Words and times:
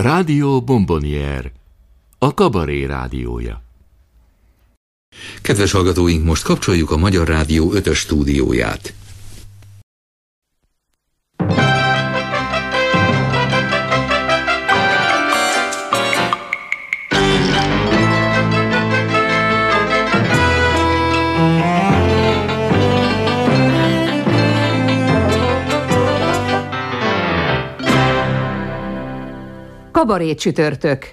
Rádió 0.00 0.62
Bombonier, 0.62 1.52
a 2.18 2.34
kabaré 2.34 2.84
rádiója. 2.86 3.62
Kedves 5.42 5.72
hallgatóink, 5.72 6.24
most 6.24 6.42
kapcsoljuk 6.42 6.90
a 6.90 6.96
Magyar 6.96 7.28
Rádió 7.28 7.72
5 7.72 7.94
stúdióját. 7.94 8.94
Kabaré 30.00 30.34
csütörtök. 30.34 31.06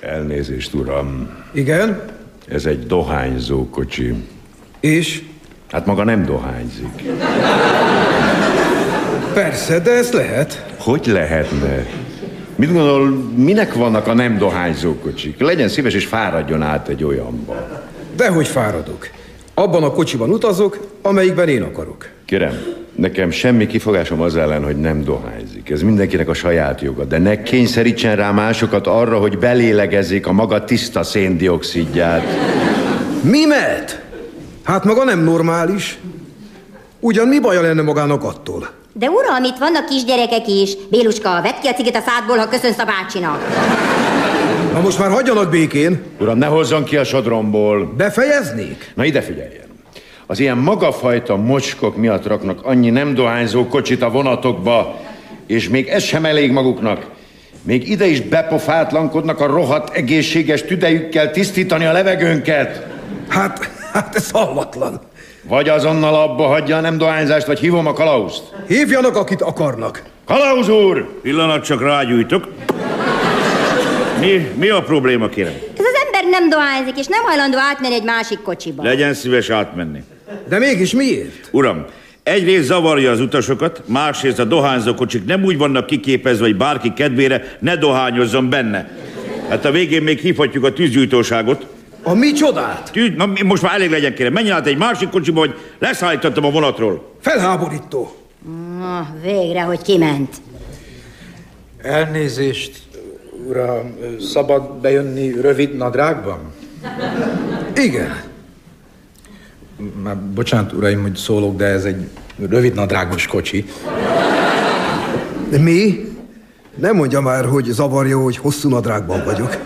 Elnézést, 0.00 0.74
uram. 0.74 1.28
Igen? 1.52 2.02
Ez 2.48 2.66
egy 2.66 2.86
dohányzó 2.86 3.68
kocsi. 3.68 4.14
És? 4.80 5.22
Hát 5.70 5.86
maga 5.86 6.04
nem 6.04 6.24
dohányzik. 6.24 7.02
Persze, 9.34 9.78
de 9.78 9.90
ez 9.90 10.12
lehet. 10.12 10.74
Hogy 10.78 11.06
lehetne? 11.06 11.86
Mit 12.56 12.72
gondol, 12.72 13.08
minek 13.36 13.74
vannak 13.74 14.06
a 14.06 14.14
nem 14.14 14.38
dohányzó 14.38 14.94
kocsik? 14.94 15.40
Legyen 15.40 15.68
szíves 15.68 15.94
és 15.94 16.06
fáradjon 16.06 16.62
át 16.62 16.88
egy 16.88 17.04
olyanba. 17.04 17.82
Dehogy 18.16 18.46
fáradok. 18.46 19.20
Abban 19.62 19.82
a 19.82 19.90
kocsiban 19.90 20.30
utazok, 20.30 20.78
amelyikben 21.02 21.48
én 21.48 21.62
akarok. 21.62 22.08
Kérem, 22.24 22.62
nekem 22.94 23.30
semmi 23.30 23.66
kifogásom 23.66 24.20
az 24.20 24.36
ellen, 24.36 24.64
hogy 24.64 24.76
nem 24.76 25.04
dohányzik. 25.04 25.70
Ez 25.70 25.82
mindenkinek 25.82 26.28
a 26.28 26.34
saját 26.34 26.80
joga. 26.80 27.04
De 27.04 27.18
ne 27.18 27.42
kényszerítsen 27.42 28.16
rá 28.16 28.30
másokat 28.30 28.86
arra, 28.86 29.18
hogy 29.18 29.38
belélegezzék 29.38 30.26
a 30.26 30.32
maga 30.32 30.64
tiszta 30.64 31.02
széndiokszidját. 31.02 32.22
Mimet? 33.20 34.02
Hát 34.62 34.84
maga 34.84 35.04
nem 35.04 35.24
normális. 35.24 35.98
Ugyan 37.00 37.28
mi 37.28 37.40
baja 37.40 37.60
lenne 37.60 37.82
magának 37.82 38.24
attól? 38.24 38.68
De 38.92 39.10
uram, 39.10 39.44
itt 39.44 39.58
vannak 39.58 39.84
kisgyerekek 39.84 40.48
is. 40.48 40.76
Béluska, 40.90 41.40
vedd 41.42 41.60
ki 41.62 41.68
a 41.68 41.72
cigit 41.72 41.96
a 41.96 42.00
szádból, 42.06 42.36
ha 42.36 42.48
köszönsz 42.48 42.78
a 42.78 42.84
bácsinak. 42.84 43.40
Na 44.72 44.80
most 44.80 44.98
már 44.98 45.10
hagyjanak 45.10 45.50
békén. 45.50 46.02
Uram, 46.20 46.38
ne 46.38 46.46
hozzon 46.46 46.84
ki 46.84 46.96
a 46.96 47.04
sodromból. 47.04 47.92
Befejeznék? 47.96 48.92
Na 48.94 49.04
ide 49.04 49.20
figyeljen. 49.20 49.66
Az 50.26 50.40
ilyen 50.40 50.56
magafajta 50.56 51.36
mocskok 51.36 51.96
miatt 51.96 52.26
raknak 52.26 52.64
annyi 52.64 52.90
nem 52.90 53.14
dohányzó 53.14 53.66
kocsit 53.66 54.02
a 54.02 54.10
vonatokba, 54.10 55.00
és 55.46 55.68
még 55.68 55.86
ez 55.86 56.02
sem 56.02 56.24
elég 56.24 56.52
maguknak. 56.52 57.06
Még 57.62 57.88
ide 57.88 58.06
is 58.06 58.20
bepofátlankodnak 58.20 59.40
a 59.40 59.46
rohadt 59.46 59.96
egészséges 59.96 60.62
tüdejükkel 60.62 61.30
tisztítani 61.30 61.84
a 61.84 61.92
levegőnket. 61.92 62.86
Hát, 63.28 63.70
hát 63.92 64.14
ez 64.14 64.30
hallatlan. 64.30 65.00
Vagy 65.48 65.68
azonnal 65.68 66.14
abba 66.14 66.46
hagyja 66.46 66.76
a 66.76 66.80
nem 66.80 66.98
dohányzást, 66.98 67.46
vagy 67.46 67.58
hívom 67.58 67.86
a 67.86 67.92
kalauzt. 67.92 68.42
Hívjanak, 68.68 69.16
akit 69.16 69.42
akarnak. 69.42 70.02
Kalauz 70.24 70.68
úr! 70.68 71.20
Pillanat, 71.22 71.64
csak 71.64 71.82
rágyújtok. 71.82 72.48
Mi, 74.22 74.50
mi 74.58 74.68
a 74.68 74.82
probléma, 74.82 75.28
kérem? 75.28 75.52
Ez 75.52 75.84
az 75.84 76.00
ember 76.04 76.40
nem 76.40 76.48
dohányzik, 76.48 76.98
és 76.98 77.06
nem 77.06 77.22
hajlandó 77.22 77.58
átmenni 77.58 77.94
egy 77.94 78.04
másik 78.04 78.42
kocsiba. 78.42 78.82
Legyen 78.82 79.14
szíves 79.14 79.50
átmenni. 79.50 80.02
De 80.48 80.58
mégis 80.58 80.92
miért? 80.92 81.48
Uram, 81.50 81.84
egyrészt 82.22 82.66
zavarja 82.66 83.10
az 83.10 83.20
utasokat, 83.20 83.82
másrészt 83.86 84.38
a 84.38 84.44
dohányzó 84.44 84.94
kocsik 84.94 85.24
nem 85.24 85.44
úgy 85.44 85.56
vannak 85.56 85.86
kiképezve, 85.86 86.44
hogy 86.44 86.56
bárki 86.56 86.92
kedvére 86.92 87.56
ne 87.60 87.76
dohányozzon 87.76 88.50
benne. 88.50 88.90
Hát 89.48 89.64
a 89.64 89.70
végén 89.70 90.02
még 90.02 90.18
hívhatjuk 90.18 90.64
a 90.64 90.72
tűzgyújtóságot. 90.72 91.66
A 92.02 92.14
mi 92.14 92.32
csodát? 92.32 92.90
Tűz, 92.92 93.10
na, 93.16 93.32
most 93.44 93.62
már 93.62 93.74
elég 93.74 93.90
legyen, 93.90 94.14
kérem. 94.14 94.32
Menjen 94.32 94.56
át 94.56 94.66
egy 94.66 94.76
másik 94.76 95.08
kocsiba, 95.08 95.40
hogy 95.40 95.54
leszállítottam 95.78 96.44
a 96.44 96.50
vonatról. 96.50 97.16
Felháborító. 97.20 98.16
Ah, 98.80 99.06
végre, 99.22 99.60
hogy 99.60 99.82
kiment. 99.82 100.36
Elnézést, 101.82 102.82
uram, 103.48 103.94
szabad 104.20 104.72
bejönni 104.72 105.40
rövid 105.40 105.76
nadrágban? 105.76 106.38
Igen. 107.74 108.22
Már 110.02 110.16
bocsánat, 110.16 110.72
uraim, 110.72 111.02
hogy 111.02 111.16
szólok, 111.16 111.56
de 111.56 111.64
ez 111.64 111.84
egy 111.84 112.08
rövid 112.48 112.74
nadrágos 112.74 113.26
kocsi. 113.26 113.64
Mi? 115.60 116.10
Nem 116.74 116.96
mondja 116.96 117.20
már, 117.20 117.44
hogy 117.44 117.64
zavarja, 117.64 118.18
hogy 118.18 118.36
hosszú 118.36 118.68
nadrágban 118.68 119.24
vagyok. 119.24 119.56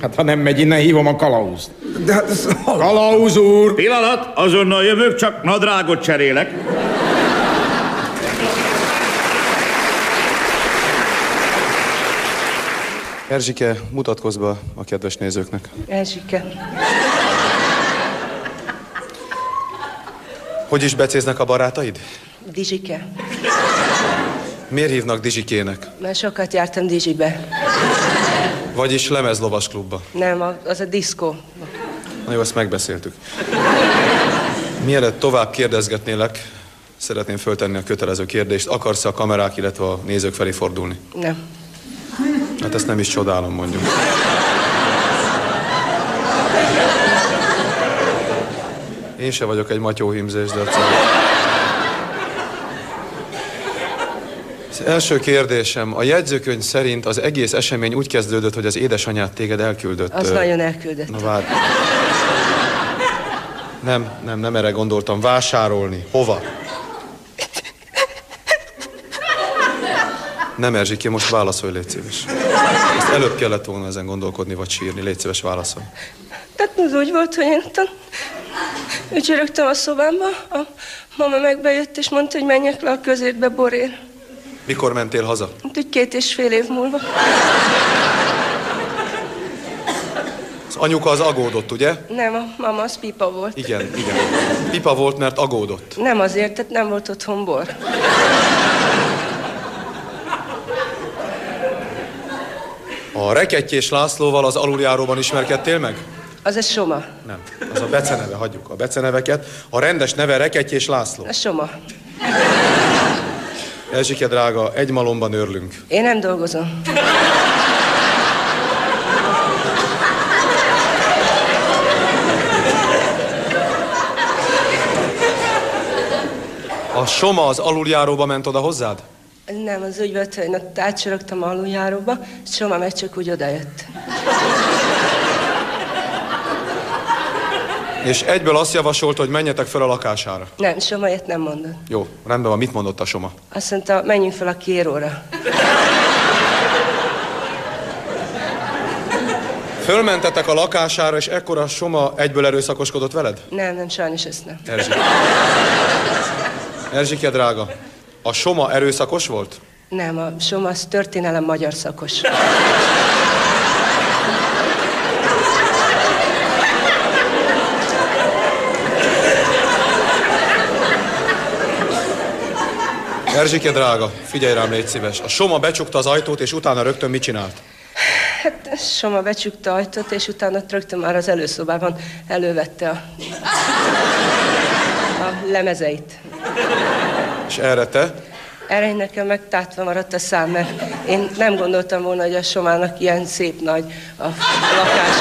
Hát 0.00 0.14
ha 0.14 0.22
nem 0.22 0.38
megy 0.38 0.60
innen, 0.60 0.78
hívom 0.78 1.06
a 1.06 1.16
kalauzt. 1.16 1.70
De 2.04 2.12
hát 2.12 2.30
ez. 2.30 2.48
Kalauz 2.64 3.36
úr! 3.36 3.74
Pillanat, 3.74 4.32
azonnal 4.34 4.84
jövök, 4.84 5.14
csak 5.14 5.42
nadrágot 5.42 6.02
cserélek. 6.02 6.50
Erzsike, 13.30 13.80
mutatkozz 13.90 14.36
be 14.36 14.56
a 14.74 14.84
kedves 14.84 15.16
nézőknek. 15.16 15.68
Erzsike. 15.86 16.44
Hogy 20.68 20.82
is 20.82 20.94
becéznek 20.94 21.38
a 21.38 21.44
barátaid? 21.44 22.00
Dizsike. 22.52 23.08
Miért 24.68 24.90
hívnak 24.90 25.20
Dizsikének? 25.20 25.86
Mert 26.00 26.18
sokat 26.18 26.52
jártam 26.52 26.86
Dizsibe. 26.86 27.48
Vagyis 28.74 29.08
lemezlovas 29.08 29.68
klubba. 29.68 30.02
Nem, 30.12 30.58
az 30.64 30.80
a 30.80 30.84
diszkó. 30.84 31.36
Na 32.26 32.32
jó, 32.32 32.40
ezt 32.40 32.54
megbeszéltük. 32.54 33.14
Mielőtt 34.84 35.18
tovább 35.18 35.50
kérdezgetnélek, 35.50 36.50
szeretném 36.96 37.36
föltenni 37.36 37.76
a 37.76 37.82
kötelező 37.82 38.26
kérdést. 38.26 38.66
Akarsz 38.66 39.04
a 39.04 39.12
kamerák, 39.12 39.56
illetve 39.56 39.84
a 39.84 40.00
nézők 40.06 40.34
felé 40.34 40.50
fordulni? 40.50 40.98
Nem. 41.14 41.58
Hát 42.60 42.74
ezt 42.74 42.86
nem 42.86 42.98
is 42.98 43.08
csodálom, 43.08 43.54
mondjuk. 43.54 43.82
Én 49.20 49.30
se 49.30 49.44
vagyok 49.44 49.70
egy 49.70 49.78
matyóhímzés, 49.78 50.50
de. 50.50 50.60
Az 54.70 54.86
első 54.86 55.18
kérdésem. 55.18 55.96
A 55.96 56.02
jegyzőkönyv 56.02 56.60
szerint 56.60 57.06
az 57.06 57.20
egész 57.20 57.52
esemény 57.52 57.94
úgy 57.94 58.08
kezdődött, 58.08 58.54
hogy 58.54 58.66
az 58.66 58.76
édesanyád 58.76 59.30
téged 59.30 59.60
elküldött. 59.60 60.12
Az 60.12 60.30
ö, 60.30 60.32
nagyon 60.32 60.60
elküldött. 60.60 61.10
Na 61.10 61.18
várj. 61.18 61.44
Nem, 63.84 64.10
nem, 64.24 64.38
nem 64.38 64.56
erre 64.56 64.70
gondoltam. 64.70 65.20
Vásárolni. 65.20 66.04
Hova? 66.10 66.40
Nem, 70.56 70.74
Erzsike, 70.74 71.10
most 71.10 71.30
válaszolj, 71.30 71.72
légy 71.72 71.90
szíves. 71.90 72.24
Ezt 72.96 73.08
előbb 73.08 73.34
kellett 73.34 73.64
volna 73.64 73.86
ezen 73.86 74.06
gondolkodni, 74.06 74.54
vagy 74.54 74.70
sírni. 74.70 75.00
Légy 75.00 75.18
szíves, 75.18 75.40
válaszolj. 75.40 75.84
Tehát 76.56 76.72
az 76.78 76.92
úgy 76.92 77.10
volt, 77.10 77.34
hogy 77.34 77.44
én 77.44 77.62
tan... 77.72 77.88
ücsörögtem 79.12 79.66
a 79.66 79.74
szobámba, 79.74 80.26
a 80.50 80.58
mama 81.16 81.38
megbejött 81.38 81.96
és 81.96 82.10
mondta, 82.10 82.38
hogy 82.38 82.46
menjek 82.46 82.82
le 82.82 82.90
a 82.90 83.00
közértbe 83.00 83.48
borér. 83.48 83.98
Mikor 84.64 84.92
mentél 84.92 85.24
haza? 85.24 85.52
Úgy 85.62 85.88
két 85.88 86.14
és 86.14 86.34
fél 86.34 86.52
év 86.52 86.68
múlva. 86.68 86.98
Az 90.68 90.76
anyuka 90.76 91.10
az 91.10 91.20
agódott, 91.20 91.72
ugye? 91.72 91.94
Nem, 92.08 92.34
a 92.34 92.62
mama 92.62 92.82
az 92.82 92.98
pipa 92.98 93.30
volt. 93.30 93.56
Igen, 93.56 93.80
igen. 93.96 94.16
Pipa 94.70 94.94
volt, 94.94 95.18
mert 95.18 95.38
agódott. 95.38 95.94
Nem 95.96 96.20
azért, 96.20 96.54
tehát 96.54 96.70
nem 96.70 96.88
volt 96.88 97.08
otthon 97.08 97.44
bor. 97.44 97.76
A 103.28 103.32
Rekettyés 103.32 103.90
Lászlóval 103.90 104.44
az 104.44 104.56
aluljáróban 104.56 105.18
ismerkedtél 105.18 105.78
meg? 105.78 105.96
Az 106.42 106.56
a 106.56 106.60
Soma. 106.60 107.02
Nem. 107.26 107.38
Az 107.74 107.80
a 107.80 107.86
beceneve, 107.86 108.34
hagyjuk 108.34 108.70
a 108.70 108.74
beceneveket. 108.74 109.46
A 109.70 109.80
rendes 109.80 110.14
neve 110.14 110.36
Rekettyés 110.36 110.86
László. 110.86 111.24
A 111.24 111.32
Soma. 111.32 111.70
Erzsike 113.92 114.26
drága, 114.26 114.72
egy 114.74 114.90
malomban 114.90 115.32
örlünk. 115.32 115.74
Én 115.88 116.02
nem 116.02 116.20
dolgozom. 116.20 116.82
A 126.94 127.06
Soma 127.06 127.46
az 127.46 127.58
aluljáróba 127.58 128.26
ment 128.26 128.46
oda 128.46 128.58
hozzád? 128.58 129.02
Nem, 129.50 129.82
az 129.82 129.98
úgy 130.00 130.12
volt, 130.12 130.34
hogy 130.34 130.62
átsorogtam 130.76 131.42
aluljáróba, 131.42 132.18
és 132.44 132.54
Soma 132.54 132.78
meg 132.78 132.92
csak 132.92 133.16
úgy 133.16 133.30
odajött. 133.30 133.84
És 138.04 138.22
egyből 138.22 138.56
azt 138.56 138.74
javasolt, 138.74 139.16
hogy 139.16 139.28
menjetek 139.28 139.66
fel 139.66 139.82
a 139.82 139.86
lakására. 139.86 140.46
Nem, 140.56 140.78
Soma 140.78 141.08
ilyet 141.08 141.26
nem 141.26 141.40
mondott. 141.40 141.74
Jó, 141.88 142.06
rendben 142.26 142.50
van, 142.50 142.58
mit 142.58 142.72
mondott 142.72 143.00
a 143.00 143.04
Soma? 143.04 143.32
Azt 143.52 143.70
mondta, 143.70 144.02
menjünk 144.04 144.32
fel 144.32 144.48
a 144.48 144.56
kéróra. 144.56 145.22
Fölmentetek 149.84 150.48
a 150.48 150.54
lakására, 150.54 151.16
és 151.16 151.26
ekkor 151.26 151.58
a 151.58 151.66
Soma 151.66 152.12
egyből 152.16 152.46
erőszakoskodott 152.46 153.12
veled? 153.12 153.40
Nem, 153.50 153.76
nem, 153.76 153.88
sajnos 153.88 154.24
ezt 154.24 154.46
nem. 154.46 154.60
Erzsike. 154.66 154.96
Erzsike, 156.92 157.30
drága, 157.30 157.68
a 158.22 158.32
Soma 158.32 158.72
erőszakos 158.72 159.26
volt? 159.26 159.60
Nem, 159.88 160.18
a 160.18 160.32
Soma 160.40 160.68
az 160.68 160.86
történelem 160.90 161.44
magyar 161.44 161.74
szakos. 161.74 162.20
Erzsike, 173.36 173.70
drága, 173.70 174.12
figyelj 174.24 174.54
rám, 174.54 174.70
légy 174.70 174.86
szíves. 174.86 175.20
A 175.20 175.28
Soma 175.28 175.58
becsukta 175.58 175.98
az 175.98 176.06
ajtót, 176.06 176.40
és 176.40 176.52
utána 176.52 176.82
rögtön 176.82 177.10
mit 177.10 177.22
csinált? 177.22 177.52
Hát 178.42 178.78
Soma 178.78 179.22
becsukta 179.22 179.74
ajtót, 179.74 180.10
és 180.10 180.28
utána 180.28 180.62
rögtön 180.68 180.98
már 180.98 181.16
az 181.16 181.28
előszobában 181.28 181.96
elővette 182.26 182.88
a, 182.88 183.02
a 185.22 185.32
lemezeit. 185.50 186.20
És 187.50 187.58
erre 187.58 187.86
te? 187.86 188.14
Erre 188.68 188.88
én 188.88 188.96
nekem 188.96 189.26
meg 189.26 189.40
tátva 189.48 189.84
maradt 189.84 190.12
a 190.12 190.18
szám, 190.18 190.50
mert 190.50 190.82
én 191.08 191.30
nem 191.36 191.56
gondoltam 191.56 192.02
volna, 192.02 192.22
hogy 192.22 192.34
a 192.34 192.42
Somának 192.42 193.00
ilyen 193.00 193.24
szép 193.26 193.60
nagy 193.60 193.84
a 194.16 194.24
lakás. 194.76 195.16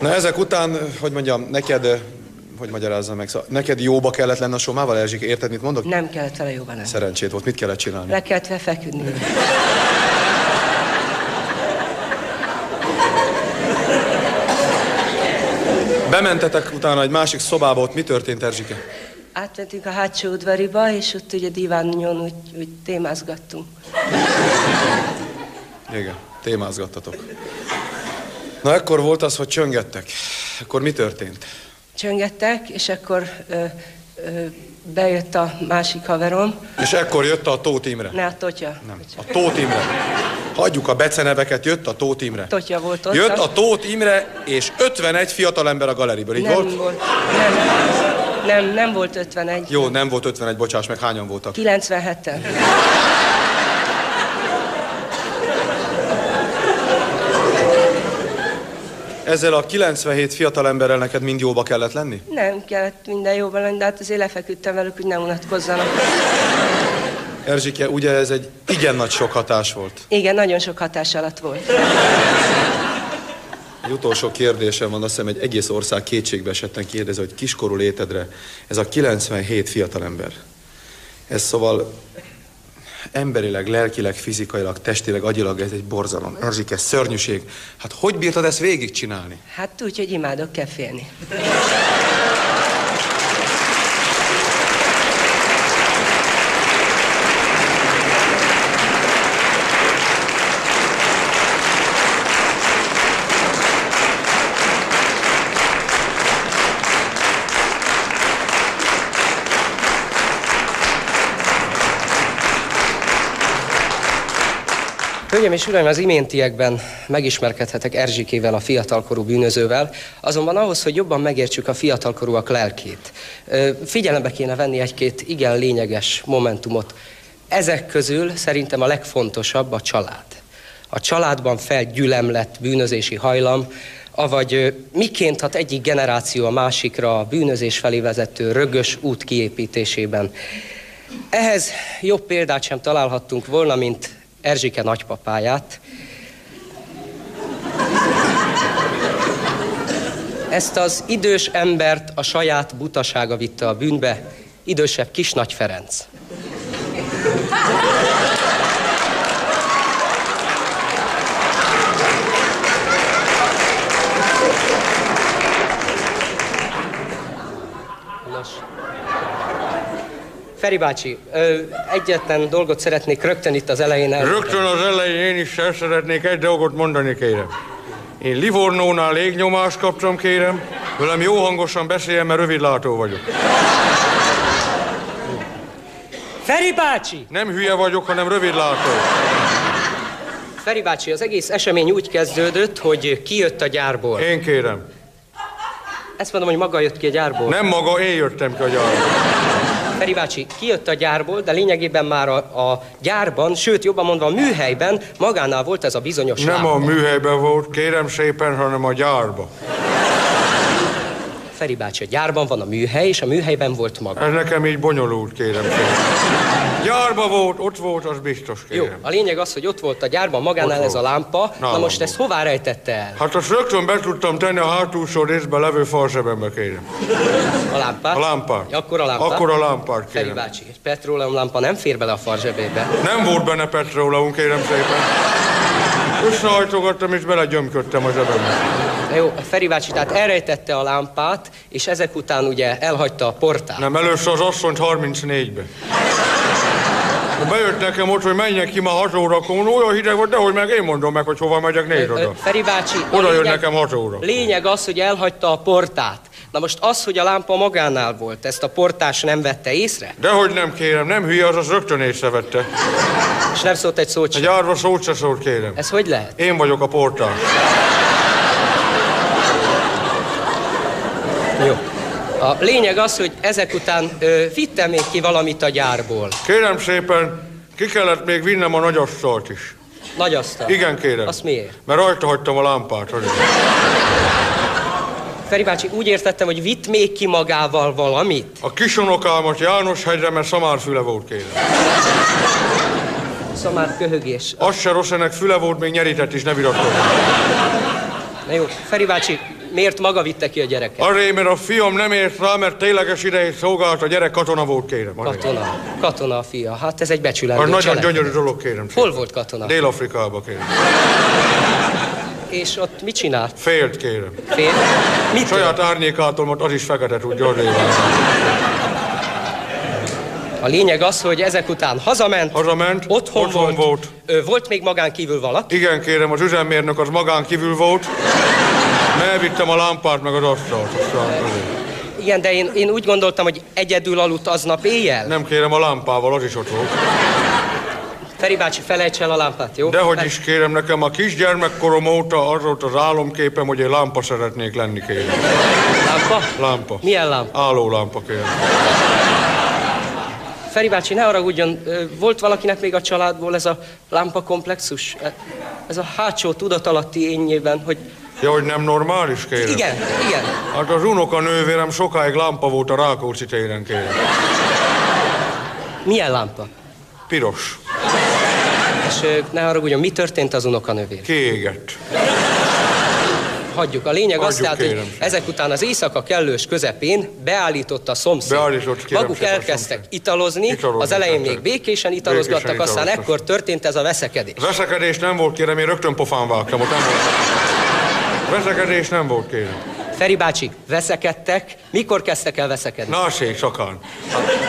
Na 0.00 0.14
ezek 0.14 0.38
után, 0.38 0.78
hogy 1.00 1.12
mondjam, 1.12 1.48
neked, 1.50 2.02
hogy 2.58 2.68
magyarázzam 2.68 3.16
meg, 3.16 3.28
szóval 3.28 3.46
neked 3.50 3.80
jóba 3.80 4.10
kellett 4.10 4.38
lenni 4.38 4.54
a 4.54 4.58
Somával, 4.58 4.98
Erzsike, 4.98 5.26
érted, 5.26 5.50
mit 5.50 5.62
mondok? 5.62 5.84
Nem 5.84 6.10
kellett 6.10 6.36
vele 6.36 6.52
jóban 6.52 6.74
lenni. 6.74 6.88
Szerencsét 6.88 7.30
volt, 7.30 7.44
mit 7.44 7.54
kellett 7.54 7.78
csinálni? 7.78 8.10
Le 8.10 8.22
kellett 8.22 8.46
vele 8.46 8.78
Bementetek 16.14 16.72
utána 16.74 17.02
egy 17.02 17.10
másik 17.10 17.40
szobába, 17.40 17.80
ott 17.80 17.94
mi 17.94 18.02
történt, 18.02 18.42
Erzsike? 18.42 18.76
Átmentünk 19.32 19.86
a 19.86 19.90
hátsó 19.90 20.30
udvariba, 20.30 20.90
és 20.90 21.14
ott 21.14 21.32
ugye 21.32 21.48
diványon 21.48 22.20
úgy, 22.20 22.34
úgy 22.56 22.68
témázgattunk. 22.84 23.66
Igen, 25.92 26.14
témázgattatok. 26.42 27.14
Na, 28.62 28.74
ekkor 28.74 29.00
volt 29.00 29.22
az, 29.22 29.36
hogy 29.36 29.48
csöngettek. 29.48 30.10
Akkor 30.60 30.82
mi 30.82 30.92
történt? 30.92 31.44
Csöngettek, 31.94 32.68
és 32.68 32.88
akkor 32.88 33.30
ö, 33.48 33.64
ö, 34.14 34.46
bejött 34.84 35.34
a 35.34 35.52
másik 35.68 36.06
haverom. 36.06 36.54
És 36.80 36.92
ekkor 36.92 37.24
jött 37.24 37.46
a 37.46 37.60
Tóth 37.60 37.88
Imre. 37.88 38.10
Ne, 38.12 38.24
a 38.26 38.34
Totya. 38.38 38.76
Nem, 38.86 39.00
a 39.16 39.24
Tóth 39.32 39.60
Imre. 39.60 39.82
Hagyjuk 40.54 40.88
a 40.88 40.94
beceneveket, 40.94 41.64
jött 41.64 41.86
a 41.86 41.96
Tóth 41.96 42.24
Imre. 42.24 42.46
Totya 42.46 42.80
volt 42.80 43.06
ott. 43.06 43.14
Jött 43.14 43.38
a 43.38 43.52
Tóth 43.52 43.90
Imre, 43.90 44.42
és 44.44 44.72
51 44.78 45.32
fiatalember 45.32 45.88
a 45.88 45.94
galeriből, 45.94 46.36
így 46.36 46.42
nem 46.42 46.52
volt? 46.52 46.76
volt? 46.76 47.02
Nem, 47.36 47.54
nem, 48.46 48.74
nem 48.74 48.92
volt 48.92 49.16
51. 49.16 49.70
Jó, 49.70 49.88
nem 49.88 50.08
volt 50.08 50.24
51, 50.24 50.56
bocsáss 50.56 50.86
meg, 50.86 50.98
hányan 50.98 51.26
voltak? 51.26 51.54
97-en. 51.56 52.40
Ezzel 59.34 59.54
a 59.54 59.66
97 59.66 60.34
fiatalemberrel 60.34 60.98
neked 60.98 61.22
mind 61.22 61.40
jóba 61.40 61.62
kellett 61.62 61.92
lenni? 61.92 62.22
Nem 62.30 62.64
kellett 62.64 63.06
minden 63.06 63.34
jóban 63.34 63.60
lenni, 63.60 63.78
de 63.78 63.84
hát 63.84 64.00
azért 64.00 64.18
lefeküdtem 64.18 64.74
velük, 64.74 64.94
hogy 64.96 65.06
ne 65.06 65.18
unatkozzanak. 65.18 65.86
Erzsike, 67.44 67.88
ugye 67.88 68.10
ez 68.10 68.30
egy 68.30 68.48
igen 68.68 68.94
nagy 68.94 69.10
sok 69.10 69.32
hatás 69.32 69.72
volt. 69.72 70.00
Igen, 70.08 70.34
nagyon 70.34 70.58
sok 70.58 70.78
hatás 70.78 71.14
alatt 71.14 71.38
volt. 71.38 71.72
Egy 73.84 73.90
utolsó 73.90 74.30
kérdésem 74.30 74.90
van, 74.90 75.02
azt 75.02 75.14
hiszem 75.14 75.28
egy 75.28 75.38
egész 75.38 75.68
ország 75.68 76.02
kétségbe 76.02 76.50
esetten 76.50 76.86
kérdezi, 76.86 77.20
hogy 77.20 77.34
kiskorú 77.34 77.74
létedre 77.76 78.28
ez 78.66 78.76
a 78.76 78.88
97 78.88 79.68
fiatalember. 79.68 80.32
Ez 81.28 81.42
szóval 81.42 81.92
emberileg, 83.14 83.68
lelkileg, 83.68 84.14
fizikailag, 84.14 84.78
testileg, 84.78 85.22
agyilag 85.22 85.60
ez 85.60 85.70
egy 85.72 85.84
borzalom. 85.84 86.36
Erzsike, 86.40 86.76
szörnyűség. 86.76 87.42
Hát 87.76 87.92
hogy 87.92 88.16
bírtad 88.16 88.44
ezt 88.44 88.58
végigcsinálni? 88.58 89.38
Hát 89.54 89.82
úgy, 89.82 89.96
hogy 89.96 90.10
imádok 90.10 90.52
kell 90.52 90.66
Hölgyeim 115.34 115.52
és 115.52 115.66
uraim, 115.66 115.86
az 115.86 115.98
iméntiekben 115.98 116.80
megismerkedhetek 117.06 117.94
Erzsikével, 117.94 118.54
a 118.54 118.60
fiatalkorú 118.60 119.22
bűnözővel, 119.22 119.90
azonban 120.20 120.56
ahhoz, 120.56 120.82
hogy 120.82 120.96
jobban 120.96 121.20
megértsük 121.20 121.68
a 121.68 121.74
fiatalkorúak 121.74 122.48
lelkét, 122.48 123.12
figyelembe 123.84 124.30
kéne 124.30 124.54
venni 124.54 124.80
egy-két 124.80 125.24
igen 125.26 125.58
lényeges 125.58 126.22
momentumot. 126.24 126.94
Ezek 127.48 127.86
közül 127.86 128.36
szerintem 128.36 128.80
a 128.80 128.86
legfontosabb 128.86 129.72
a 129.72 129.80
család. 129.80 130.24
A 130.88 131.00
családban 131.00 131.56
felgyülemlett 131.56 132.56
bűnözési 132.60 133.14
hajlam, 133.14 133.72
avagy 134.10 134.74
miként 134.92 135.40
hat 135.40 135.54
egyik 135.54 135.82
generáció 135.82 136.46
a 136.46 136.50
másikra 136.50 137.18
a 137.18 137.24
bűnözés 137.24 137.78
felé 137.78 138.00
vezető 138.00 138.52
rögös 138.52 138.98
út 139.00 139.24
kiépítésében. 139.24 140.32
Ehhez 141.30 141.70
jobb 142.00 142.22
példát 142.22 142.62
sem 142.62 142.80
találhattunk 142.80 143.46
volna, 143.46 143.76
mint 143.76 144.22
Erzsike 144.44 144.82
nagypapáját. 144.82 145.80
Ezt 150.50 150.76
az 150.76 151.04
idős 151.06 151.46
embert 151.46 152.12
a 152.14 152.22
saját 152.22 152.76
butasága 152.76 153.36
vitte 153.36 153.68
a 153.68 153.74
bűnbe, 153.74 154.32
idősebb 154.64 155.10
Kisnagy 155.10 155.52
Ferenc. 155.52 156.04
Feri 170.64 170.78
bácsi, 170.78 171.18
ö, 171.32 171.58
egyetlen 171.92 172.48
dolgot 172.48 172.80
szeretnék 172.80 173.22
rögtön 173.22 173.54
itt 173.54 173.68
az 173.68 173.80
elején 173.80 174.12
el... 174.12 174.24
Rögtön 174.24 174.64
az 174.64 174.80
elején 174.80 175.34
én 175.34 175.40
is 175.40 175.58
el 175.58 175.72
szeretnék 175.72 176.24
egy 176.24 176.38
dolgot 176.38 176.76
mondani, 176.76 177.14
kérem. 177.14 177.46
Én 178.18 178.36
Livornónál 178.36 179.12
légnyomást 179.12 179.78
kaptam, 179.78 180.16
kérem. 180.16 180.62
Velem 180.98 181.20
jó 181.20 181.36
hangosan 181.36 181.86
beszéljen, 181.86 182.26
mert 182.26 182.40
rövidlátó 182.40 182.96
vagyok. 182.96 183.20
Feri 186.42 186.72
bácsi! 186.72 187.26
Nem 187.28 187.48
hülye 187.48 187.74
vagyok, 187.74 188.06
hanem 188.06 188.28
rövidlátó. 188.28 188.90
Feri 190.56 190.82
bácsi, 190.82 191.12
az 191.12 191.22
egész 191.22 191.50
esemény 191.50 191.90
úgy 191.90 192.08
kezdődött, 192.08 192.78
hogy 192.78 193.22
kijött 193.22 193.60
a 193.60 193.66
gyárból. 193.66 194.20
Én 194.20 194.42
kérem. 194.42 194.92
Ezt 196.16 196.32
mondom, 196.32 196.50
hogy 196.50 196.58
maga 196.58 196.80
jött 196.80 196.96
ki 196.96 197.06
a 197.06 197.10
gyárból. 197.10 197.48
Nem 197.48 197.66
maga, 197.66 198.00
én 198.00 198.14
jöttem 198.14 198.56
ki 198.56 198.62
a 198.62 198.68
gyárból. 198.68 199.34
Feri 200.04 200.16
bácsi, 200.16 200.46
kijött 200.58 200.88
a 200.88 200.94
gyárból, 200.94 201.40
de 201.40 201.52
lényegében 201.52 202.04
már 202.04 202.28
a, 202.28 202.36
a 202.36 202.82
gyárban, 203.00 203.54
sőt, 203.54 203.84
jobban 203.84 204.04
mondva 204.04 204.26
a 204.26 204.30
műhelyben 204.30 205.00
magánál 205.18 205.62
volt 205.62 205.84
ez 205.84 205.94
a 205.94 206.00
bizonyos 206.00 206.40
Nem 206.40 206.54
lámpa. 206.54 206.72
a 206.72 206.78
műhelyben 206.78 207.40
volt, 207.40 207.70
kérem 207.70 208.08
szépen, 208.08 208.56
hanem 208.56 208.84
a 208.84 208.92
gyárba. 208.92 209.48
Feri 211.52 211.74
bácsi, 211.74 212.04
a 212.04 212.06
gyárban 212.10 212.46
van 212.46 212.60
a 212.60 212.64
műhely, 212.64 213.08
és 213.08 213.22
a 213.22 213.26
műhelyben 213.26 213.74
volt 213.74 214.00
maga. 214.00 214.20
Ez 214.20 214.32
nekem 214.32 214.66
így 214.66 214.78
bonyolult, 214.78 215.32
kérem 215.32 215.62
szépen. 215.62 216.53
Gyárba 216.84 217.28
volt, 217.28 217.56
ott 217.58 217.76
volt, 217.76 218.04
az 218.04 218.18
biztos 218.18 218.60
Jó, 218.68 218.82
kérem. 218.82 218.98
a 219.02 219.08
lényeg 219.08 219.38
az, 219.38 219.52
hogy 219.52 219.66
ott 219.66 219.80
volt 219.80 220.02
a 220.02 220.06
gyárban 220.06 220.42
magánál 220.42 220.78
Ott 220.78 220.84
ez 220.84 220.94
a 220.94 221.00
lámpa. 221.00 221.38
Na 221.38 221.66
Nálam 221.66 221.80
most 221.80 222.00
ezt 222.02 222.16
hová 222.16 222.42
rejtette 222.42 222.92
el? 222.92 223.14
Hát 223.18 223.34
azt 223.34 223.48
rögtön 223.48 223.86
be 223.86 223.98
tudtam 223.98 224.38
tenni 224.38 224.58
a 224.58 224.66
hátulsó 224.68 225.24
részbe 225.24 225.58
levő 225.58 225.84
falsebembe, 225.84 226.50
kérem. 226.54 226.88
A 227.72 227.76
lámpát? 227.76 228.16
A 228.16 228.20
lámpát. 228.20 228.72
Akkor 228.74 229.00
a 229.00 229.06
lámpát? 229.06 229.30
Akkor 229.32 229.50
a 229.50 229.58
lámpát, 229.58 230.10
Feri 230.10 230.24
kérem. 230.24 230.34
bácsi, 230.34 230.62
egy 230.68 230.80
petróleumlámpa 230.82 231.60
nem 231.60 231.74
fér 231.74 231.98
bele 231.98 232.12
a 232.12 232.16
farzsebébe. 232.16 232.88
Nem 233.04 233.24
volt 233.24 233.44
benne 233.44 233.66
petróleum, 233.66 234.32
kérem 234.32 234.60
szépen. 234.60 235.32
Összehajtogattam 236.26 237.12
és 237.12 237.24
belegyömködtem 237.24 238.04
a 238.04 238.10
zsebembe. 238.10 238.82
Na 239.10 239.16
jó, 239.16 239.32
Feri 239.48 239.68
bácsi, 239.68 239.92
tehát 239.92 240.12
elrejtette 240.12 240.76
a 240.76 240.82
lámpát, 240.82 241.50
és 241.68 241.86
ezek 241.86 242.16
után 242.16 242.44
ugye 242.44 242.78
elhagyta 242.78 243.26
a 243.26 243.32
portát. 243.32 243.78
Nem, 243.78 243.96
először 243.96 244.32
az 244.32 244.40
asszonyt 244.40 244.78
34-be. 244.80 245.62
Bejött 247.48 247.80
nekem 247.80 248.10
ott, 248.10 248.22
hogy 248.22 248.34
menjek 248.34 248.70
ki 248.70 248.80
ma 248.80 248.90
6 248.90 249.14
órakor, 249.14 249.56
olyan 249.68 249.94
hideg 249.94 250.16
volt, 250.16 250.30
de 250.30 250.36
hogy 250.36 250.52
meg 250.54 250.68
én 250.68 250.82
mondom 250.82 251.12
meg, 251.12 251.24
hogy 251.24 251.38
hova 251.38 251.60
megyek, 251.60 251.86
Ö, 251.90 252.12
oda. 252.12 252.32
Feri 252.42 252.62
bácsi, 252.62 252.96
Oda 253.10 253.22
jön 253.32 253.42
lényeg- 253.42 253.54
nekem 253.60 253.72
6 253.72 253.92
óra. 253.92 254.18
Lényeg 254.20 254.66
az, 254.66 254.84
hogy 254.84 254.98
elhagyta 255.00 255.52
a 255.52 255.56
portát. 255.58 256.20
Na 256.52 256.58
most 256.58 256.78
az, 256.80 257.04
hogy 257.04 257.18
a 257.18 257.24
lámpa 257.24 257.56
magánál 257.56 258.16
volt, 258.16 258.44
ezt 258.46 258.62
a 258.62 258.68
portás 258.68 259.22
nem 259.22 259.42
vette 259.42 259.72
észre? 259.72 260.14
Dehogy 260.20 260.52
nem 260.52 260.74
kérem, 260.74 261.06
nem 261.06 261.24
hülye, 261.24 261.46
az 261.46 261.56
az 261.56 261.68
rögtön 261.68 262.00
észrevette. 262.00 262.66
És 263.54 263.60
nem 263.60 263.74
szólt 263.74 263.98
egy 263.98 264.08
szót 264.08 264.34
Egy 264.34 264.42
sem. 264.42 264.52
árva 264.52 264.74
szót 264.74 265.02
se 265.02 265.14
szólt, 265.14 265.38
kérem. 265.38 265.72
Ez 265.76 265.90
hogy 265.90 266.06
lehet? 266.06 266.32
Én 266.40 266.56
vagyok 266.56 266.80
a 266.82 266.86
portás. 266.86 267.38
Jó. 271.66 271.76
A 272.44 272.56
lényeg 272.60 272.98
az, 272.98 273.16
hogy 273.16 273.32
ezek 273.40 273.74
után 273.74 274.10
ö, 274.18 274.44
vittem 274.54 274.90
még 274.90 275.00
ki 275.10 275.20
valamit 275.20 275.62
a 275.62 275.68
gyárból. 275.68 276.28
Kérem 276.46 276.78
szépen, 276.78 277.42
ki 277.76 277.86
kellett 277.86 278.24
még 278.24 278.42
vinnem 278.42 278.74
a 278.74 278.78
nagy 278.80 278.96
asztalt 278.96 279.48
is. 279.50 279.74
Nagy 280.16 280.34
asztal. 280.34 280.68
Igen, 280.68 280.98
kérem. 280.98 281.26
Azt 281.28 281.42
miért? 281.44 281.72
Mert 281.86 282.00
rajta 282.00 282.26
hagytam 282.26 282.56
a 282.56 282.62
lámpát. 282.62 283.10
hogy- 283.10 283.24
Feri 285.48 285.62
bácsi, 285.62 285.88
úgy 285.92 286.06
értettem, 286.06 286.46
hogy 286.46 286.62
vitt 286.62 286.86
még 286.88 287.12
ki 287.12 287.26
magával 287.26 287.94
valamit. 287.94 288.56
A 288.60 288.72
kisonokámat 288.72 289.58
János 289.58 290.04
hegyre, 290.04 290.30
mert 290.30 290.46
szamárfüle 290.46 291.00
volt, 291.00 291.28
kérem. 291.28 291.46
Szamár 293.62 293.96
köhögés. 293.98 294.54
Az 294.58 294.80
se 294.80 294.90
rossz, 294.90 295.10
ennek 295.10 295.32
füle 295.32 295.56
volt, 295.56 295.78
még 295.78 295.90
nyerített 295.92 296.34
is, 296.34 296.42
ne 296.42 296.54
viratkozni. 296.54 296.98
Na 298.46 298.52
jó, 298.54 298.66
Feri 298.88 299.04
bácsi, 299.06 299.38
miért 299.74 300.00
maga 300.00 300.22
vitte 300.22 300.50
ki 300.50 300.60
a 300.60 300.64
gyereket? 300.64 301.00
Arré, 301.06 301.30
mert 301.30 301.48
a 301.48 301.56
fiam 301.56 301.94
nem 301.94 302.12
ért 302.12 302.38
rá, 302.38 302.56
mert 302.56 302.76
tényleges 302.76 303.22
idejét 303.22 303.56
szolgált, 303.56 304.02
a 304.02 304.06
gyerek 304.06 304.30
katona 304.30 304.64
volt, 304.64 304.86
kérem. 304.86 305.12
Arré. 305.16 305.30
Katona. 305.38 305.76
Katona 306.00 306.38
a 306.38 306.42
fia. 306.42 306.76
Hát 306.76 307.00
ez 307.00 307.10
egy 307.10 307.20
becsülendő 307.20 307.70
nagyon 307.70 308.00
gyönyörű 308.00 308.30
dolog, 308.30 308.62
kérem. 308.62 308.86
Hol 308.94 309.12
volt 309.12 309.32
katona? 309.32 309.66
Dél-Afrikába, 309.66 310.40
kérem. 310.40 310.66
És 312.48 312.76
ott 312.76 313.02
mit 313.02 313.14
csinált? 313.14 313.52
Félt, 313.56 313.96
kérem. 313.96 314.32
Fél? 314.48 314.70
Mit 315.32 315.48
Saját 315.48 315.80
árnyékától, 315.80 316.46
mert 316.46 316.60
az 316.62 316.72
is 316.72 316.82
fekete 316.84 317.18
tudja, 317.18 317.46
arré 317.48 317.62
van. 317.62 317.74
A 320.60 320.66
lényeg 320.66 321.02
az, 321.02 321.20
hogy 321.20 321.40
ezek 321.40 321.68
után 321.68 321.98
hazament. 321.98 322.52
Hazament, 322.52 323.04
Otthon, 323.08 323.44
otthon 323.44 323.62
volt. 323.62 323.76
volt. 323.76 324.06
Ö, 324.26 324.42
volt 324.44 324.68
még 324.68 324.82
magán 324.82 325.12
kívül 325.12 325.40
valaki? 325.40 325.76
Igen, 325.76 326.00
kérem, 326.00 326.32
az 326.32 326.40
üzemmérnök 326.40 326.98
az 326.98 327.08
magán 327.08 327.46
kívül 327.46 327.76
volt. 327.76 328.06
Mert 329.18 329.30
elvittem 329.32 329.70
a 329.70 329.76
lámpát, 329.76 330.22
meg 330.22 330.34
az 330.34 330.42
asztalt. 330.42 330.88
Igen, 332.20 332.40
de 332.40 332.52
én, 332.52 332.70
én 332.74 332.90
úgy 332.90 333.04
gondoltam, 333.04 333.44
hogy 333.44 333.60
egyedül 333.74 334.18
aludt 334.18 334.46
aznap 334.46 334.84
éjjel. 334.84 335.26
Nem 335.26 335.44
kérem, 335.44 335.72
a 335.72 335.78
lámpával, 335.78 336.34
az 336.34 336.44
is 336.44 336.56
ott 336.56 336.68
volt. 336.68 336.88
Feri 338.36 338.56
bácsi, 338.56 338.80
felejts 338.80 339.20
el 339.20 339.30
a 339.30 339.36
lámpát, 339.36 339.76
jó? 339.76 339.88
Dehogy 339.90 340.24
is 340.24 340.38
kérem, 340.40 340.72
nekem 340.72 341.02
a 341.02 341.10
kisgyermekkorom 341.10 342.06
óta 342.06 342.48
az 342.50 342.62
volt 342.62 342.82
az 342.82 342.96
álomképem, 342.96 343.66
hogy 343.66 343.78
én 343.78 343.88
lámpa 343.88 344.22
szeretnék 344.22 344.74
lenni, 344.74 345.00
kérem. 345.06 345.34
Lámpa? 346.06 346.46
Lámpa. 346.60 346.98
Milyen 347.02 347.28
lámpa? 347.28 347.60
Álló 347.60 347.90
lámpa, 347.90 348.22
kérem. 348.26 348.44
Feri 350.70 350.88
bácsi, 350.88 351.14
ne 351.14 351.22
haragudjon, 351.22 351.82
volt 352.18 352.40
valakinek 352.40 352.80
még 352.80 352.94
a 352.94 353.00
családból 353.00 353.54
ez 353.54 353.66
a 353.66 353.78
lámpa 354.10 354.42
komplexus? 354.42 355.16
E- 355.22 355.34
Ez 355.86 355.98
a 355.98 356.06
hátsó 356.16 356.52
tudatalatti 356.52 357.30
énjében, 357.30 357.82
hogy... 357.84 357.98
Ja, 358.44 358.50
hogy 358.50 358.62
nem 358.62 358.82
normális, 358.82 359.46
kérem? 359.48 359.70
Igen, 359.72 359.94
igen. 360.28 360.44
Hát 360.74 360.90
az 360.90 361.04
unoka 361.04 361.40
nővérem 361.40 361.90
sokáig 361.90 362.34
lámpa 362.34 362.68
volt 362.68 362.90
a 362.90 362.96
Rákóczi 362.96 363.44
téren, 363.44 363.84
kérem. 363.84 364.06
Milyen 366.04 366.30
lámpa? 366.30 366.66
Piros. 367.28 367.78
És 369.08 369.42
ne 369.50 369.60
haragudjon, 369.60 370.00
mi 370.00 370.10
történt 370.10 370.54
az 370.54 370.64
unokanővér? 370.64 371.20
Kiégett. 371.20 371.92
Hagyjuk. 373.74 374.06
A 374.06 374.10
lényeg 374.10 374.40
az, 374.40 374.54
tehát, 374.56 374.76
hogy 374.76 375.00
ezek 375.18 375.48
után 375.48 375.70
az 375.70 375.82
éjszaka 375.82 376.22
kellős 376.22 376.66
közepén 376.66 377.28
beállított 377.44 378.08
a 378.08 378.14
szomszéd. 378.14 378.50
Beállított, 378.50 379.10
Maguk 379.10 379.40
elkezdtek 379.42 379.96
szomszéd. 379.96 380.06
italozni, 380.08 380.66
Italozni 380.66 381.02
az 381.02 381.12
elején 381.12 381.40
még 381.40 381.60
békésen 381.60 382.12
italozgattak, 382.12 382.62
Békésen 382.62 382.80
aztán 382.86 383.02
italoztak. 383.02 383.24
ekkor 383.24 383.42
történt 383.42 383.84
ez 383.86 383.96
a 383.96 384.02
veszekedés. 384.02 384.54
Veszekedés 384.60 385.18
nem 385.18 385.36
volt, 385.36 385.56
kérem, 385.56 385.78
én 385.78 385.86
rögtön 385.86 386.14
pofán 386.14 386.48
vágtam, 386.48 386.80
ott 386.80 386.90
nem 386.90 386.98
volt. 386.98 387.73
Veszekedés 388.50 389.08
nem 389.08 389.26
volt, 389.26 389.50
kérem. 389.50 389.82
Feri 390.16 390.36
bácsi, 390.36 390.70
veszekedtek. 390.88 391.74
Mikor 391.90 392.22
kezdtek 392.22 392.58
el 392.58 392.68
veszekedni? 392.68 393.16
Na, 393.16 393.30
szék, 393.30 393.56
szakán. 393.56 393.98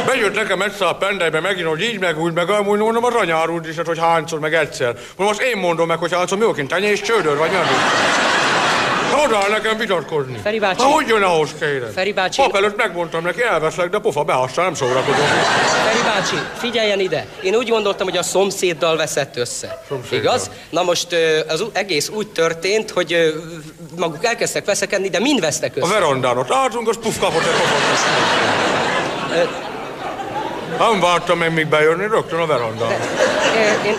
Bejött 0.05 0.35
nekem 0.35 0.61
egyszer 0.61 0.87
a 0.87 0.95
pendelybe 0.95 1.39
megint, 1.39 1.67
hogy 1.67 1.81
így 1.81 1.99
meg 1.99 2.19
úgy, 2.19 2.33
meg 2.33 2.49
amúgy 2.49 2.79
mondom, 2.79 3.03
a 3.03 3.09
ranyár 3.09 3.49
úr 3.49 3.67
is, 3.67 3.75
hát, 3.75 3.85
hogy 3.85 3.99
hányszor, 3.99 4.39
meg 4.39 4.53
egyszer. 4.53 4.95
Most 5.17 5.41
én 5.41 5.57
mondom 5.57 5.87
meg, 5.87 5.97
hogy 5.97 6.13
hányszor, 6.13 6.37
mi 6.37 6.45
oként, 6.45 6.67
tenyé 6.67 6.87
és 6.89 7.01
csődör, 7.01 7.37
vagy 7.37 7.51
nem? 7.51 7.63
Áll 9.19 9.49
nekem 9.49 9.77
vitatkozni. 9.77 10.39
Feri 10.43 10.59
bácsi. 10.59 10.81
Na, 10.81 10.87
hogy 10.87 11.07
jön 11.07 11.21
ahhoz, 11.23 11.49
kérem? 11.59 11.91
Feri 11.95 12.13
bácsi. 12.13 12.41
Pap 12.41 12.55
előtt 12.55 12.77
megmondtam 12.77 13.23
neki, 13.23 13.41
elveszlek, 13.43 13.89
de 13.89 13.99
pofa 13.99 14.23
behassza, 14.23 14.61
nem 14.61 14.73
szórakozom. 14.73 15.25
Feri 15.85 16.01
bácsi, 16.03 16.35
figyeljen 16.57 16.99
ide! 16.99 17.25
Én 17.43 17.55
úgy 17.55 17.69
gondoltam, 17.69 18.07
hogy 18.07 18.17
a 18.17 18.23
szomszéddal 18.23 18.97
veszett 18.97 19.37
össze. 19.37 19.81
Szomszéddal. 19.87 20.19
Igaz? 20.19 20.49
Na 20.69 20.83
most 20.83 21.07
az 21.47 21.63
egész 21.73 22.09
úgy 22.09 22.27
történt, 22.27 22.91
hogy 22.91 23.33
maguk 23.97 24.25
elkezdtek 24.25 24.65
veszekedni, 24.65 25.09
de 25.09 25.19
mind 25.19 25.39
vesztek 25.39 25.71
A 25.75 25.79
össze. 25.79 25.93
verandán 25.93 26.37
ott 26.37 26.51
álltunk, 26.51 26.89
az 26.89 26.97
puf 27.01 27.19
kapott 27.19 27.41
egy 27.45 27.51
pofot. 27.57 27.83
Nem 30.79 30.99
vártam 30.99 31.41
én, 31.41 31.51
míg 31.51 31.67
bejönni, 31.67 32.07
rögtön 32.07 32.39
a 32.39 32.45
verandán. 32.45 32.91
Én 32.91 32.97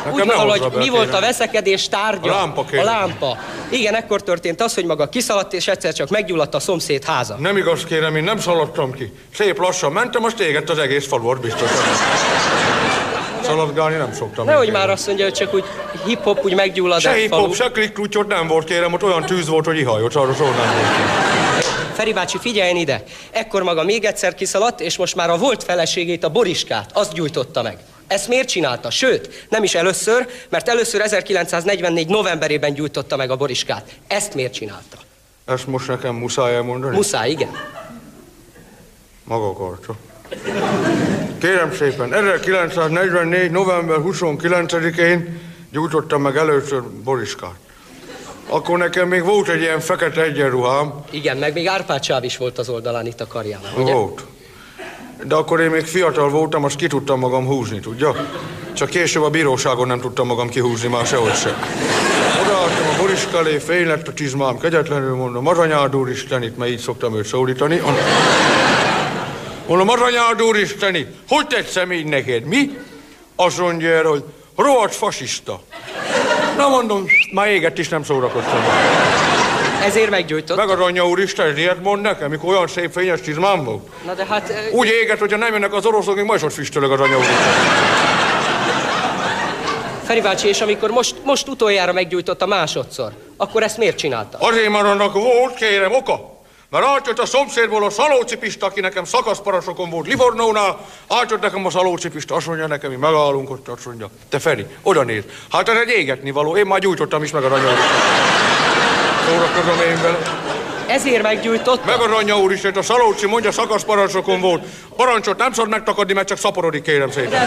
Nekem 0.04 0.12
úgy 0.12 0.20
hozza 0.30 0.68
hogy 0.68 0.72
mi 0.78 0.88
volt 0.88 1.14
a 1.14 1.20
veszekedés 1.20 1.88
tárgya? 1.88 2.32
A 2.32 2.36
lámpa, 2.36 2.60
A 2.60 2.64
kérem. 2.64 2.84
lámpa. 2.84 3.38
Igen, 3.68 3.94
ekkor 3.94 4.22
történt 4.22 4.60
az, 4.62 4.74
hogy 4.74 4.84
maga 4.84 5.08
kiszaladt, 5.08 5.52
és 5.52 5.68
egyszer 5.68 5.92
csak 5.92 6.08
meggyulladt 6.08 6.54
a 6.54 6.60
szomszéd 6.60 7.04
háza. 7.04 7.36
Nem 7.38 7.56
igaz, 7.56 7.84
kérem, 7.84 8.16
én 8.16 8.24
nem 8.24 8.38
szaladtam 8.38 8.92
ki. 8.92 9.12
Szép 9.34 9.58
lassan 9.58 9.92
mentem, 9.92 10.22
most 10.22 10.40
égett 10.40 10.70
az 10.70 10.78
egész 10.78 11.06
falu, 11.06 11.34
biztos. 11.34 11.70
Szaladgálni 13.42 13.96
nem 13.96 14.12
szoktam. 14.12 14.46
Nehogy 14.46 14.70
már 14.70 14.90
azt 14.90 15.06
mondja, 15.06 15.24
hogy 15.24 15.34
csak 15.34 15.54
úgy 15.54 15.64
hip-hop 16.04 16.44
úgy 16.44 16.54
meggyullad 16.54 17.00
Se 17.00 17.12
egy 17.12 17.20
hip 17.20 17.28
falu. 17.28 17.52
se 17.52 17.70
klik 17.70 17.98
ott 17.98 18.26
nem 18.28 18.46
volt, 18.46 18.64
kérem, 18.66 18.92
ott 18.92 19.02
olyan 19.02 19.24
tűz 19.24 19.48
volt, 19.48 19.64
hogy 19.64 19.78
ihajott, 19.78 20.14
arra 20.14 20.34
szó 20.34 20.44
nem 20.44 20.54
volt. 20.54 21.35
Feri 21.96 22.12
bácsi, 22.12 22.38
figyeljen 22.38 22.76
ide! 22.76 23.02
Ekkor 23.30 23.62
maga 23.62 23.84
még 23.84 24.04
egyszer 24.04 24.34
kiszaladt, 24.34 24.80
és 24.80 24.96
most 24.96 25.14
már 25.14 25.30
a 25.30 25.36
volt 25.36 25.62
feleségét, 25.64 26.24
a 26.24 26.28
Boriskát, 26.28 26.90
azt 26.92 27.12
gyújtotta 27.12 27.62
meg. 27.62 27.78
Ezt 28.06 28.28
miért 28.28 28.48
csinálta? 28.48 28.90
Sőt, 28.90 29.46
nem 29.48 29.62
is 29.62 29.74
először, 29.74 30.26
mert 30.48 30.68
először 30.68 31.00
1944 31.00 32.08
novemberében 32.08 32.74
gyújtotta 32.74 33.16
meg 33.16 33.30
a 33.30 33.36
Boriskát. 33.36 33.94
Ezt 34.06 34.34
miért 34.34 34.52
csinálta? 34.52 34.96
Ezt 35.44 35.66
most 35.66 35.88
nekem 35.88 36.14
muszáj 36.14 36.54
elmondani? 36.54 36.96
Muszáj, 36.96 37.30
igen. 37.30 37.50
Maga 39.24 39.48
akarta. 39.48 39.94
Kérem 41.40 41.74
szépen, 41.74 42.14
1944. 42.14 43.50
november 43.50 43.96
29-én 44.00 45.40
gyújtottam 45.72 46.22
meg 46.22 46.36
először 46.36 46.82
Boriskát. 46.82 47.65
Akkor 48.48 48.78
nekem 48.78 49.08
még 49.08 49.24
volt 49.24 49.48
egy 49.48 49.60
ilyen 49.60 49.80
fekete 49.80 50.22
egyenruhám, 50.22 50.92
Igen, 51.10 51.36
meg 51.36 51.52
még 51.52 51.66
Árpád 51.66 52.04
sáv 52.04 52.24
is 52.24 52.36
volt 52.36 52.58
az 52.58 52.68
oldalán 52.68 53.06
itt 53.06 53.20
a 53.20 53.26
karjánál, 53.26 53.72
ugye? 53.76 53.92
Volt. 53.92 54.24
De 55.24 55.34
akkor 55.34 55.60
én 55.60 55.70
még 55.70 55.84
fiatal 55.84 56.28
voltam, 56.30 56.64
azt 56.64 56.76
ki 56.76 56.86
tudtam 56.86 57.18
magam 57.18 57.46
húzni, 57.46 57.80
tudja? 57.80 58.14
Csak 58.72 58.88
később 58.88 59.22
a 59.22 59.30
bíróságon 59.30 59.86
nem 59.86 60.00
tudtam 60.00 60.26
magam 60.26 60.48
kihúzni, 60.48 60.88
már 60.88 61.06
sehogy 61.06 61.34
se. 61.34 61.56
Odaadtam 62.42 62.86
a 62.94 63.00
Boris 63.00 63.26
elé, 63.34 63.58
fény 63.58 63.86
lett 63.86 64.08
a 64.08 64.12
csizmám, 64.12 64.58
kegyetlenül 64.58 65.14
mondom, 65.14 65.46
Aranyád 65.46 65.96
úristenit, 65.96 66.56
mert 66.56 66.70
így 66.70 66.78
szoktam 66.78 67.16
őt 67.16 67.26
szólítani. 67.26 67.82
Mondom, 69.66 69.88
Aranyád 69.88 70.42
úristeni, 70.42 71.06
hogy 71.28 71.46
tetszem 71.46 71.92
így 71.92 72.06
neked, 72.06 72.44
mi? 72.44 72.78
Azt 73.36 73.58
mondja 73.58 73.88
erre, 73.90 74.08
hogy 74.08 74.24
rohadt 74.56 74.94
fasiszta. 74.94 75.60
Na 76.56 76.68
mondom, 76.68 77.04
már 77.32 77.48
éget 77.48 77.78
is 77.78 77.88
nem 77.88 78.02
szórakoztam. 78.02 78.64
Ezért 79.84 80.10
meggyújtott. 80.10 80.56
Meg 80.56 80.68
az 80.68 80.80
anyja 80.80 81.08
úristen, 81.08 81.56
ilyet 81.56 81.82
mond 81.82 82.02
nekem, 82.02 82.30
mikor 82.30 82.48
olyan 82.54 82.66
szép 82.66 82.92
fényes 82.92 83.20
csizmám 83.20 83.64
volt. 83.64 83.88
Na 84.06 84.14
de 84.14 84.24
hát... 84.28 84.48
ö, 84.50 84.76
Úgy 84.76 84.86
éget, 85.02 85.18
hogyha 85.18 85.36
nem 85.36 85.52
jönnek 85.52 85.72
az 85.74 85.86
oroszok, 85.86 86.14
még 86.14 86.24
ma 86.24 86.34
is 86.34 86.42
ott 86.42 86.52
füstölög 86.52 86.92
az 86.92 87.00
anya 87.00 87.16
úr. 87.16 87.24
Feri 90.04 90.20
bácsi, 90.20 90.48
és 90.48 90.60
amikor 90.60 90.90
most, 90.90 91.14
most 91.24 91.48
utoljára 91.48 91.92
meggyújtotta 91.92 92.46
másodszor, 92.46 93.12
akkor 93.36 93.62
ezt 93.62 93.76
miért 93.78 93.96
csinálta? 93.96 94.38
Azért, 94.40 94.68
mert 94.68 94.84
annak 94.84 95.12
volt, 95.12 95.54
kérem, 95.54 95.92
oka. 95.92 96.35
Mert 96.68 96.84
átjött 96.84 97.18
a 97.18 97.26
szomszédból 97.26 97.84
a 97.84 97.90
Szalóci 97.90 98.36
Pista, 98.36 98.66
aki 98.66 98.80
nekem 98.80 99.04
szakaszparasokon 99.04 99.90
volt 99.90 100.06
Livornónál, 100.06 100.78
átjött 101.08 101.40
nekem 101.40 101.66
a 101.66 101.70
Szalóci 101.70 102.08
Pista, 102.08 102.34
azt 102.34 102.46
mondja 102.46 102.66
nekem, 102.66 102.90
mi 102.90 102.96
megállunk 102.96 103.50
ott, 103.50 103.68
azt 103.68 103.86
mondja, 103.86 104.10
te 104.28 104.38
Feri, 104.38 104.66
oda 104.82 105.02
néz. 105.02 105.22
Hát 105.50 105.68
ez 105.68 105.76
egy 105.76 105.88
égetni 105.88 106.30
való, 106.30 106.56
én 106.56 106.66
már 106.66 106.80
gyújtottam 106.80 107.22
is 107.22 107.30
meg 107.30 107.44
a 107.44 107.48
ranya 107.48 107.68
Szórakozom 109.26 109.80
én 109.80 110.02
vele. 110.02 110.35
Ezért 110.86 111.22
meggyújtott? 111.22 111.84
Meg 111.84 112.00
a 112.00 112.06
ranya 112.06 112.38
úr 112.38 112.52
is, 112.52 112.64
a 112.64 112.82
Szalóci 112.82 113.26
mondja, 113.26 113.52
szakaszparasokon 113.52 114.40
volt. 114.40 114.64
Parancsot 114.96 115.38
nem 115.38 115.52
szabad 115.52 115.70
megtakadni, 115.70 116.12
mert 116.12 116.28
csak 116.28 116.38
szaporodik, 116.38 116.82
kérem 116.82 117.10
szépen. 117.10 117.30
De, 117.30 117.38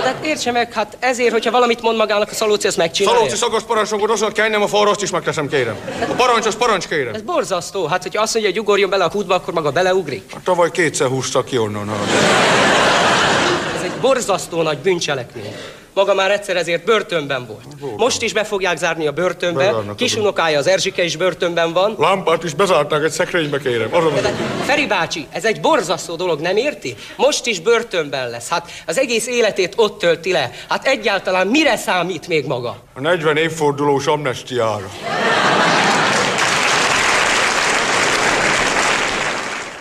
de 0.00 0.06
hát 0.06 0.24
értse 0.24 0.50
meg, 0.50 0.72
hát 0.72 0.96
ezért, 1.00 1.32
hogyha 1.32 1.50
valamit 1.50 1.82
mond 1.82 1.96
magának 1.96 2.30
a 2.30 2.34
Szalóci, 2.34 2.66
ezt 2.66 2.76
megcsinálja. 2.76 3.18
Szalóci 3.18 3.36
szakaszparancsokot, 3.36 4.10
azt 4.10 4.32
kell 4.32 4.48
nem 4.48 4.62
a 4.62 4.66
falra, 4.66 4.90
azt 4.90 5.02
is 5.02 5.10
megteszem, 5.10 5.48
kérem. 5.48 5.76
A 6.10 6.12
parancs, 6.12 6.46
az 6.46 6.56
parancs, 6.56 6.88
kérem. 6.88 7.14
Ez 7.14 7.22
borzasztó. 7.22 7.86
Hát, 7.86 8.02
hogyha 8.02 8.22
azt 8.22 8.34
mondja, 8.34 8.52
hogy 8.52 8.60
ugorjon 8.60 8.90
bele 8.90 9.04
a 9.04 9.08
kútba, 9.08 9.34
akkor 9.34 9.54
maga 9.54 9.70
beleugrik. 9.70 10.32
Hát 10.32 10.42
tavaly 10.42 10.70
kétszer 10.70 11.08
húztak 11.08 11.44
ki 11.44 11.58
onnan. 11.58 11.90
Ez 13.76 13.82
egy 13.82 14.00
borzasztó 14.00 14.62
nagy 14.62 14.78
bűncselekmény. 14.78 15.54
Maga 15.94 16.14
már 16.14 16.30
egyszer 16.30 16.56
ezért 16.56 16.84
börtönben 16.84 17.46
volt. 17.46 17.96
Most 17.96 18.22
is 18.22 18.32
be 18.32 18.44
fogják 18.44 18.76
zárni 18.76 19.06
a 19.06 19.12
börtönbe. 19.12 19.64
Bezárnak, 19.64 19.96
Kisunokája 19.96 20.58
az 20.58 20.66
Erzsike 20.66 21.04
is 21.04 21.16
börtönben 21.16 21.72
van. 21.72 21.94
Lámpát 21.98 22.44
is 22.44 22.54
bezárták 22.54 23.02
egy 23.02 23.10
szekrénybe, 23.10 23.58
kérem. 23.58 23.94
Azon 23.94 24.14
De, 24.14 24.34
Feri 24.64 24.86
bácsi, 24.86 25.26
ez 25.30 25.44
egy 25.44 25.60
borzasztó 25.60 26.16
dolog, 26.16 26.40
nem 26.40 26.56
érti? 26.56 26.96
Most 27.16 27.46
is 27.46 27.60
börtönben 27.60 28.30
lesz. 28.30 28.48
Hát 28.48 28.70
az 28.86 28.98
egész 28.98 29.26
életét 29.26 29.72
ott 29.76 29.98
tölti 29.98 30.32
le. 30.32 30.50
Hát 30.68 30.86
egyáltalán 30.86 31.46
mire 31.46 31.76
számít 31.76 32.28
még 32.28 32.46
maga? 32.46 32.76
A 32.94 33.00
40 33.00 33.36
évfordulós 33.36 34.06
amnestiára. 34.06 34.90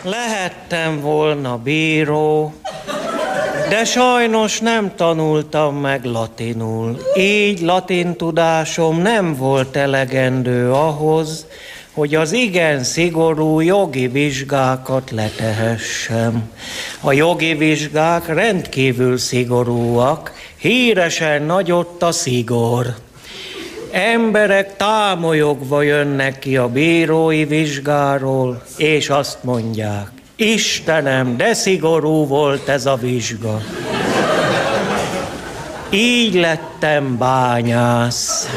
Lehettem 0.04 1.02
volna 1.02 1.58
bíró, 1.58 2.54
de 3.72 3.86
sajnos 3.86 4.60
nem 4.60 4.96
tanultam 4.96 5.76
meg 5.76 6.06
latinul. 6.06 6.98
Így 7.18 7.62
latin 7.62 8.16
tudásom 8.16 9.02
nem 9.02 9.36
volt 9.36 9.76
elegendő 9.76 10.72
ahhoz, 10.72 11.46
hogy 11.94 12.16
az 12.16 12.32
igen 12.32 12.84
szigorú 12.84 13.60
jogi 13.60 14.08
vizsgákat 14.08 15.12
letehessem. 15.12 16.52
A 17.02 17.12
jogi 17.12 17.54
vizsgák 17.54 18.28
rendkívül 18.28 19.18
szigorúak, 19.18 20.32
híresen 20.58 21.44
nagyott 21.44 22.04
a 22.04 22.12
szigor. 22.12 22.96
Emberek 23.92 24.76
támolyogva 24.76 25.82
jönnek 25.82 26.40
ki 26.40 26.58
a 26.58 26.68
bírói 26.68 27.46
vizsgáról, 27.46 28.64
és 28.78 29.10
azt 29.10 29.44
mondják, 29.44 30.21
Istenem, 30.42 31.38
de 31.38 31.54
szigorú 31.54 32.28
volt 32.28 32.68
ez 32.68 32.86
a 32.86 32.96
vizsga. 32.96 33.62
Így 35.90 36.34
lettem 36.34 37.18
bányász. 37.18 38.50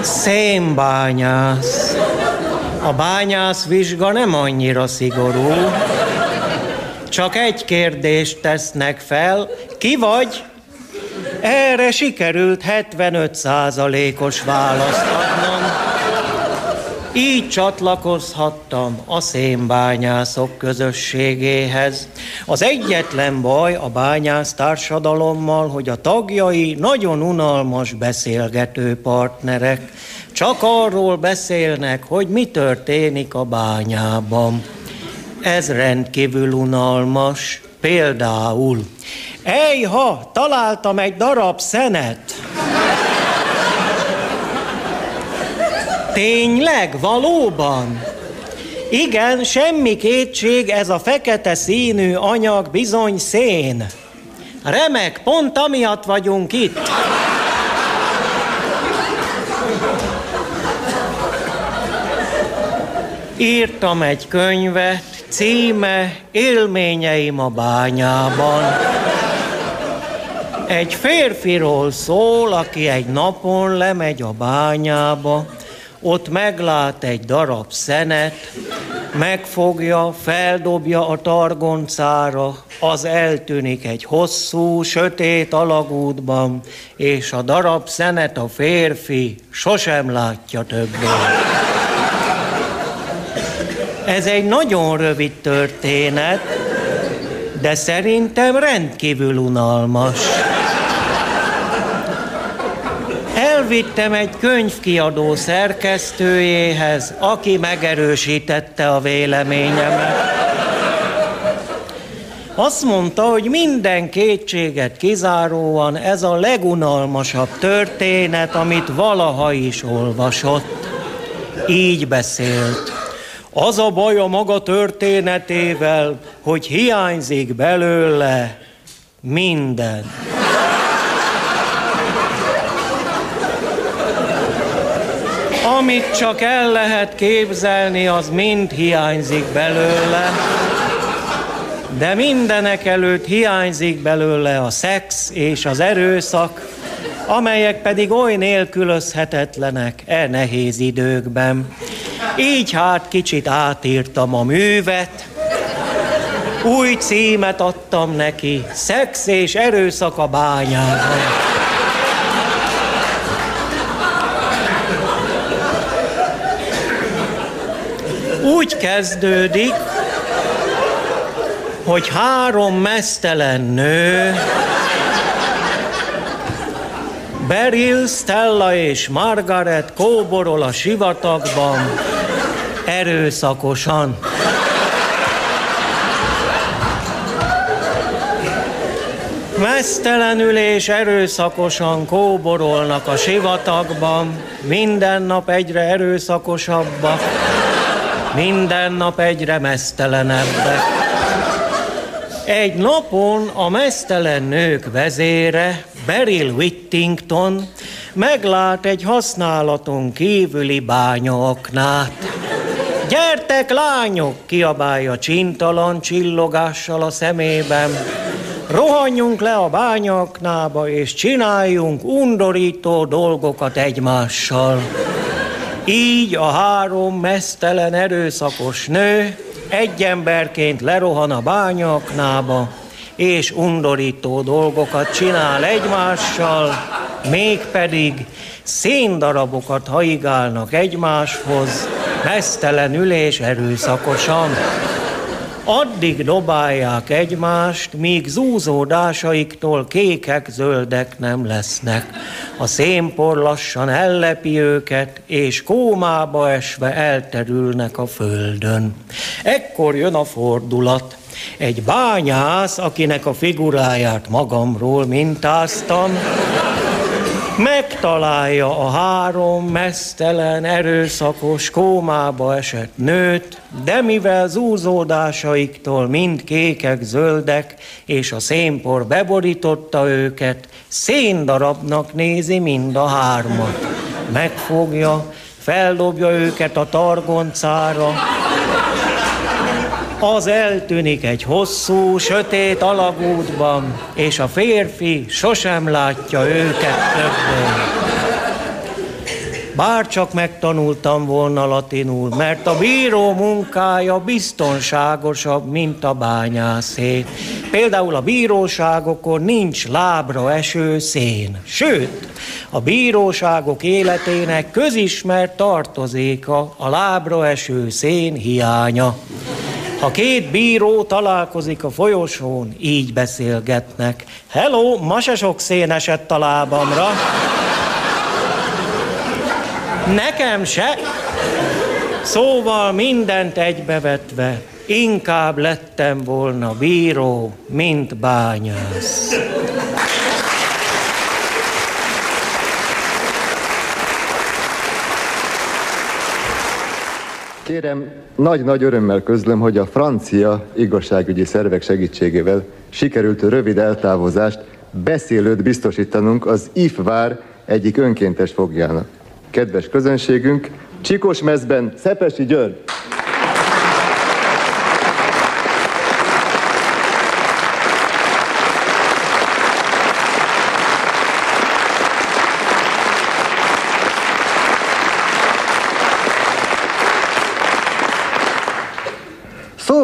Szénbányász. 0.00 1.96
A 2.82 2.92
bányász 2.92 3.66
vizsga 3.66 4.12
nem 4.12 4.34
annyira 4.34 4.86
szigorú. 4.86 5.52
Csak 7.08 7.36
egy 7.36 7.64
kérdést 7.64 8.40
tesznek 8.40 9.00
fel. 9.00 9.48
Ki 9.78 9.96
vagy? 9.96 10.44
Erre 11.42 11.90
sikerült 11.90 12.62
75 12.62 13.34
százalékos 13.34 14.42
választ 14.42 15.02
adnom. 15.02 15.70
Így 17.14 17.48
csatlakozhattam 17.48 18.98
a 19.06 19.20
szénbányászok 19.20 20.58
közösségéhez. 20.58 22.08
Az 22.46 22.62
egyetlen 22.62 23.40
baj 23.40 23.74
a 23.74 23.88
bányász 23.88 24.54
társadalommal, 24.54 25.68
hogy 25.68 25.88
a 25.88 26.00
tagjai 26.00 26.76
nagyon 26.78 27.22
unalmas 27.22 27.92
beszélgető 27.92 29.00
partnerek. 29.00 29.92
Csak 30.32 30.56
arról 30.60 31.16
beszélnek, 31.16 32.04
hogy 32.04 32.28
mi 32.28 32.46
történik 32.46 33.34
a 33.34 33.44
bányában. 33.44 34.62
Ez 35.40 35.68
rendkívül 35.68 36.52
unalmas. 36.52 37.62
Például, 37.80 38.86
Ejha, 39.42 40.30
találtam 40.32 40.98
egy 40.98 41.16
darab 41.16 41.60
szenet. 41.60 42.18
Tényleg, 46.12 47.00
valóban? 47.00 48.04
Igen, 48.90 49.44
semmi 49.44 49.96
kétség, 49.96 50.68
ez 50.68 50.88
a 50.88 50.98
fekete 50.98 51.54
színű 51.54 52.14
anyag 52.14 52.70
bizony 52.70 53.18
szén. 53.18 53.86
Remek, 54.64 55.20
pont 55.24 55.58
amiatt 55.58 56.04
vagyunk 56.04 56.52
itt. 56.52 56.90
Írtam 63.36 64.02
egy 64.02 64.28
könyvet, 64.28 65.24
címe 65.28 66.14
Élményeim 66.30 67.38
a 67.38 67.48
bányában. 67.48 68.62
Egy 70.66 70.94
férfiról 70.94 71.90
szól, 71.90 72.52
aki 72.52 72.88
egy 72.88 73.06
napon 73.06 73.76
lemegy 73.76 74.22
a 74.22 74.30
bányába, 74.30 75.46
ott 76.00 76.28
meglát 76.28 77.04
egy 77.04 77.20
darab 77.20 77.72
szenet, 77.72 78.34
megfogja, 79.18 80.14
feldobja 80.22 81.08
a 81.08 81.20
targoncára, 81.20 82.54
az 82.80 83.04
eltűnik 83.04 83.86
egy 83.86 84.04
hosszú, 84.04 84.82
sötét 84.82 85.52
alagútban, 85.52 86.60
és 86.96 87.32
a 87.32 87.42
darab 87.42 87.88
szenet 87.88 88.38
a 88.38 88.48
férfi 88.48 89.36
sosem 89.50 90.12
látja 90.12 90.62
többé. 90.62 91.06
Ez 94.06 94.26
egy 94.26 94.44
nagyon 94.44 94.96
rövid 94.96 95.32
történet, 95.32 96.40
de 97.60 97.74
szerintem 97.74 98.56
rendkívül 98.56 99.36
unalmas. 99.36 100.18
Elvittem 103.62 104.12
egy 104.12 104.30
könyvkiadó 104.38 105.34
szerkesztőjéhez, 105.34 107.14
aki 107.18 107.56
megerősítette 107.56 108.88
a 108.88 109.00
véleményemet. 109.00 110.16
Azt 112.54 112.84
mondta, 112.84 113.22
hogy 113.22 113.44
minden 113.44 114.10
kétséget 114.10 114.96
kizáróan 114.96 115.96
ez 115.96 116.22
a 116.22 116.34
legunalmasabb 116.34 117.48
történet, 117.58 118.54
amit 118.54 118.88
valaha 118.94 119.52
is 119.52 119.84
olvasott. 119.84 120.88
Így 121.68 122.08
beszélt. 122.08 122.92
Az 123.52 123.78
a 123.78 123.90
baj 123.90 124.18
a 124.18 124.26
maga 124.26 124.62
történetével, 124.62 126.18
hogy 126.40 126.66
hiányzik 126.66 127.54
belőle 127.54 128.58
minden. 129.20 130.04
Amit 135.82 136.16
csak 136.16 136.40
el 136.40 136.70
lehet 136.70 137.14
képzelni, 137.14 138.06
az 138.06 138.28
mind 138.28 138.70
hiányzik 138.70 139.44
belőle. 139.52 140.30
De 141.98 142.14
mindenek 142.14 142.86
előtt 142.86 143.26
hiányzik 143.26 144.02
belőle 144.02 144.60
a 144.60 144.70
szex 144.70 145.30
és 145.34 145.66
az 145.66 145.80
erőszak, 145.80 146.68
amelyek 147.26 147.82
pedig 147.82 148.10
oly 148.10 148.36
nélkülözhetetlenek 148.36 150.02
e 150.06 150.26
nehéz 150.26 150.78
időkben. 150.78 151.74
Így 152.38 152.70
hát 152.70 153.08
kicsit 153.08 153.48
átírtam 153.48 154.34
a 154.34 154.42
művet, 154.42 155.28
új 156.64 156.94
címet 156.94 157.60
adtam 157.60 158.16
neki, 158.16 158.64
szex 158.72 159.26
és 159.26 159.54
erőszak 159.54 160.18
a 160.18 160.26
bányában. 160.26 161.61
kezdődik, 168.82 169.72
hogy 171.84 172.08
három 172.08 172.74
mesztelen 172.74 173.60
nő, 173.60 174.34
Beryl, 177.48 178.06
Stella 178.06 178.74
és 178.74 179.08
Margaret 179.08 179.92
kóborol 179.94 180.62
a 180.62 180.72
sivatagban 180.72 181.78
erőszakosan. 182.84 184.18
Mesztelenül 189.58 190.56
és 190.56 190.88
erőszakosan 190.88 192.06
kóborolnak 192.06 193.06
a 193.06 193.16
sivatagban, 193.16 194.42
minden 194.60 195.22
nap 195.22 195.48
egyre 195.48 195.80
erőszakosabbak 195.80 197.20
minden 198.34 198.92
nap 198.92 199.18
egyre 199.18 199.58
mesztelenebbek. 199.58 200.80
Egy 202.44 202.74
napon 202.74 203.48
a 203.52 203.68
mesztelen 203.68 204.42
nők 204.42 204.92
vezére, 204.92 205.84
Beryl 206.06 206.50
Whittington, 206.50 207.66
meglát 208.12 208.86
egy 208.86 209.02
használaton 209.02 210.12
kívüli 210.12 210.80
bányaaknát. 210.80 212.12
Gyertek, 213.08 213.70
lányok! 213.70 214.34
kiabálja 214.46 215.18
csintalan 215.18 216.00
csillogással 216.00 217.02
a 217.02 217.10
szemében. 217.10 217.90
Rohanjunk 218.70 219.40
le 219.40 219.54
a 219.54 219.68
bányaknába, 219.68 220.88
és 220.88 221.14
csináljunk 221.14 222.04
undorító 222.04 223.04
dolgokat 223.04 223.76
egymással. 223.76 224.80
Így 225.84 226.34
a 226.34 226.50
három 226.50 227.20
mesztelen 227.20 227.94
erőszakos 227.94 228.86
nő 228.86 229.36
egy 229.68 230.02
emberként 230.02 230.80
lerohan 230.80 231.30
a 231.30 231.40
bányaknába, 231.40 232.68
és 233.16 233.50
undorító 233.50 234.40
dolgokat 234.40 235.14
csinál 235.14 235.64
egymással, 235.64 236.70
mégpedig 237.30 238.26
széndarabokat 238.62 239.88
haigálnak 239.88 240.72
egymáshoz, 240.72 241.88
mesztelenül 242.24 243.12
és 243.12 243.40
erőszakosan. 243.40 244.50
Addig 245.64 246.24
dobálják 246.24 247.10
egymást, 247.10 247.92
míg 247.92 248.26
zúzódásaiktól 248.26 249.86
kékek, 249.86 250.48
zöldek 250.50 251.18
nem 251.18 251.46
lesznek. 251.46 252.06
A 252.58 252.66
szénpor 252.66 253.36
lassan 253.36 253.88
ellepi 253.88 254.60
őket, 254.60 255.20
és 255.26 255.62
kómába 255.62 256.50
esve 256.50 256.94
elterülnek 256.94 257.98
a 257.98 258.06
földön. 258.06 258.94
Ekkor 259.42 259.96
jön 259.96 260.14
a 260.14 260.24
fordulat. 260.24 261.16
Egy 261.56 261.82
bányász, 261.82 262.78
akinek 262.78 263.26
a 263.26 263.34
figuráját 263.34 264.28
magamról 264.28 265.06
mintáztam, 265.06 266.10
megtalálja 268.02 268.78
a 268.78 268.90
három 268.90 269.66
mesztelen, 269.66 270.64
erőszakos 270.64 271.70
kómába 271.70 272.56
esett 272.56 272.92
nőt, 272.94 273.60
de 273.84 274.00
mivel 274.00 274.48
zúzódásaiktól 274.48 276.08
mind 276.08 276.44
kékek, 276.44 277.02
zöldek, 277.02 277.74
és 278.06 278.32
a 278.32 278.40
szénpor 278.40 279.06
beborította 279.06 280.08
őket, 280.08 280.68
széndarabnak 280.88 282.14
nézi 282.14 282.58
mind 282.58 282.96
a 282.96 283.06
hármat. 283.06 283.86
Megfogja, 284.32 285.32
feldobja 285.58 286.30
őket 286.30 286.76
a 286.76 286.88
targoncára, 286.88 288.12
az 290.22 290.46
eltűnik 290.46 291.24
egy 291.24 291.42
hosszú, 291.42 292.18
sötét 292.18 292.82
alagútban, 292.82 294.00
és 294.14 294.38
a 294.38 294.48
férfi 294.48 295.24
sosem 295.28 295.88
látja 295.88 296.46
őket 296.48 297.12
többé. 297.14 298.00
Bár 299.76 300.08
csak 300.08 300.32
megtanultam 300.32 301.26
volna 301.26 301.66
latinul, 301.66 302.28
mert 302.36 302.66
a 302.66 302.78
bíró 302.78 303.32
munkája 303.32 304.18
biztonságosabb, 304.18 305.70
mint 305.70 306.04
a 306.04 306.12
bányászé. 306.12 307.24
Például 307.70 308.14
a 308.14 308.20
bíróságokon 308.20 309.42
nincs 309.42 309.88
lábra 309.88 310.52
eső 310.52 310.98
szén. 310.98 311.60
Sőt, 311.64 312.28
a 312.70 312.80
bíróságok 312.80 313.82
életének 313.82 314.70
közismert 314.70 315.56
tartozéka 315.56 316.74
a 316.76 316.88
lábra 316.88 317.46
eső 317.46 317.90
szén 317.90 318.34
hiánya. 318.34 319.16
Ha 320.02 320.10
két 320.10 320.50
bíró 320.50 321.02
találkozik 321.02 321.84
a 321.84 321.90
folyosón, 321.90 322.74
így 322.78 323.12
beszélgetnek. 323.12 324.24
Hello, 324.48 324.98
ma 324.98 325.20
se 325.20 325.34
sok 325.34 325.60
szén 325.60 325.90
esett 325.90 326.30
a 326.30 326.38
lábamra. 326.38 327.06
Nekem 330.14 330.64
se. 330.64 330.98
Szóval 332.22 332.92
mindent 332.92 333.58
egybevetve, 333.58 334.60
inkább 334.86 335.58
lettem 335.58 336.18
volna 336.24 336.72
bíró, 336.72 337.52
mint 337.66 338.16
bányász. 338.16 339.34
Kérem, 347.72 348.10
nagy-nagy 348.36 348.82
örömmel 348.82 349.22
közlöm, 349.22 349.60
hogy 349.60 349.78
a 349.78 349.86
francia 349.86 350.66
igazságügyi 350.72 351.44
szervek 351.44 351.82
segítségével 351.82 352.64
sikerült 352.88 353.42
rövid 353.42 353.78
eltávozást 353.78 354.60
beszélőt 354.90 355.62
biztosítanunk 355.62 356.46
az 356.46 356.70
IF 356.72 356.98
vár 357.02 357.40
egyik 357.64 357.96
önkéntes 357.96 358.52
fogjának. 358.52 359.06
Kedves 359.50 359.88
közönségünk, 359.88 360.70
Csikos 361.00 361.42
mezben 361.42 361.92
Szepesi 361.96 362.44
György! 362.44 362.82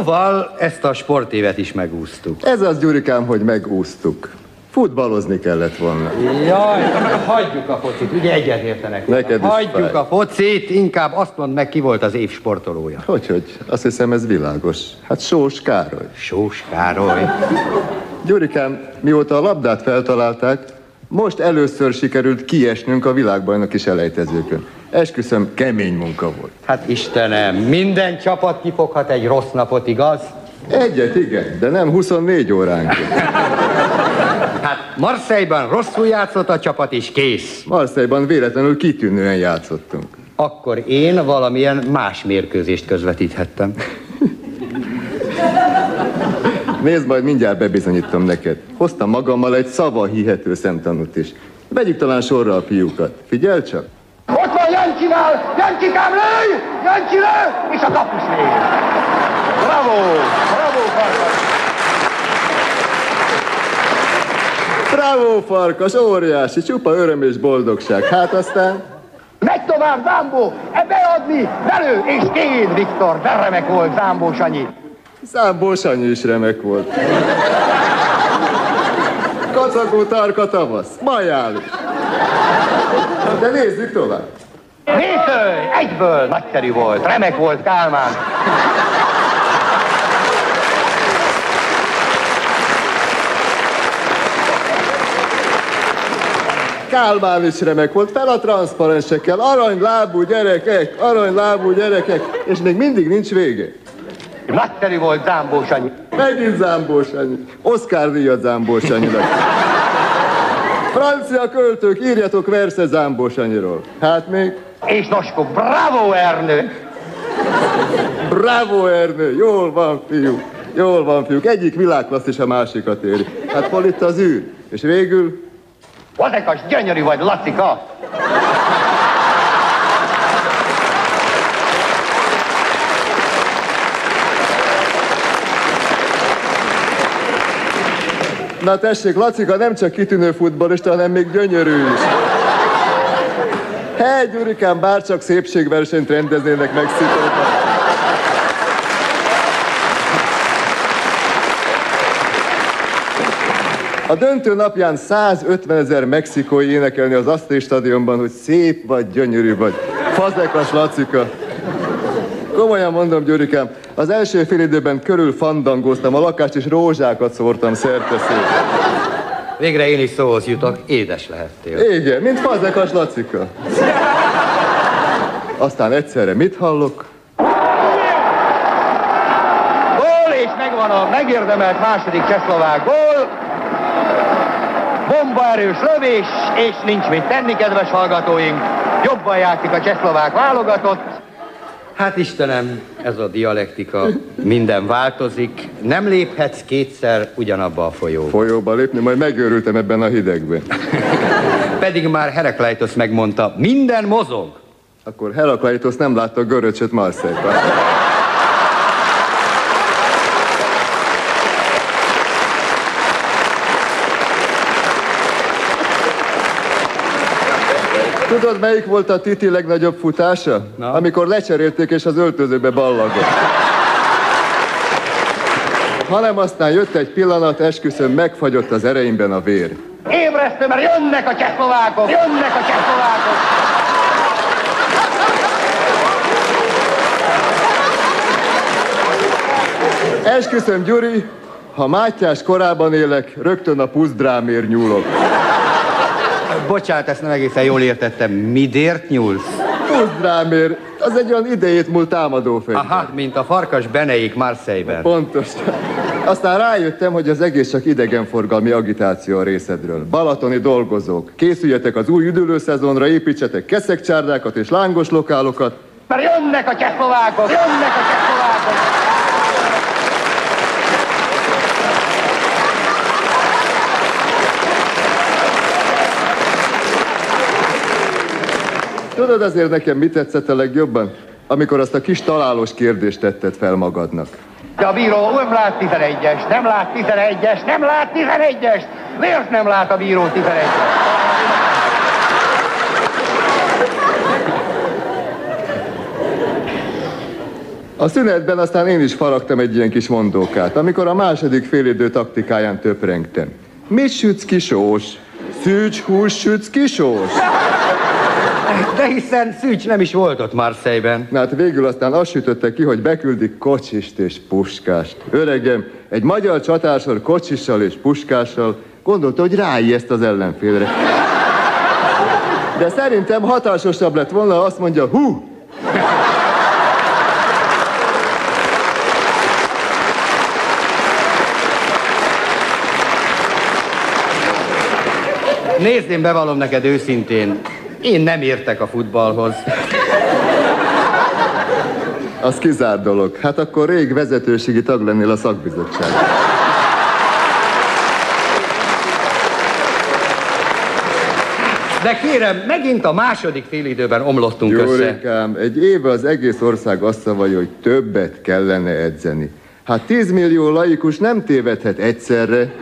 Szóval 0.08 0.54
ezt 0.58 0.84
a 0.84 0.92
sportévet 0.92 1.58
is 1.58 1.72
megúsztuk. 1.72 2.46
Ez 2.46 2.60
az, 2.60 2.78
Gyurikám, 2.78 3.26
hogy 3.26 3.40
megúsztuk. 3.40 4.30
Futballozni 4.70 5.38
kellett 5.38 5.76
volna. 5.76 6.10
Jaj, 6.46 6.82
hagyjuk 7.26 7.68
a 7.68 7.76
focit, 7.82 8.12
ugye 8.12 8.32
egyetértenek. 8.32 9.06
Neked 9.06 9.40
is 9.42 9.48
Hagyjuk 9.48 9.72
fáj. 9.74 9.92
a 9.92 10.04
focit, 10.04 10.70
inkább 10.70 11.12
azt 11.16 11.36
mondd 11.36 11.52
meg, 11.52 11.68
ki 11.68 11.80
volt 11.80 12.02
az 12.02 12.14
év 12.14 12.30
sportolója. 12.30 13.02
Hogy, 13.04 13.26
hogy? 13.26 13.58
Azt 13.66 13.82
hiszem 13.82 14.12
ez 14.12 14.26
világos. 14.26 14.78
Hát 15.02 15.20
Sós 15.20 15.62
Károly. 15.62 16.08
Sós 16.14 16.64
Károly. 16.70 17.22
Gyurikám, 18.24 18.80
mióta 19.00 19.36
a 19.36 19.40
labdát 19.40 19.82
feltalálták, 19.82 20.58
most 21.08 21.38
először 21.38 21.92
sikerült 21.92 22.44
kiesnünk 22.44 23.06
a 23.06 23.12
világbajnoki 23.12 23.78
selejtezőkön. 23.78 24.66
Esküszöm, 24.90 25.50
kemény 25.54 25.94
munka 25.94 26.32
volt. 26.40 26.52
Hát 26.64 26.88
Istenem, 26.88 27.56
minden 27.56 28.18
csapat 28.18 28.62
kifoghat 28.62 29.10
egy 29.10 29.26
rossz 29.26 29.50
napot, 29.52 29.86
igaz? 29.86 30.20
Egyet 30.70 31.16
igen, 31.16 31.56
de 31.60 31.68
nem 31.68 31.90
24 31.90 32.52
óránk. 32.52 32.92
Hát 34.62 34.96
Marseille-ban 34.96 35.68
rosszul 35.68 36.06
játszott 36.06 36.48
a 36.48 36.58
csapat, 36.58 36.92
és 36.92 37.12
kész. 37.12 37.62
Marseille-ban 37.66 38.26
véletlenül 38.26 38.76
kitűnően 38.76 39.36
játszottunk. 39.36 40.04
Akkor 40.36 40.82
én 40.86 41.24
valamilyen 41.24 41.76
más 41.76 42.24
mérkőzést 42.24 42.86
közvetíthettem. 42.86 43.74
Nézd, 46.82 47.06
majd 47.06 47.24
mindjárt 47.24 47.58
bebizonyítom 47.58 48.22
neked. 48.22 48.56
Hoztam 48.76 49.10
magammal 49.10 49.54
egy 49.54 49.66
szava 49.66 50.04
hihető 50.04 50.54
szemtanút 50.54 51.16
is. 51.16 51.32
Vegyük 51.68 51.96
talán 51.96 52.20
sorra 52.20 52.56
a 52.56 52.62
fiúkat. 52.62 53.14
Figyelj 53.28 53.62
csak! 53.62 53.84
Ott 54.28 54.52
van 54.52 54.70
Jancsinál! 54.70 55.54
Jancsikám 55.58 56.12
lőj! 56.12 56.60
Jancsi 56.84 57.14
lő! 57.14 57.74
És 57.74 57.80
a 57.80 57.92
kapus 57.92 58.22
még. 58.28 58.46
Bravo! 59.64 60.00
Bravo, 60.54 60.82
Farkas! 60.96 61.36
Bravo, 64.92 65.40
farkas, 65.40 65.94
óriási, 65.94 66.62
csupa 66.62 66.94
öröm 66.94 67.22
és 67.22 67.36
boldogság. 67.36 68.04
Hát 68.04 68.32
aztán... 68.32 68.82
Megy 69.38 69.64
tovább, 69.64 70.04
Zámbó! 70.04 70.52
E 70.72 70.86
beadni! 70.88 71.48
Belő! 71.66 72.02
És 72.06 72.22
két, 72.32 72.74
Viktor! 72.74 73.20
De 73.22 73.36
remek 73.42 73.68
volt 73.68 73.94
Zámbó 73.94 74.32
Sanyi! 74.32 74.66
Számbó 75.32 75.74
Sanyi 75.74 76.06
is 76.06 76.24
remek 76.24 76.62
volt. 76.62 76.92
Kacagó 79.52 80.04
tarka 80.04 80.48
tavasz, 80.48 80.88
majálus. 81.00 81.64
De 83.40 83.48
nézzük 83.48 83.92
tovább. 83.92 84.28
Vétő! 84.84 85.70
Egyből! 85.78 86.26
Nagyszerű 86.26 86.72
volt! 86.72 87.06
Remek 87.06 87.36
volt 87.36 87.62
Kálmán! 87.62 88.10
Kálmán 96.88 97.46
is 97.46 97.60
remek 97.60 97.92
volt, 97.92 98.10
fel 98.10 98.28
a 98.28 98.38
transzparensekkel, 98.38 99.40
aranylábú 99.40 100.22
gyerekek, 100.22 100.94
aranylábú 100.98 101.72
gyerekek, 101.72 102.22
és 102.44 102.58
még 102.58 102.76
mindig 102.76 103.08
nincs 103.08 103.30
vége. 103.30 103.72
Nagyszerű 104.52 104.98
volt 104.98 105.24
Zámbó 105.24 105.64
Sanyi. 105.64 105.90
Megint 106.16 106.56
Zámbó 106.56 107.02
Sanyi. 107.02 107.46
Oscar 107.62 108.12
díjat 108.12 108.40
Zámbó 108.40 108.78
Sanyinak. 108.78 109.22
Francia 110.92 111.48
költők, 111.48 112.00
írjatok 112.02 112.46
verse 112.46 112.86
Zámbó 112.86 113.28
Sanyiról. 113.28 113.80
Hát 114.00 114.28
még? 114.28 114.52
És 114.86 115.08
Noskó, 115.08 115.42
bravo 115.42 116.12
Ernő! 116.12 116.70
Bravo 118.28 118.86
Ernő, 118.86 119.36
jól 119.36 119.72
van 119.72 120.02
fiú. 120.08 120.40
Jól 120.74 121.04
van 121.04 121.24
fiúk, 121.24 121.46
egyik 121.46 121.74
világklasszis 121.74 122.38
a 122.38 122.46
másikat 122.46 123.02
éri. 123.02 123.26
Hát 123.46 123.66
hol 123.66 123.84
itt 123.84 124.02
az 124.02 124.18
űr? 124.18 124.42
És 124.68 124.82
végül? 124.82 125.42
Vazekas, 126.16 126.60
gyönyörű 126.68 127.02
vagy, 127.02 127.20
Lacika! 127.20 127.86
Na 138.62 138.78
tessék, 138.78 139.16
Lacika 139.16 139.56
nem 139.56 139.74
csak 139.74 139.90
kitűnő 139.90 140.32
futballista, 140.32 140.90
hanem 140.90 141.10
még 141.10 141.30
gyönyörű 141.30 141.76
is. 141.76 142.00
Hely, 143.96 144.28
Gyurikám, 144.32 144.80
bárcsak 144.80 145.22
szépségversenyt 145.22 146.10
rendeznének 146.10 146.74
Mexikóban. 146.74 147.66
A 154.08 154.14
döntő 154.14 154.54
napján 154.54 154.96
150 154.96 155.76
ezer 155.76 156.04
mexikói 156.04 156.70
énekelni 156.70 157.14
az 157.14 157.26
Asztri 157.26 157.60
stadionban, 157.60 158.18
hogy 158.18 158.30
szép 158.30 158.86
vagy, 158.86 159.10
gyönyörű 159.10 159.56
vagy. 159.56 159.74
Fazekas 160.12 160.72
Lacika. 160.72 161.30
Komolyan 162.58 162.92
mondom, 162.92 163.24
Gyurikám, 163.24 163.70
az 163.94 164.10
első 164.10 164.44
fél 164.44 164.60
időben 164.60 165.02
körül 165.02 165.32
fandangoztam 165.32 166.14
a 166.14 166.18
lakást, 166.18 166.54
és 166.54 166.66
rózsákat 166.66 167.32
szórtam 167.32 167.74
szerte 167.74 168.18
szét. 168.18 168.46
Végre 169.58 169.88
én 169.88 170.00
is 170.00 170.10
szóhoz 170.10 170.46
jutok, 170.46 170.78
édes 170.86 171.28
lehettél. 171.28 171.78
Igen, 171.78 172.22
mint 172.22 172.40
Fazekas 172.40 172.92
Lacika. 172.92 173.46
Aztán 175.58 175.92
egyszerre 175.92 176.34
mit 176.34 176.56
hallok? 176.56 177.04
Gól, 179.96 180.34
és 180.34 180.50
megvan 180.58 180.90
a 180.90 181.08
megérdemelt 181.10 181.80
második 181.80 182.24
csehszlovák 182.24 182.84
gól. 182.84 183.28
Bombaerős 185.08 185.76
lövés, 185.80 186.26
és 186.56 186.74
nincs 186.84 187.08
mit 187.08 187.24
tenni, 187.24 187.56
kedves 187.56 187.90
hallgatóink. 187.90 188.62
Jobban 189.04 189.38
játszik 189.38 189.72
a 189.72 189.80
csehszlovák 189.80 190.32
válogatott. 190.32 191.26
Hát 191.98 192.16
Istenem, 192.16 192.80
ez 193.02 193.18
a 193.18 193.28
dialektika, 193.28 194.08
minden 194.42 194.86
változik. 194.86 195.68
Nem 195.82 196.08
léphetsz 196.08 196.64
kétszer 196.64 197.32
ugyanabba 197.34 197.86
a 197.86 197.90
folyóba. 197.90 198.28
Folyóba 198.28 198.74
lépni, 198.74 199.00
majd 199.00 199.18
megőrültem 199.18 199.76
ebben 199.76 200.02
a 200.02 200.06
hidegben. 200.06 200.62
Pedig 201.80 202.08
már 202.08 202.30
Herakleitos 202.30 202.94
megmondta, 202.94 203.54
minden 203.56 204.04
mozog. 204.04 204.58
Akkor 205.04 205.34
Herakleitos 205.34 205.96
nem 205.96 206.16
látta 206.16 206.40
a 206.40 206.44
göröcsöt 206.44 206.92
Marseille-ban. 206.92 207.52
Tudod, 218.40 218.60
melyik 218.60 218.86
volt 218.86 219.10
a 219.10 219.20
Titi 219.20 219.50
legnagyobb 219.50 219.98
futása? 219.98 220.66
Na? 220.76 220.92
Amikor 220.92 221.26
lecserélték 221.26 221.90
és 221.90 222.06
az 222.06 222.16
öltözőbe 222.16 222.70
ballagott. 222.70 223.24
Hanem 226.08 226.38
aztán 226.38 226.70
jött 226.70 226.94
egy 226.94 227.08
pillanat, 227.08 227.60
esküszöm, 227.60 228.12
megfagyott 228.12 228.70
az 228.70 228.84
ereimben 228.84 229.32
a 229.32 229.40
vér. 229.40 229.76
Ébresztő, 230.10 230.66
mert 230.66 230.80
jönnek 230.82 231.28
a 231.28 231.36
csehszlovákok, 231.36 232.10
jönnek 232.10 232.54
a 232.54 232.66
csehszlovákok. 232.66 233.36
Esküszöm, 240.24 240.82
Gyuri, 240.82 241.24
ha 241.74 241.86
Mátyás 241.86 242.42
korában 242.42 242.94
élek, 242.94 243.32
rögtön 243.42 243.80
a 243.80 243.86
puszdrámért 243.86 244.68
nyúlok. 244.68 245.04
Bocsánat, 246.66 247.08
ezt 247.08 247.22
nem 247.22 247.30
egészen 247.30 247.62
jól 247.62 247.80
értettem. 247.80 248.30
Midért 248.30 249.08
nyúlsz? 249.08 249.56
Puszdrámért, 249.86 250.78
az 251.00 251.16
egy 251.16 251.32
olyan 251.32 251.46
idejét 251.52 251.88
múlt 251.88 252.08
támadó 252.08 252.58
fegyver. 252.58 252.84
Aha, 252.84 253.08
mint 253.14 253.36
a 253.36 253.44
farkas 253.44 253.86
Beneik 253.86 254.34
Marseille-ben. 254.34 255.02
Pontos. 255.02 255.46
Aztán 256.24 256.58
rájöttem, 256.58 257.12
hogy 257.12 257.28
az 257.28 257.40
egész 257.40 257.70
csak 257.70 257.84
idegenforgalmi 257.84 258.70
agitáció 258.70 259.38
a 259.38 259.42
részedről. 259.42 260.06
Balatoni 260.10 260.58
dolgozók, 260.58 261.32
készüljetek 261.36 261.96
az 261.96 262.08
új 262.08 262.26
üdülőszezonra, 262.26 263.06
építsetek 263.06 263.64
keszekcsárdákat 263.64 264.56
és 264.56 264.68
lángos 264.68 265.10
lokálokat. 265.10 265.76
Mert 266.06 266.22
jönnek 266.22 266.68
a 266.68 266.76
csehszlovákok, 266.76 267.48
jönnek 267.48 267.94
a 267.96 268.02
csehszlovákok. 268.08 269.17
Tudod 279.18 279.42
azért 279.42 279.70
nekem 279.70 279.96
mit 279.96 280.12
tetszett 280.12 280.48
a 280.48 280.54
legjobban? 280.54 281.10
Amikor 281.46 281.80
azt 281.80 281.94
a 281.94 282.00
kis 282.00 282.22
találós 282.22 282.74
kérdést 282.74 283.20
tetted 283.20 283.54
fel 283.54 283.74
magadnak. 283.74 284.28
De 284.76 284.86
a 284.86 284.92
bíró 284.92 285.30
nem 285.30 285.52
lát 285.52 285.76
11-es, 285.80 286.48
nem 286.48 286.64
lát 286.64 286.92
11-es, 286.96 287.66
nem 287.66 287.82
lát 287.82 288.12
11-es! 288.14 288.82
Miért 289.20 289.50
nem 289.50 289.66
lát 289.66 289.90
a 289.90 289.96
bíró 289.96 290.22
11-es? 290.34 290.68
A 297.96 298.08
szünetben 298.08 298.58
aztán 298.58 298.88
én 298.88 299.00
is 299.00 299.14
faragtam 299.14 299.58
egy 299.58 299.76
ilyen 299.76 299.90
kis 299.90 300.08
mondókát, 300.08 300.76
amikor 300.76 301.06
a 301.06 301.14
második 301.14 301.64
félidő 301.64 302.10
taktikáján 302.10 302.80
töprengtem. 302.80 303.48
Mit 303.88 304.10
sütsz 304.10 304.44
kisós? 304.44 305.04
Szűcs 305.62 306.00
hús 306.00 306.38
sütsz 306.38 306.70
kisós? 306.70 307.30
De 308.96 309.06
hiszen 309.06 309.52
Szűcs 309.60 309.86
nem 309.86 310.00
is 310.00 310.12
volt 310.12 310.40
ott 310.40 310.52
Marseille-ben. 310.52 311.28
Na 311.30 311.38
hát 311.38 311.54
végül 311.56 311.86
aztán 311.86 312.12
azt 312.12 312.30
sütötte 312.30 312.72
ki, 312.72 312.82
hogy 312.82 313.02
beküldik 313.02 313.58
kocsist 313.58 314.18
és 314.18 314.36
puskást. 314.48 315.16
Öregem, 315.30 315.84
egy 316.08 316.22
magyar 316.22 316.60
csatársor 316.60 317.22
kocsissal 317.22 317.82
és 317.82 317.94
puskással 318.02 318.76
gondolta, 319.02 319.40
hogy 319.40 319.54
ráijeszt 319.54 320.10
az 320.10 320.22
ellenfélre. 320.22 320.88
De 322.78 322.88
szerintem 322.88 323.42
hatásosabb 323.42 324.14
lett 324.14 324.30
volna, 324.30 324.64
azt 324.64 324.78
mondja, 324.78 325.06
hú! 325.06 325.48
Nézd, 335.78 336.10
én 336.10 336.22
bevallom 336.22 336.56
neked 336.56 336.84
őszintén, 336.84 337.60
én 338.00 338.20
nem 338.20 338.42
értek 338.42 338.80
a 338.80 338.86
futballhoz. 338.86 339.54
Az 342.40 342.58
kizár 342.58 343.02
dolog. 343.02 343.36
Hát 343.36 343.58
akkor 343.58 343.88
rég 343.88 344.12
vezetőségi 344.12 344.82
tag 344.82 345.02
lennél 345.02 345.30
a 345.30 345.36
szakbizottság. 345.36 346.08
De 352.02 352.18
kérem, 352.22 352.62
megint 352.66 353.04
a 353.04 353.12
második 353.12 353.64
félidőben 353.68 354.22
omlottunk 354.22 354.72
össze. 354.72 355.04
Jórikám, 355.04 355.56
egy 355.60 355.82
éve 355.82 356.10
az 356.10 356.24
egész 356.24 356.60
ország 356.60 357.02
azt 357.02 357.20
szavalja, 357.20 357.56
hogy 357.56 357.68
többet 357.82 358.40
kellene 358.40 358.90
edzeni. 358.90 359.50
Hát 359.84 360.02
10 360.02 360.32
millió 360.32 360.70
laikus 360.70 361.18
nem 361.18 361.44
tévedhet 361.44 361.98
egyszerre. 361.98 362.72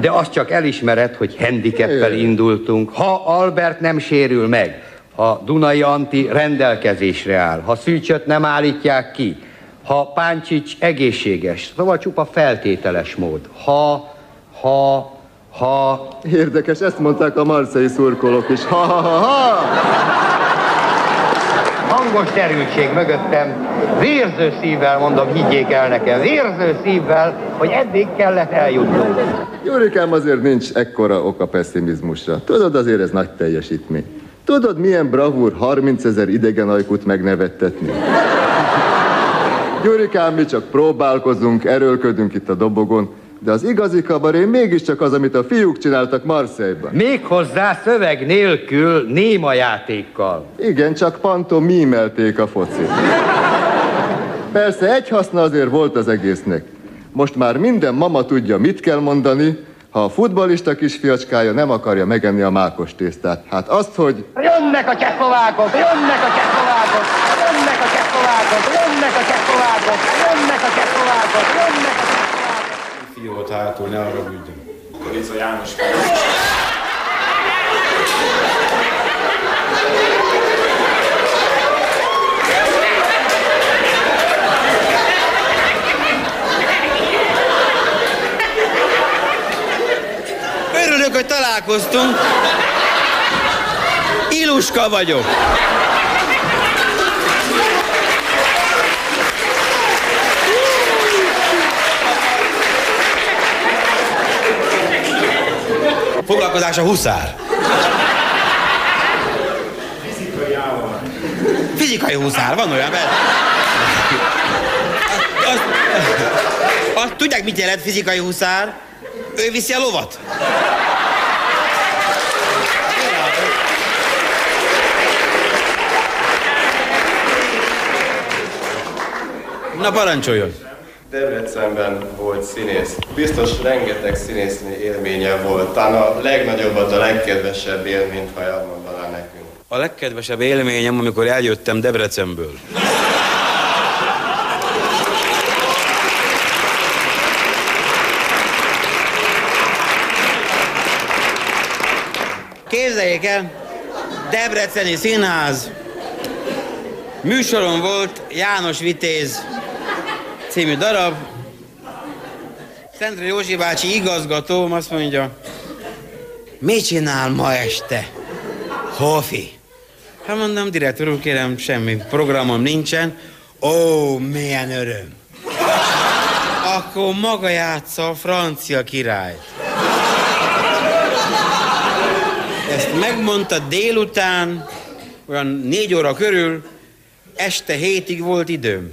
De 0.00 0.10
azt 0.10 0.32
csak 0.32 0.50
elismered, 0.50 1.14
hogy 1.14 1.36
handicappel 1.38 2.12
indultunk. 2.12 2.90
Ha 2.94 3.22
Albert 3.26 3.80
nem 3.80 3.98
sérül 3.98 4.48
meg, 4.48 4.82
ha 5.14 5.42
Dunai 5.44 5.82
Anti 5.82 6.28
rendelkezésre 6.32 7.36
áll, 7.36 7.60
ha 7.60 7.74
Szűcsöt 7.74 8.26
nem 8.26 8.44
állítják 8.44 9.10
ki, 9.10 9.36
ha 9.84 10.06
Páncsics 10.06 10.76
egészséges, 10.78 11.72
szóval 11.76 11.98
csupa 11.98 12.24
feltételes 12.32 13.16
mód. 13.16 13.40
Ha, 13.64 14.14
ha, 14.60 15.12
ha... 15.50 16.08
Érdekes, 16.32 16.80
ezt 16.80 16.98
mondták 16.98 17.36
a 17.36 17.44
marszai 17.44 17.88
szurkolók 17.88 18.48
is. 18.48 18.64
Ha, 18.64 18.76
ha, 18.76 19.00
ha, 19.00 19.18
ha! 19.18 20.41
Hangos 21.92 22.32
derültség 22.32 22.88
mögöttem, 22.94 23.66
vérző 24.00 24.52
szívvel 24.60 24.98
mondom, 24.98 25.32
higgyék 25.32 25.72
el 25.72 25.88
nekem, 25.88 26.20
vérző 26.20 26.76
szívvel, 26.84 27.40
hogy 27.58 27.68
eddig 27.68 28.06
kellett 28.16 28.50
eljutnunk. 28.50 29.20
Jurikám, 29.64 30.12
azért 30.12 30.42
nincs 30.42 30.72
ekkora 30.72 31.22
oka 31.22 31.46
pessimizmusra. 31.46 32.44
Tudod, 32.44 32.74
azért 32.74 33.00
ez 33.00 33.10
nagy 33.10 33.30
teljesítmény. 33.30 34.04
Tudod, 34.44 34.78
milyen 34.78 35.10
bravúr 35.10 35.52
30 35.58 36.04
ezer 36.04 36.28
idegen 36.28 36.68
ajkút 36.68 37.04
megnevettetni? 37.04 37.90
Gyurikám, 39.82 40.34
mi 40.34 40.44
csak 40.44 40.64
próbálkozunk, 40.64 41.64
erőlködünk 41.64 42.34
itt 42.34 42.48
a 42.48 42.54
dobogon, 42.54 43.10
de 43.44 43.52
az 43.52 43.64
igazi 43.64 44.02
kabaré 44.02 44.44
mégiscsak 44.44 45.00
az, 45.00 45.12
amit 45.12 45.34
a 45.34 45.44
fiúk 45.44 45.78
csináltak 45.78 46.24
Marseille-ban. 46.24 46.90
Méghozzá 46.92 47.80
szöveg 47.84 48.26
nélkül, 48.26 49.06
néma 49.08 49.52
játékkal. 49.52 50.46
Igen, 50.58 50.94
csak 50.94 51.20
pantomímelték 51.20 52.38
a 52.38 52.46
focit. 52.46 52.90
Persze 54.52 54.94
egy 54.94 55.08
haszna 55.08 55.40
azért 55.42 55.70
volt 55.70 55.96
az 55.96 56.08
egésznek. 56.08 56.64
Most 57.12 57.36
már 57.36 57.56
minden 57.56 57.94
mama 57.94 58.24
tudja, 58.24 58.58
mit 58.58 58.80
kell 58.80 58.98
mondani, 58.98 59.58
ha 59.90 60.04
a 60.04 60.08
futbalista 60.08 60.74
kisfiacskája 60.74 61.52
nem 61.52 61.70
akarja 61.70 62.06
megenni 62.06 62.40
a 62.40 62.50
mákos 62.50 62.94
tésztát. 62.94 63.44
Hát 63.50 63.68
azt, 63.68 63.94
hogy... 63.94 64.24
Jönnek 64.34 64.88
a 64.88 64.96
csehszlovákok, 64.96 65.70
jönnek 65.72 66.22
a 66.28 66.30
csehszlovákok, 66.36 67.04
jönnek 67.42 67.80
a 67.84 67.88
csehszlovákok, 67.94 68.64
jönnek 68.76 69.14
a 69.18 69.22
csehszlovákok, 69.30 70.00
jönnek 70.24 70.62
a 70.68 70.70
csehszlovákok, 70.76 71.48
jönnek 71.54 71.82
a 71.82 71.90
csehszlovákok. 71.96 72.21
Fiú 73.22 73.34
volt 73.34 73.50
hátul, 73.50 73.88
ne 73.88 74.00
arra 74.00 74.24
bűnjön. 74.24 74.80
Korica 75.04 75.34
János 75.34 75.70
Örülök, 90.74 91.14
hogy 91.14 91.26
találkoztunk. 91.26 92.16
Iluska 94.30 94.88
vagyok. 94.88 95.24
Foglalkozás 106.32 106.78
a 106.78 106.82
huszár. 106.82 107.36
Fizikai 111.76 112.14
huszár, 112.14 112.54
van 112.54 112.72
olyan, 112.72 112.90
mert... 112.90 113.08
Azt, 115.46 115.62
azt, 116.94 117.14
tudják, 117.16 117.44
mit 117.44 117.58
jelent 117.58 117.80
fizikai 117.80 118.18
huszár? 118.18 118.74
Ő 119.36 119.50
viszi 119.50 119.72
a 119.72 119.78
lovat. 119.78 120.18
Na 129.80 129.90
parancsoljon! 129.90 130.71
Debrecenben 131.12 132.16
volt 132.16 132.42
színész. 132.42 132.96
Biztos 133.14 133.62
rengeteg 133.62 134.16
színésznő 134.16 134.76
élménye 134.76 135.36
volt. 135.36 135.72
Talán 135.72 136.02
a 136.02 136.20
legnagyobbat, 136.20 136.92
a 136.92 136.96
legkedvesebb 136.96 137.86
élményt, 137.86 138.30
ha 138.34 138.42
elmondaná 138.42 139.08
nekünk. 139.10 139.44
A 139.68 139.76
legkedvesebb 139.76 140.40
élményem, 140.40 140.98
amikor 140.98 141.26
eljöttem 141.26 141.80
Debrecenből. 141.80 142.52
Képzeljék 152.68 153.26
el, 153.26 153.50
Debreceni 154.30 154.94
Színház. 154.94 155.70
Műsoron 157.22 157.80
volt 157.80 158.22
János 158.30 158.78
Vitéz 158.78 159.60
című 160.52 160.76
darab. 160.76 161.14
Szentre 162.98 163.24
Józsi 163.24 163.56
bácsi 163.56 163.94
igazgatóm 163.94 164.72
azt 164.72 164.90
mondja, 164.90 165.30
mit 166.58 166.86
csinál 166.86 167.30
ma 167.30 167.54
este? 167.54 168.08
Hofi. 168.96 169.52
Hát 170.26 170.36
mondom, 170.36 170.70
direktor 170.70 171.08
úr, 171.08 171.20
kérem, 171.20 171.56
semmi 171.56 171.96
programom 171.96 172.60
nincsen. 172.60 173.18
Ó, 173.60 174.18
milyen 174.18 174.70
öröm. 174.70 175.14
Akkor 176.64 177.14
maga 177.14 177.48
játsza 177.48 178.08
a 178.08 178.14
francia 178.14 178.82
királyt. 178.82 179.42
Ezt 182.70 183.00
megmondta 183.00 183.58
délután, 183.58 184.68
olyan 185.26 185.46
négy 185.46 185.94
óra 185.94 186.14
körül, 186.14 186.62
este 187.34 187.74
hétig 187.74 188.22
volt 188.22 188.48
időm. 188.48 188.92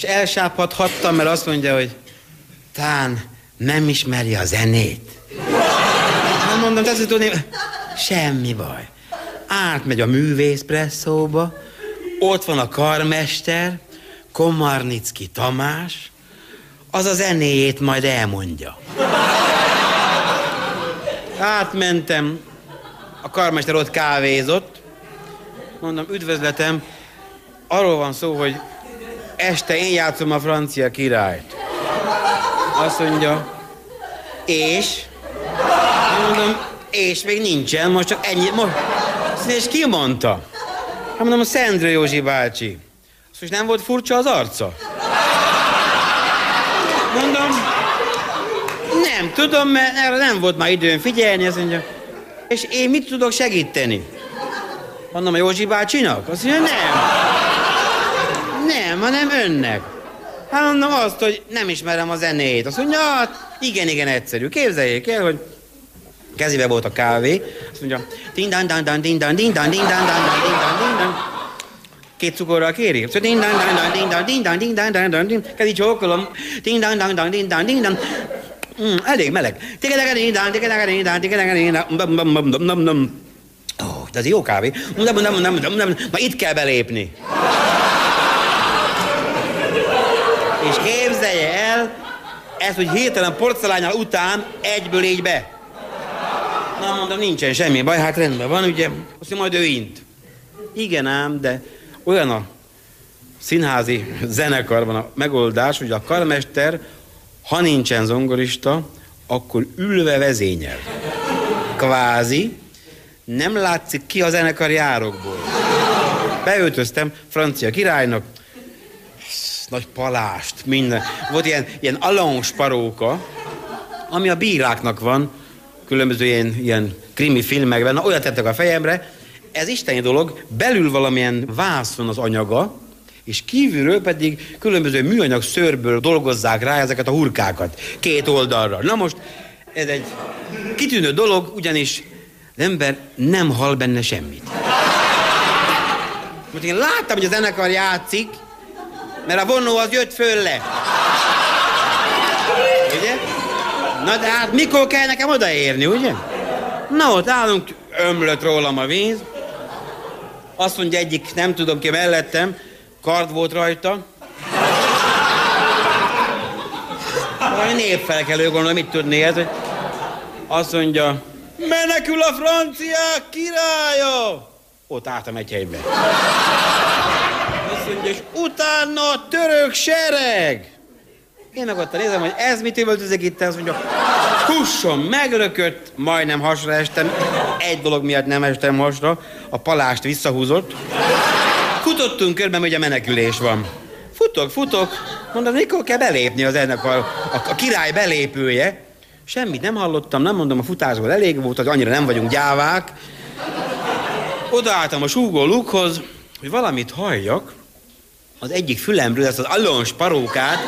És 0.00 0.06
elsápadhattam, 0.06 1.14
mert 1.14 1.28
azt 1.28 1.46
mondja, 1.46 1.74
hogy 1.74 1.96
tán 2.72 3.22
nem 3.56 3.88
ismeri 3.88 4.34
a 4.34 4.44
zenét. 4.44 5.10
Hát 6.40 6.60
mondom, 6.60 6.84
te 6.84 7.06
tudni, 7.06 7.30
semmi 7.96 8.54
baj. 8.54 8.88
Átmegy 9.46 10.00
a 10.00 10.06
művészpresszóba, 10.06 11.52
ott 12.18 12.44
van 12.44 12.58
a 12.58 12.68
karmester, 12.68 13.78
Komarnicki 14.32 15.26
Tamás, 15.26 16.10
az 16.90 17.04
a 17.04 17.14
zenéjét 17.14 17.80
majd 17.80 18.04
elmondja. 18.04 18.78
Átmentem, 21.38 22.40
a 23.20 23.30
karmester 23.30 23.74
ott 23.74 23.90
kávézott, 23.90 24.82
mondom, 25.80 26.06
üdvözletem, 26.10 26.82
arról 27.68 27.96
van 27.96 28.12
szó, 28.12 28.34
hogy 28.34 28.56
este 29.40 29.76
én 29.76 29.92
játszom 29.92 30.30
a 30.30 30.40
francia 30.40 30.90
királyt. 30.90 31.56
Azt 32.84 32.98
mondja, 32.98 33.60
és? 34.44 34.86
Mondom, 36.26 36.56
és 36.90 37.22
még 37.22 37.40
nincsen, 37.40 37.90
most 37.90 38.08
csak 38.08 38.26
ennyi. 38.26 38.50
Most, 38.54 38.72
és 39.56 39.68
ki 39.68 39.86
mondta? 39.86 40.42
Hát 41.08 41.18
mondom, 41.18 41.40
a 41.40 41.44
Szendre 41.44 41.88
Józsi 41.88 42.20
bácsi. 42.20 42.78
Azt 43.32 43.40
most 43.40 43.52
nem 43.52 43.66
volt 43.66 43.82
furcsa 43.82 44.16
az 44.16 44.26
arca? 44.26 44.74
Mondom, 47.14 47.48
nem 49.02 49.32
tudom, 49.34 49.68
mert 49.68 49.96
erre 49.96 50.16
nem 50.16 50.40
volt 50.40 50.56
már 50.56 50.70
időm 50.70 50.98
figyelni, 50.98 51.46
azt 51.46 51.56
mondja. 51.56 51.84
És 52.48 52.66
én 52.70 52.90
mit 52.90 53.08
tudok 53.08 53.32
segíteni? 53.32 54.06
Mondom, 55.12 55.34
a 55.34 55.36
Józsi 55.36 55.66
bácsinak? 55.66 56.28
Azt 56.28 56.44
mondja, 56.44 56.60
nem. 56.60 57.29
Nem, 58.90 59.00
hanem 59.00 59.30
önnek. 59.44 59.80
Hát 60.50 60.62
mondom 60.62 60.92
azt, 60.92 61.18
hogy 61.18 61.42
nem 61.50 61.68
ismerem 61.68 62.10
a 62.10 62.16
zenét. 62.16 62.66
Azt 62.66 62.76
mondja, 62.76 62.98
hát 62.98 63.56
igen, 63.60 63.88
igen, 63.88 64.08
egyszerű. 64.08 64.48
Képzeljék 64.48 65.08
el, 65.08 65.22
hogy 65.22 65.38
kezébe 66.36 66.66
volt 66.66 66.84
a 66.84 66.92
kávé. 66.92 67.42
Azt 67.72 67.80
mondja, 67.80 68.06
dindan 68.34 68.66
dan 68.66 68.84
dan 68.84 69.00
dindan 69.00 69.34
dindan 69.34 69.70
dindan 69.70 70.06
dan 70.06 70.06
dan 70.06 70.40
dindan 70.42 70.88
dindan. 70.88 71.14
Két 72.16 72.36
cukorral 72.36 72.72
kéri? 72.72 73.04
Szóval 73.06 73.20
dindan 73.20 73.50
dan 73.50 73.74
dan 73.74 73.92
dindan 73.92 74.24
dindan 74.24 74.58
dindan 74.58 74.92
dan 74.92 75.10
dan 75.10 75.26
dindan. 75.26 75.54
Kezi 75.56 75.72
csókolom. 75.72 76.28
Dindan 76.62 76.98
dan 76.98 77.14
dan 77.14 77.30
dindan 77.30 77.66
dindan. 77.66 77.98
Mm, 78.82 78.96
elég 79.04 79.30
meleg. 79.30 79.56
Tikedege 79.80 80.12
dindan, 80.12 80.52
tikedege 80.52 80.84
dindan, 80.84 81.20
tikedege 81.20 81.52
dindan. 81.52 81.84
Bum, 81.88 82.16
bum, 82.16 82.34
bum, 82.34 82.50
bum, 82.50 82.66
bum, 82.66 82.84
bum. 82.84 83.20
Ó, 83.82 84.08
de 84.12 84.18
ez 84.18 84.26
jó 84.26 84.42
kávé. 84.42 84.72
Nem, 84.96 85.14
nem, 85.14 85.40
nem, 85.40 85.54
nem, 85.54 85.72
nem. 85.72 85.96
Ma 86.12 86.18
itt 86.18 86.36
kell 86.36 86.54
belépni. 86.54 87.12
És 90.70 90.76
képzelje 90.76 91.52
el, 91.52 91.94
ez, 92.58 92.74
hogy 92.74 92.90
hirtelen 92.90 93.36
porcelányal 93.36 93.92
után 93.92 94.44
egyből 94.60 95.02
így 95.02 95.22
be. 95.22 95.58
Na, 96.80 96.94
mondom, 96.94 97.18
nincsen 97.18 97.52
semmi 97.52 97.82
baj, 97.82 97.98
hát 97.98 98.16
rendben 98.16 98.48
van, 98.48 98.64
ugye, 98.64 98.88
azt 99.20 99.34
majd 99.34 99.54
ő 99.54 99.64
int. 99.64 100.02
Igen 100.72 101.06
ám, 101.06 101.40
de 101.40 101.62
olyan 102.02 102.30
a 102.30 102.46
színházi 103.40 104.14
zenekarban 104.24 104.96
a 104.96 105.08
megoldás, 105.14 105.78
hogy 105.78 105.90
a 105.90 106.02
karmester, 106.02 106.80
ha 107.42 107.60
nincsen 107.60 108.06
zongorista, 108.06 108.88
akkor 109.26 109.66
ülve 109.76 110.18
vezényel. 110.18 110.78
Kvázi, 111.76 112.58
nem 113.24 113.56
látszik 113.56 114.06
ki 114.06 114.22
a 114.22 114.30
zenekar 114.30 114.70
járokból. 114.70 115.38
Beöltöztem 116.44 117.12
francia 117.28 117.70
királynak, 117.70 118.22
nagy 119.70 119.86
palást, 119.94 120.54
minden. 120.64 121.02
Volt 121.32 121.46
ilyen, 121.46 121.66
ilyen 121.80 121.94
alons 121.94 122.50
paróka, 122.52 123.26
ami 124.10 124.28
a 124.28 124.36
bíráknak 124.36 125.00
van, 125.00 125.30
különböző 125.86 126.24
ilyen, 126.24 126.56
ilyen 126.62 126.94
krimi 127.14 127.42
filmekben, 127.42 127.94
na, 127.94 128.02
olyat 128.02 128.22
tettek 128.22 128.46
a 128.46 128.54
fejemre, 128.54 129.12
ez 129.52 129.68
isteni 129.68 130.00
dolog, 130.00 130.44
belül 130.48 130.90
valamilyen 130.90 131.48
vászon 131.54 132.08
az 132.08 132.18
anyaga, 132.18 132.78
és 133.24 133.42
kívülről 133.44 134.00
pedig 134.00 134.56
különböző 134.58 135.02
műanyag 135.02 135.42
szőrből 135.42 136.00
dolgozzák 136.00 136.62
rá 136.62 136.80
ezeket 136.80 137.08
a 137.08 137.10
hurkákat, 137.10 137.80
két 138.00 138.28
oldalra. 138.28 138.78
Na 138.82 138.94
most, 138.94 139.16
ez 139.72 139.86
egy 139.86 140.04
kitűnő 140.76 141.12
dolog, 141.12 141.52
ugyanis 141.56 142.02
az 142.56 142.64
ember 142.64 142.98
nem 143.14 143.50
hall 143.50 143.74
benne 143.74 144.02
semmit. 144.02 144.42
Most 146.52 146.64
én 146.64 146.76
láttam, 146.76 147.16
hogy 147.16 147.24
a 147.24 147.28
zenekar 147.28 147.70
játszik, 147.70 148.28
Mert 149.30 149.42
a 149.42 149.46
vonó 149.46 149.76
az 149.76 149.92
jött 149.92 150.14
föl 150.14 150.42
le. 150.42 150.62
Ugye? 152.98 153.14
Na 154.04 154.16
de 154.16 154.30
hát 154.30 154.52
mikor 154.52 154.86
kell 154.86 155.06
nekem 155.06 155.28
odaérni, 155.28 155.86
ugye? 155.86 156.12
Na 156.88 157.12
ott 157.12 157.28
állunk, 157.28 157.68
ömlött 157.98 158.42
rólam 158.42 158.78
a 158.78 158.86
víz. 158.86 159.18
Azt 160.56 160.76
mondja 160.76 160.98
egyik, 160.98 161.34
nem 161.34 161.54
tudom 161.54 161.78
ki 161.78 161.90
mellettem, 161.90 162.56
kard 163.02 163.32
volt 163.32 163.52
rajta. 163.52 163.98
Valami 167.38 167.72
népfelkelő, 167.72 168.44
gondolom, 168.44 168.72
mit 168.72 168.90
tudni 168.90 169.22
ez, 169.22 169.34
hogy 169.34 169.48
azt 170.46 170.72
mondja, 170.72 171.22
menekül 171.56 172.22
a 172.22 172.32
franciák 172.32 173.22
királya! 173.30 174.48
Ott 174.86 175.08
álltam 175.08 175.36
egy 175.36 175.50
helyben. 175.50 175.80
Mondja, 177.94 178.10
és 178.10 178.18
utána 178.34 179.00
a 179.00 179.28
török 179.28 179.72
sereg! 179.72 180.70
Én 181.54 181.64
meg 181.64 181.78
ott 181.78 181.92
nézem, 181.92 182.20
hogy 182.20 182.34
ez 182.36 182.62
mit 182.62 182.78
üvöltözik 182.78 183.22
itt, 183.22 183.40
azt 183.40 183.54
mondja, 183.54 183.80
kusson, 184.46 184.98
meglökött, 184.98 185.92
majdnem 185.96 186.40
hasra 186.40 186.72
estem. 186.72 187.12
Egy 187.58 187.80
dolog 187.80 188.04
miatt 188.04 188.26
nem 188.26 188.42
estem 188.42 188.78
hasra, 188.78 189.20
a 189.48 189.56
palást 189.56 190.02
visszahúzott. 190.02 190.74
Futottunk 191.82 192.34
körben, 192.34 192.60
hogy 192.60 192.74
a 192.74 192.78
menekülés 192.78 193.38
van. 193.38 193.66
Futok, 194.14 194.50
futok, 194.50 194.90
mondom, 195.34 195.52
mikor 195.54 195.84
kell 195.84 195.98
belépni 195.98 196.44
az 196.44 196.54
ennek 196.54 196.84
a, 196.84 196.96
a, 196.96 197.42
a 197.48 197.54
király 197.54 197.92
belépője. 197.92 198.80
Semmit 199.24 199.60
nem 199.60 199.74
hallottam, 199.74 200.22
nem 200.22 200.36
mondom, 200.36 200.58
a 200.58 200.62
futásból 200.62 201.12
elég 201.12 201.42
volt, 201.42 201.56
hogy 201.56 201.68
annyira 201.68 201.90
nem 201.90 202.06
vagyunk 202.06 202.30
gyávák. 202.30 202.92
Odaálltam 204.50 205.02
a 205.02 205.06
súgó 205.06 205.44
lukhoz, 205.44 206.00
hogy 206.40 206.50
valamit 206.50 206.90
halljak. 206.90 207.58
Az 208.42 208.50
egyik 208.50 208.78
fülemről 208.78 209.26
ezt 209.26 209.38
az 209.38 209.44
allons 209.44 209.92
parókát 209.92 210.58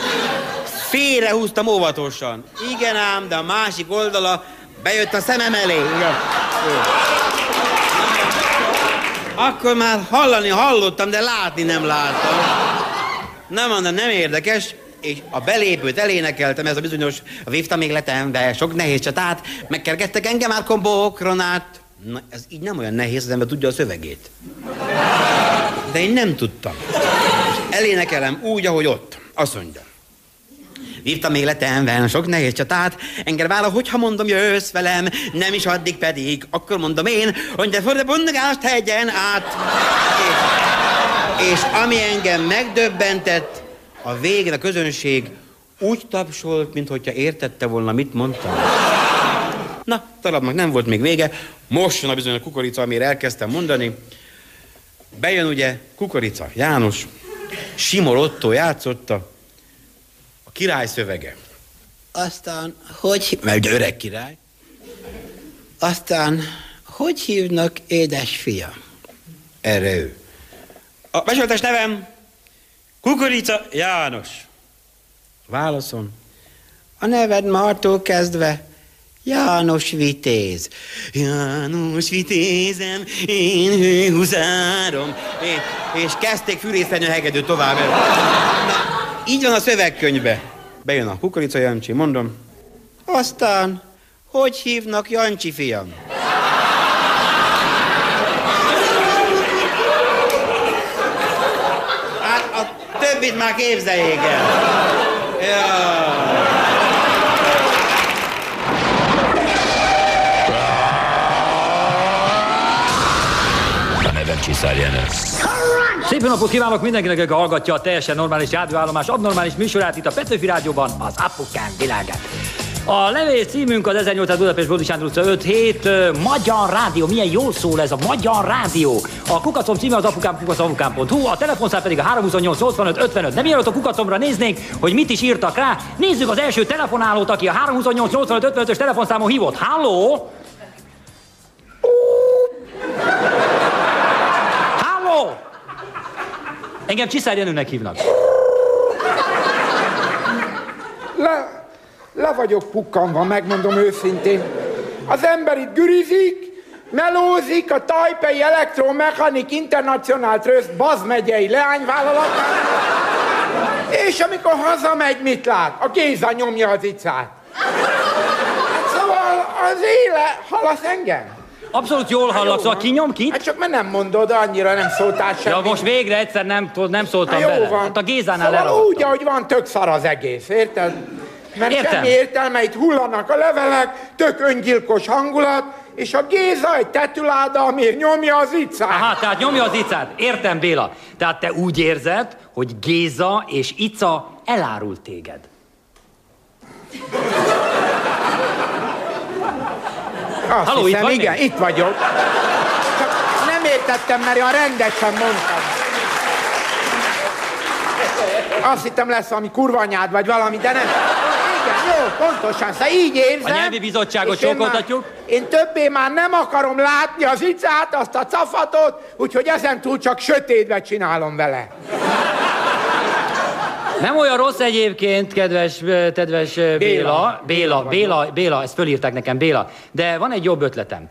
félrehúztam 0.88 1.66
óvatosan. 1.66 2.44
Igen 2.72 2.96
ám, 2.96 3.28
de 3.28 3.34
a 3.34 3.42
másik 3.42 3.92
oldala 3.92 4.44
bejött 4.82 5.12
a 5.12 5.20
szemem 5.20 5.54
elé. 5.54 5.78
Akkor 9.34 9.76
már 9.76 10.00
hallani 10.10 10.48
hallottam, 10.48 11.10
de 11.10 11.20
látni 11.20 11.62
nem 11.62 11.84
láttam. 11.84 12.36
Nem 13.48 13.68
mondom, 13.68 13.94
nem 13.94 14.10
érdekes, 14.10 14.74
és 15.00 15.18
a 15.30 15.40
belépőt 15.40 15.98
elénekeltem, 15.98 16.66
ez 16.66 16.76
a 16.76 16.80
bizonyos 16.80 17.16
vívta 17.44 17.76
még 17.76 17.90
letembe, 17.90 18.52
sok 18.52 18.74
nehéz 18.74 19.00
csatát, 19.00 19.46
megkergettek 19.68 20.26
engem 20.26 20.50
már 20.50 20.64
kombókronát. 20.64 21.80
Na, 22.04 22.20
ez 22.30 22.44
így 22.48 22.60
nem 22.60 22.78
olyan 22.78 22.94
nehéz, 22.94 23.24
az 23.24 23.30
ember 23.30 23.46
tudja 23.46 23.68
a 23.68 23.72
szövegét. 23.72 24.30
De 25.92 26.00
én 26.00 26.12
nem 26.12 26.36
tudtam. 26.36 26.74
Elénekelem 27.72 28.40
úgy, 28.42 28.66
ahogy 28.66 28.86
ott. 28.86 29.18
Azt 29.34 29.54
mondja. 29.54 29.80
Vívtam 31.02 31.32
még 31.32 31.44
letemben 31.44 32.08
sok 32.08 32.26
nehéz 32.26 32.52
csatát, 32.52 32.96
engem 33.24 33.48
vála, 33.48 33.68
hogyha 33.68 33.98
mondom, 33.98 34.26
jössz 34.26 34.70
velem, 34.70 35.08
nem 35.32 35.54
is 35.54 35.66
addig 35.66 35.96
pedig, 35.96 36.46
akkor 36.50 36.78
mondom 36.78 37.06
én, 37.06 37.36
hogy 37.56 37.68
de 37.68 37.80
for 37.80 38.04
bundást 38.06 38.60
tegyen 38.60 39.08
át. 39.08 39.56
És, 41.40 41.52
és 41.52 41.60
ami 41.84 41.96
engem 42.02 42.42
megdöbbentett, 42.42 43.62
a 44.02 44.14
végén 44.18 44.52
a 44.52 44.58
közönség 44.58 45.30
úgy 45.78 46.06
tapsolt, 46.10 46.74
mint 46.74 46.88
hogyha 46.88 47.12
értette 47.12 47.66
volna, 47.66 47.92
mit 47.92 48.14
mondtam. 48.14 48.54
Na, 49.84 50.04
talán 50.20 50.54
nem 50.54 50.70
volt 50.70 50.86
még 50.86 51.00
vége. 51.00 51.30
Most 51.68 52.02
jön 52.02 52.10
a 52.10 52.14
bizony 52.14 52.34
a 52.34 52.40
kukorica, 52.40 52.82
amire 52.82 53.04
elkezdtem 53.04 53.50
mondani. 53.50 53.94
Bejön 55.20 55.46
ugye 55.46 55.78
kukorica, 55.94 56.48
János, 56.54 57.06
Simor 57.74 58.16
Otto 58.16 58.52
játszotta, 58.52 59.30
a 60.44 60.50
király 60.50 60.86
szövege. 60.86 61.36
Aztán, 62.12 62.76
hogy, 63.00 63.38
mert 63.42 63.58
ugye 63.58 63.72
öreg 63.72 63.96
király, 63.96 64.36
aztán, 65.78 66.40
hogy 66.84 67.20
hívnak 67.20 67.78
édesfia? 67.86 68.76
Erre 69.60 69.94
ő. 69.94 70.16
A 71.10 71.20
besoltás 71.20 71.60
nevem 71.60 72.08
Kukorica 73.00 73.66
János. 73.72 74.28
Válaszom. 75.46 76.12
A 76.98 77.06
neved 77.06 77.44
Martól 77.44 78.02
kezdve 78.02 78.64
János 79.24 79.90
Vitéz. 79.90 80.68
János 81.12 82.08
Vitézem, 82.08 83.04
én 83.26 83.78
hőhuzárom. 83.78 85.14
És, 85.42 86.02
és 86.04 86.12
kezdték 86.20 86.58
a 87.08 87.10
hegedő 87.10 87.42
tovább. 87.42 87.76
Na, 87.76 89.22
így 89.26 89.42
van 89.42 89.52
a 89.52 89.58
szövegkönyvbe. 89.60 90.40
Bejön 90.82 91.06
a 91.06 91.18
kukorica 91.18 91.58
Jancsi, 91.58 91.92
mondom. 91.92 92.36
Aztán, 93.04 93.82
hogy 94.26 94.56
hívnak 94.56 95.10
Jancsi 95.10 95.52
fiam? 95.52 95.92
Hát 102.22 102.52
a 102.54 102.76
többit 102.98 103.38
már 103.38 103.54
képzeljék 103.54 104.16
el. 104.16 104.46
Ja. 105.40 106.21
Csiszár 114.42 114.76
János. 114.76 115.16
Szép 116.08 116.20
jó 116.20 116.28
napot 116.28 116.50
kívánok 116.50 116.82
mindenkinek, 116.82 117.18
aki 117.18 117.32
hallgatja 117.32 117.74
a 117.74 117.80
teljesen 117.80 118.16
normális 118.16 118.50
rádióállomás 118.50 119.08
abnormális 119.08 119.52
műsorát 119.54 119.96
itt 119.96 120.06
a 120.06 120.10
Petőfi 120.12 120.46
Rádióban, 120.46 120.90
az 120.98 121.14
Apukán 121.16 121.70
világát. 121.78 122.18
A 122.84 123.10
levél 123.10 123.44
címünk 123.44 123.86
az 123.86 123.94
1800 123.94 124.38
Budapest 124.38 124.68
Bódi 124.68 124.84
Sándor 124.84 125.06
utca 125.06 125.24
5 125.24 125.42
7 125.42 125.88
Magyar 126.22 126.70
Rádió. 126.70 127.06
Milyen 127.06 127.30
jól 127.30 127.52
szól 127.52 127.80
ez 127.80 127.92
a 127.92 127.96
Magyar 128.06 128.44
Rádió. 128.44 129.00
A 129.28 129.40
kukacom 129.40 129.76
címe 129.76 129.96
az 129.96 130.04
apukám 130.04 130.38
kukacomukám.hu, 130.38 131.26
a 131.26 131.36
telefonszám 131.36 131.82
pedig 131.82 131.98
a 131.98 132.02
328 132.02 132.60
85 132.60 132.98
55. 132.98 133.34
De 133.34 133.42
mielőtt 133.42 133.66
a 133.66 133.72
kukacomra 133.72 134.18
néznénk, 134.18 134.58
hogy 134.80 134.92
mit 134.92 135.10
is 135.10 135.22
írtak 135.22 135.56
rá, 135.56 135.76
nézzük 135.96 136.30
az 136.30 136.38
első 136.38 136.64
telefonálót, 136.64 137.30
aki 137.30 137.48
a 137.48 137.52
328 137.52 138.12
85 138.12 138.54
55-ös 138.56 138.76
telefonszámon 138.76 139.28
hívott. 139.28 139.56
Halló! 139.56 140.30
Engem 146.86 147.08
Csiszár 147.08 147.36
Jenőnek 147.36 147.68
hívnak. 147.68 147.96
Le, 151.16 151.66
le 152.12 152.32
vagyok 152.32 152.70
pukkanva, 152.70 153.22
megmondom 153.22 153.76
őszintén. 153.76 154.42
Az 155.06 155.24
ember 155.24 155.58
itt 155.58 155.74
gürizik, 155.74 156.52
melózik 156.90 157.72
a 157.72 157.84
Taipei 157.84 158.42
Electromechanic 158.42 159.52
International 159.52 160.38
Trust 160.38 160.76
Baz 160.76 161.02
megyei 161.02 161.48
és 164.06 164.20
amikor 164.20 164.52
hazamegy, 164.52 165.22
mit 165.22 165.46
lát? 165.46 165.82
A 165.82 165.88
Géza 165.88 166.32
nyomja 166.32 166.68
az 166.68 166.84
icát. 166.84 167.30
Szóval 168.94 169.56
az 169.72 169.78
éle, 170.06 170.38
hallasz 170.50 170.84
engem? 170.84 171.41
Abszolút 171.74 172.10
jól 172.10 172.30
hallak, 172.30 172.58
szóval 172.58 172.76
ki 172.76 172.90
nyom 172.90 173.12
ki? 173.12 173.30
Hát 173.30 173.42
csak 173.42 173.58
mert 173.58 173.70
nem 173.70 173.86
mondod, 173.86 174.30
annyira 174.30 174.74
nem 174.74 174.88
szóltál 174.98 175.28
Ja, 175.30 175.36
semmit. 175.50 175.64
most 175.64 175.82
végre 175.82 176.18
egyszer 176.18 176.44
nem, 176.46 176.70
nem 176.88 177.04
szóltam 177.04 177.34
Na, 177.40 177.40
jó 177.40 177.48
bele. 177.48 177.68
van. 177.68 177.80
Hát 177.80 177.96
a 177.96 178.02
Gézánál 178.02 178.44
szóval 178.46 178.60
elragadtam. 178.60 178.86
úgy, 178.88 179.02
ahogy 179.02 179.22
van, 179.24 179.46
tök 179.46 179.66
szar 179.66 179.88
az 179.88 180.04
egész, 180.04 180.48
érted? 180.48 180.94
Mert 181.56 181.72
Értem. 181.72 181.92
semmi 181.92 182.08
értelme, 182.08 182.62
itt 182.62 182.74
hullanak 182.74 183.30
a 183.30 183.36
levelek, 183.36 184.10
tök 184.16 184.40
öngyilkos 184.40 185.06
hangulat, 185.06 185.64
és 185.94 186.14
a 186.14 186.22
Géza 186.22 186.76
egy 186.76 186.86
tetüláda, 186.86 187.64
amiért 187.64 187.96
nyomja 187.98 188.36
az 188.36 188.52
icát. 188.52 188.88
Aha, 188.90 189.18
tehát 189.20 189.38
nyomja 189.38 189.62
az 189.64 189.74
icát. 189.74 190.12
Értem, 190.16 190.58
Béla. 190.58 190.90
Tehát 191.18 191.40
te 191.40 191.52
úgy 191.52 191.78
érzed, 191.78 192.36
hogy 192.54 192.78
Géza 192.78 193.44
és 193.46 193.74
Ica 193.76 194.30
elárult 194.44 195.00
téged. 195.00 195.38
Azt 200.52 200.68
Halló, 200.68 200.80
itt 200.80 200.86
hiszem, 200.86 201.02
vagy 201.02 201.12
igen, 201.12 201.32
még? 201.32 201.42
itt 201.42 201.56
vagyok. 201.56 201.98
Csak 202.98 203.10
nem 203.46 203.64
értettem, 203.64 204.20
mert 204.20 204.36
olyan 204.36 204.52
rendesen 204.52 205.10
mondtam. 205.12 205.60
Azt 208.60 208.82
hittem 208.82 209.08
lesz 209.08 209.28
valami 209.28 209.50
kurvanyád, 209.50 210.10
vagy 210.10 210.26
valami, 210.26 210.56
de 210.56 210.72
nem. 210.72 210.82
Igen, 211.62 211.96
jó, 211.96 212.26
pontosan, 212.26 212.72
szóval 212.72 212.88
így 212.88 213.16
érzem. 213.16 213.52
A 213.52 213.54
nyelvi 213.54 213.78
bizottságot 213.78 214.34
és 214.34 214.42
én 214.42 214.50
csókoltatjuk. 214.50 215.04
Én 215.26 215.48
többé 215.48 215.88
már 215.88 216.10
nem 216.10 216.32
akarom 216.32 216.78
látni 216.78 217.24
az 217.24 217.42
icát, 217.42 217.94
azt 217.94 218.14
a 218.14 218.26
cafatot, 218.26 219.14
úgyhogy 219.16 219.46
ezen 219.46 219.80
túl 219.80 219.98
csak 219.98 220.18
sötétbe 220.18 220.80
csinálom 220.80 221.36
vele. 221.36 221.68
Nem 224.02 224.16
olyan 224.16 224.36
rossz 224.36 224.60
egyébként, 224.60 225.32
kedves, 225.32 225.78
kedves 226.14 226.54
Béla. 226.54 226.78
Béla. 226.78 227.42
Béla, 227.46 227.82
Béla, 227.82 228.30
Béla, 228.34 228.62
ezt 228.62 228.74
fölírták 228.74 229.12
nekem, 229.12 229.38
Béla. 229.38 229.70
De 229.90 230.18
van 230.18 230.32
egy 230.32 230.44
jobb 230.44 230.62
ötletem. 230.62 231.06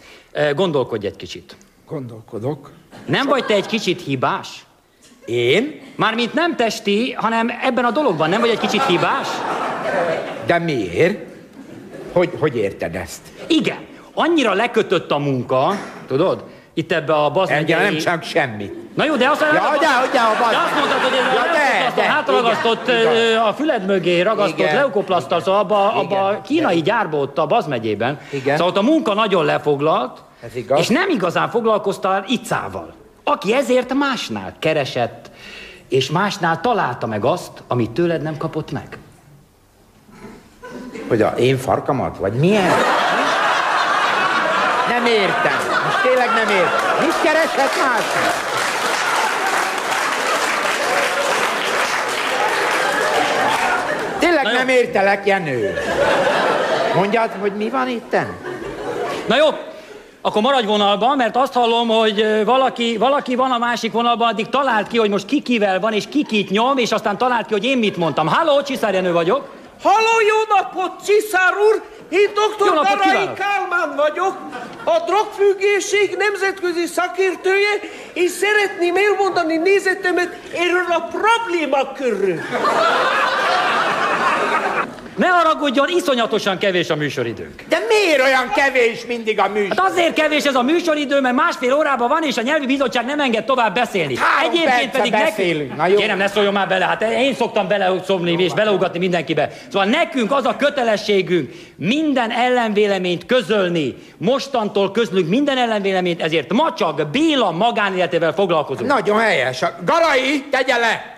Gondolkodj 0.55 1.05
egy 1.05 1.15
kicsit. 1.15 1.55
Gondolkodok. 1.87 2.71
Nem 3.05 3.27
vagy 3.27 3.45
te 3.45 3.53
egy 3.53 3.65
kicsit 3.65 4.01
hibás? 4.01 4.65
Én? 5.25 5.81
Mármint 5.95 6.33
nem 6.33 6.55
testi, 6.55 7.11
hanem 7.11 7.51
ebben 7.61 7.85
a 7.85 7.91
dologban, 7.91 8.29
nem 8.29 8.39
vagy 8.39 8.49
egy 8.49 8.59
kicsit 8.59 8.85
hibás? 8.85 9.27
De 10.45 10.59
miért? 10.59 11.19
Hogy, 12.11 12.29
hogy 12.39 12.57
érted 12.57 12.95
ezt? 12.95 13.21
Igen, 13.47 13.79
annyira 14.13 14.53
lekötött 14.53 15.11
a 15.11 15.17
munka, 15.17 15.75
tudod? 16.07 16.43
Itt 16.73 16.91
ebbe 16.91 17.13
a 17.13 17.29
bazd 17.29 17.51
Engem 17.51 17.81
nem 17.81 17.97
csak 17.97 18.23
semmi. 18.23 18.69
Na 18.95 19.03
jó, 19.05 19.15
de 19.15 19.29
azt, 19.29 19.41
Ja, 19.41 19.47
de, 19.47 19.57
de, 19.57 19.57
de 20.11 20.57
azt 20.57 20.75
mondtad, 20.75 21.01
hogy 21.01 21.13
ez 21.13 21.33
Ja, 21.33 21.41
a 21.41 21.43
de, 21.43 21.51
de, 21.95 23.01
igen, 23.01 23.37
a 23.41 23.53
füled 23.53 23.85
mögé 23.85 24.21
ragasztott 24.21 24.59
Igen. 24.59 24.75
leukoplaszttal, 24.75 25.41
szóval 25.41 25.59
abba, 25.59 25.93
abba 25.93 26.27
a 26.27 26.41
kínai 26.41 26.81
gyárba 26.81 27.17
ott 27.17 27.37
a 27.37 27.45
Baz 27.45 27.65
megyében. 27.67 28.19
Igen. 28.29 28.57
Szóval 28.57 28.71
ott 28.71 28.77
a 28.77 28.81
munka 28.81 29.13
nagyon 29.13 29.45
lefoglalt, 29.45 30.19
Ez 30.41 30.55
igaz. 30.55 30.79
és 30.79 30.87
nem 30.87 31.09
igazán 31.09 31.49
foglalkoztál 31.49 32.23
icával, 32.27 32.93
aki 33.23 33.53
ezért 33.53 33.93
másnál 33.93 34.53
keresett, 34.59 35.31
és 35.89 36.09
másnál 36.09 36.59
találta 36.61 37.07
meg 37.07 37.25
azt, 37.25 37.51
amit 37.67 37.91
tőled 37.91 38.21
nem 38.21 38.37
kapott 38.37 38.71
meg. 38.71 38.97
Hogy 41.07 41.21
a 41.21 41.27
én 41.27 41.57
farkamat? 41.57 42.17
Vagy 42.17 42.33
milyen? 42.33 42.71
Nem 44.89 45.05
értem. 45.05 45.57
Most 45.85 46.01
tényleg 46.03 46.27
nem 46.27 46.49
értem. 46.55 47.05
Mit 47.05 47.21
kereshet 47.23 47.69
másnál? 47.77 48.49
Tényleg 54.19 54.45
nem 54.65 54.75
értelek, 54.75 55.25
Jenő. 55.25 55.73
Mondjad, 56.95 57.31
hogy 57.39 57.51
mi 57.51 57.69
van 57.69 57.87
itten? 57.87 58.37
Na 59.27 59.35
jó, 59.35 59.47
akkor 60.21 60.41
maradj 60.41 60.65
vonalban, 60.65 61.17
mert 61.17 61.35
azt 61.35 61.53
hallom, 61.53 61.87
hogy 61.87 62.45
valaki, 62.45 62.97
valaki 62.97 63.35
van 63.35 63.51
a 63.51 63.57
másik 63.57 63.91
vonalban, 63.91 64.27
addig 64.27 64.49
talált 64.49 64.87
ki, 64.87 64.97
hogy 64.97 65.09
most 65.09 65.25
ki 65.25 65.41
kivel 65.41 65.79
van, 65.79 65.93
és 65.93 66.03
ki 66.09 66.25
kit 66.25 66.49
nyom, 66.49 66.77
és 66.77 66.91
aztán 66.91 67.17
talált 67.17 67.45
ki, 67.45 67.53
hogy 67.53 67.65
én 67.65 67.77
mit 67.77 67.97
mondtam. 67.97 68.27
Halló, 68.27 68.61
Csiszár 68.61 68.93
Jenő 68.93 69.11
vagyok. 69.11 69.49
Halló, 69.83 70.15
jó 70.27 70.55
napot, 70.55 71.05
Csiszár 71.05 71.53
úr! 71.67 71.81
Én 72.09 72.29
dr. 72.33 72.73
Barai! 72.73 73.29
Kálmán 73.33 73.95
vagyok, 73.95 74.37
a 74.83 74.99
drogfüggészség 75.05 76.15
nemzetközi 76.17 76.85
szakértője, 76.85 77.79
és 78.13 78.31
szeretném 78.31 78.95
elmondani 78.95 79.57
nézetemet 79.57 80.37
erről 80.53 80.85
a 80.89 81.07
problémakörről. 81.11 82.39
Ne 85.21 85.27
haragudjon, 85.27 85.87
iszonyatosan 85.89 86.57
kevés 86.57 86.89
a 86.89 86.95
műsoridőnk. 86.95 87.63
De 87.69 87.77
miért 87.87 88.21
olyan 88.21 88.51
kevés 88.55 89.05
mindig 89.05 89.39
a 89.39 89.47
műsor? 89.47 89.77
Hát 89.77 89.89
azért 89.89 90.13
kevés 90.13 90.43
ez 90.43 90.55
a 90.55 90.61
műsoridő, 90.61 91.21
mert 91.21 91.35
másfél 91.35 91.73
órában 91.73 92.07
van, 92.07 92.23
és 92.23 92.37
a 92.37 92.41
nyelvi 92.41 92.65
bizottság 92.65 93.05
nem 93.05 93.19
enged 93.19 93.45
tovább 93.45 93.73
beszélni. 93.73 94.17
Három 94.17 94.63
perce 94.63 95.09
beszélünk. 95.09 95.75
Na 95.75 95.87
jó. 95.87 95.95
Kérem, 95.95 96.17
ne 96.17 96.27
szóljon 96.27 96.53
már 96.53 96.67
bele, 96.67 96.85
hát 96.85 97.01
én 97.01 97.35
szoktam 97.35 97.67
beleszomni 97.67 98.43
és 98.43 98.53
beleugatni 98.53 98.99
mindenkibe. 98.99 99.49
Szóval 99.71 99.87
nekünk 99.87 100.31
az 100.31 100.45
a 100.45 100.55
kötelességünk 100.55 101.53
minden 101.75 102.31
ellenvéleményt 102.31 103.25
közölni. 103.25 103.95
Mostantól 104.17 104.91
közlünk 104.91 105.29
minden 105.29 105.57
ellenvéleményt, 105.57 106.21
ezért 106.21 106.53
ma 106.53 106.73
csak 106.73 107.09
Béla 107.11 107.51
magánéletével 107.51 108.33
foglalkozunk. 108.33 108.89
Nagyon 108.89 109.19
helyes. 109.19 109.61
A 109.61 109.75
Garai, 109.85 110.45
tegye 110.49 110.77
le! 110.77 111.15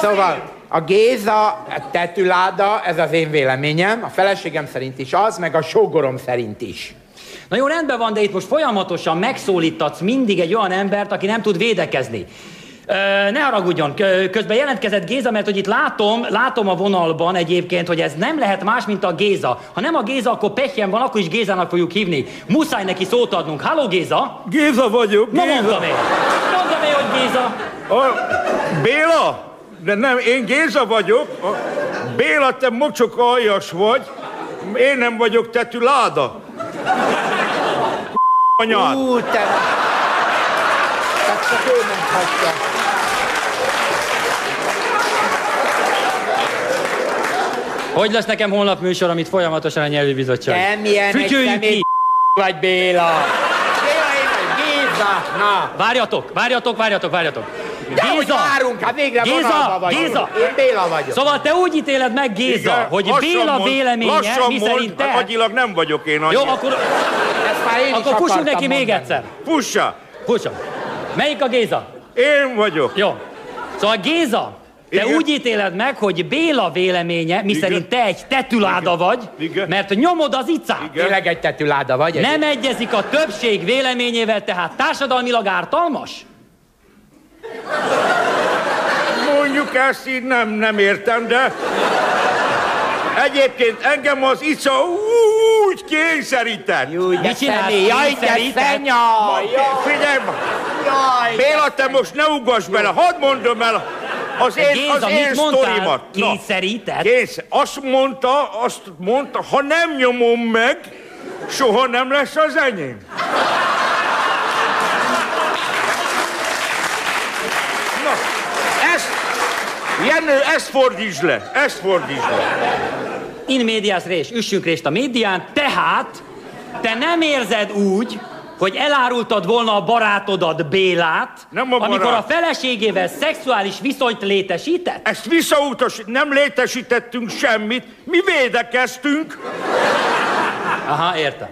Szóval 0.00 0.60
a 0.72 0.80
Géza 0.80 1.46
a 1.46 1.90
tetüláda, 1.90 2.80
ez 2.84 2.98
az 2.98 3.12
én 3.12 3.30
véleményem, 3.30 4.02
a 4.04 4.08
feleségem 4.08 4.66
szerint 4.66 4.98
is 4.98 5.12
az, 5.12 5.38
meg 5.38 5.54
a 5.54 5.62
sógorom 5.62 6.16
szerint 6.16 6.60
is. 6.60 6.94
Na 7.48 7.56
jó, 7.56 7.66
rendben 7.66 7.98
van, 7.98 8.12
de 8.12 8.22
itt 8.22 8.32
most 8.32 8.46
folyamatosan 8.46 9.16
megszólítatsz 9.18 10.00
mindig 10.00 10.40
egy 10.40 10.54
olyan 10.54 10.70
embert, 10.72 11.12
aki 11.12 11.26
nem 11.26 11.42
tud 11.42 11.56
védekezni. 11.58 12.24
Ö, 12.86 12.94
ne 13.30 13.40
haragudjon, 13.40 13.94
kö- 13.94 14.30
közben 14.30 14.56
jelentkezett 14.56 15.06
Géza, 15.06 15.30
mert 15.30 15.44
hogy 15.44 15.56
itt 15.56 15.66
látom, 15.66 16.26
látom 16.28 16.68
a 16.68 16.74
vonalban 16.74 17.34
egyébként, 17.34 17.86
hogy 17.88 18.00
ez 18.00 18.12
nem 18.18 18.38
lehet 18.38 18.64
más, 18.64 18.84
mint 18.86 19.04
a 19.04 19.14
Géza. 19.14 19.60
Ha 19.72 19.80
nem 19.80 19.94
a 19.94 20.02
Géza, 20.02 20.30
akkor 20.30 20.52
pehjen 20.52 20.90
van, 20.90 21.00
akkor 21.02 21.20
is 21.20 21.28
Gézának 21.28 21.68
fogjuk 21.68 21.90
hívni. 21.92 22.24
Muszáj 22.48 22.84
neki 22.84 23.04
szót 23.04 23.34
adnunk. 23.34 23.60
Halló 23.60 23.88
Géza! 23.88 24.42
Géza 24.50 24.88
vagyok, 24.90 25.32
Na 25.32 25.42
Géza. 25.42 25.54
mondtam 25.54 25.82
én! 25.82 25.94
Mondtam 26.54 26.82
én, 26.82 26.92
hogy 26.94 27.20
Géza! 27.20 27.44
A, 27.88 28.14
Béla? 28.82 29.50
De 29.84 29.94
nem, 29.94 30.18
én 30.18 30.44
Géza 30.44 30.86
vagyok. 30.86 31.28
A, 31.42 31.56
Béla, 32.16 32.56
te 32.56 32.70
mocsok 32.70 33.18
aljas 33.18 33.70
vagy. 33.70 34.02
Én 34.74 34.98
nem 34.98 35.16
vagyok 35.16 35.50
tetű 35.50 35.78
láda. 35.78 36.40
Anyád. 38.56 38.96
Ú, 38.96 39.20
te... 39.20 39.30
Tehát 41.24 41.48
csak 41.50 41.62
ő 41.66 41.78
mondhatja. 41.86 42.70
Hogy 47.92 48.12
lesz 48.12 48.24
nekem 48.24 48.50
holnap 48.50 48.80
műsor, 48.80 49.10
amit 49.10 49.28
folyamatosan 49.28 49.82
a 49.82 49.86
nyelvi 49.86 50.14
bizottság? 50.14 50.54
Te 50.54 50.80
milyen 50.80 51.16
egy 51.16 51.60
ki! 51.60 51.80
vagy 52.34 52.58
Béla. 52.58 53.10
Béla, 53.80 54.08
én 54.20 54.28
vagy 54.46 54.64
Géza. 54.64 55.22
Na. 55.38 55.70
Várjatok, 55.76 56.32
várjatok, 56.32 56.76
várjatok, 56.76 57.10
várjatok. 57.10 57.71
De 57.94 58.02
hogy 58.16 58.26
várunk, 58.28 58.80
hát 58.80 58.94
végre 58.94 59.20
Géza, 59.22 59.76
vagyunk. 59.80 60.06
Géza! 60.06 60.28
Én 60.38 60.52
Béla 60.56 60.88
vagyok. 60.88 61.12
Szóval 61.12 61.40
te 61.40 61.54
úgy 61.54 61.74
ítéled 61.76 62.12
meg, 62.12 62.32
Géza, 62.32 62.58
Igen, 62.58 62.86
hogy 62.88 63.12
Béla 63.20 63.56
mond, 63.56 63.70
véleménye, 63.70 64.12
lassan 64.12 64.46
mi 64.48 64.58
mond, 64.58 64.70
szerint 64.70 64.94
te... 64.96 65.04
Agyilag 65.16 65.52
nem 65.52 65.72
vagyok 65.74 66.06
én 66.06 66.22
annyi. 66.22 66.32
Jó, 66.34 66.40
akkor, 66.40 66.72
Ezt 67.50 67.64
már 67.64 67.80
én 67.86 67.92
akkor 67.92 68.12
akartam 68.12 68.42
neki 68.44 68.66
még 68.66 68.76
mondani. 68.78 69.00
egyszer. 69.00 69.22
Fussa! 69.46 69.94
Fussa. 70.26 70.52
Melyik 71.14 71.42
a 71.42 71.48
Géza? 71.48 71.86
Én 72.14 72.54
vagyok. 72.54 72.92
Jó. 72.94 73.14
Szóval 73.76 73.96
Géza, 73.96 74.56
te 74.90 74.96
Igen. 75.02 75.14
úgy 75.14 75.28
ítéled 75.28 75.74
meg, 75.74 75.96
hogy 75.96 76.26
Béla 76.26 76.70
véleménye, 76.70 77.42
mi 77.42 77.54
szerint 77.54 77.88
te 77.88 78.04
egy 78.04 78.26
tetüláda 78.28 78.96
vagy, 78.96 79.18
Igen. 79.38 79.68
mert 79.68 79.94
nyomod 79.94 80.34
az 80.34 80.48
icát. 80.48 80.90
Tényleg 80.94 81.26
egy 81.26 81.40
tetüláda 81.40 81.96
vagy? 81.96 82.20
Nem 82.20 82.42
egyezik 82.42 82.92
a 82.92 83.08
többség 83.08 83.64
véleményével, 83.64 84.44
tehát 84.44 84.72
társadalmilag 84.76 85.46
ártalmas? 85.46 86.10
Mondjuk 89.34 89.74
ezt 89.74 90.08
így 90.08 90.22
nem, 90.22 90.48
nem 90.48 90.78
értem, 90.78 91.28
de... 91.28 91.52
Egyébként 93.24 93.82
engem 93.82 94.24
az 94.24 94.42
ica 94.42 94.72
úgy 95.66 95.84
kényszerített. 95.84 96.92
Jó, 96.92 97.10
de 97.10 97.20
Mit 97.20 97.38
csinálsz? 97.38 97.60
személy, 97.60 97.86
jaj, 97.86 98.16
de 98.20 98.60
szenya! 98.60 98.94
Figyelj! 99.84 100.18
Jaj, 100.84 101.36
Béla, 101.36 101.74
te 101.74 101.88
most 101.88 102.14
ne 102.14 102.24
ugass 102.24 102.66
bele, 102.66 102.88
hadd 102.88 103.18
mondom 103.18 103.62
el 103.62 103.86
az 104.38 104.56
én, 104.56 104.72
Géza, 104.72 105.06
az 105.06 105.10
én 105.10 105.34
sztorimat. 105.34 106.00
Kényszerített? 106.12 107.02
Kényszer. 107.02 107.44
Azt 107.48 107.82
mondta, 107.82 108.50
azt 108.62 108.80
mondta, 108.98 109.42
ha 109.50 109.62
nem 109.62 109.96
nyomom 109.96 110.40
meg, 110.40 110.78
soha 111.50 111.86
nem 111.86 112.12
lesz 112.12 112.36
az 112.36 112.56
enyém. 112.56 112.96
Na, 118.04 118.10
ezt, 118.94 119.08
Jenő, 120.06 120.40
ezt 120.54 120.68
fordítsd 120.68 121.22
le, 121.22 121.50
ezt 121.54 121.78
fordítsd 121.78 122.30
le. 122.30 122.90
In 123.46 123.64
medias 123.64 124.04
res, 124.06 124.30
üssünk 124.30 124.64
részt 124.64 124.86
a 124.86 124.90
médián, 124.90 125.44
tehát 125.52 126.22
te 126.80 126.94
nem 126.94 127.20
érzed 127.20 127.72
úgy, 127.72 128.20
hogy 128.58 128.76
elárultad 128.76 129.46
volna 129.46 129.76
a 129.76 129.84
barátodat 129.84 130.68
Bélát, 130.68 131.46
Nem 131.50 131.72
a 131.72 131.76
amikor 131.76 132.00
a 132.00 132.04
barát. 132.04 132.32
feleségével 132.32 133.08
szexuális 133.08 133.74
viszonyt 133.80 134.22
létesített? 134.22 135.08
Ezt 135.08 135.24
visszautasít, 135.24 136.06
nem 136.06 136.32
létesítettünk 136.32 137.30
semmit, 137.30 137.84
mi 138.04 138.18
védekeztünk. 138.24 139.38
Aha, 140.88 141.18
értem. 141.18 141.48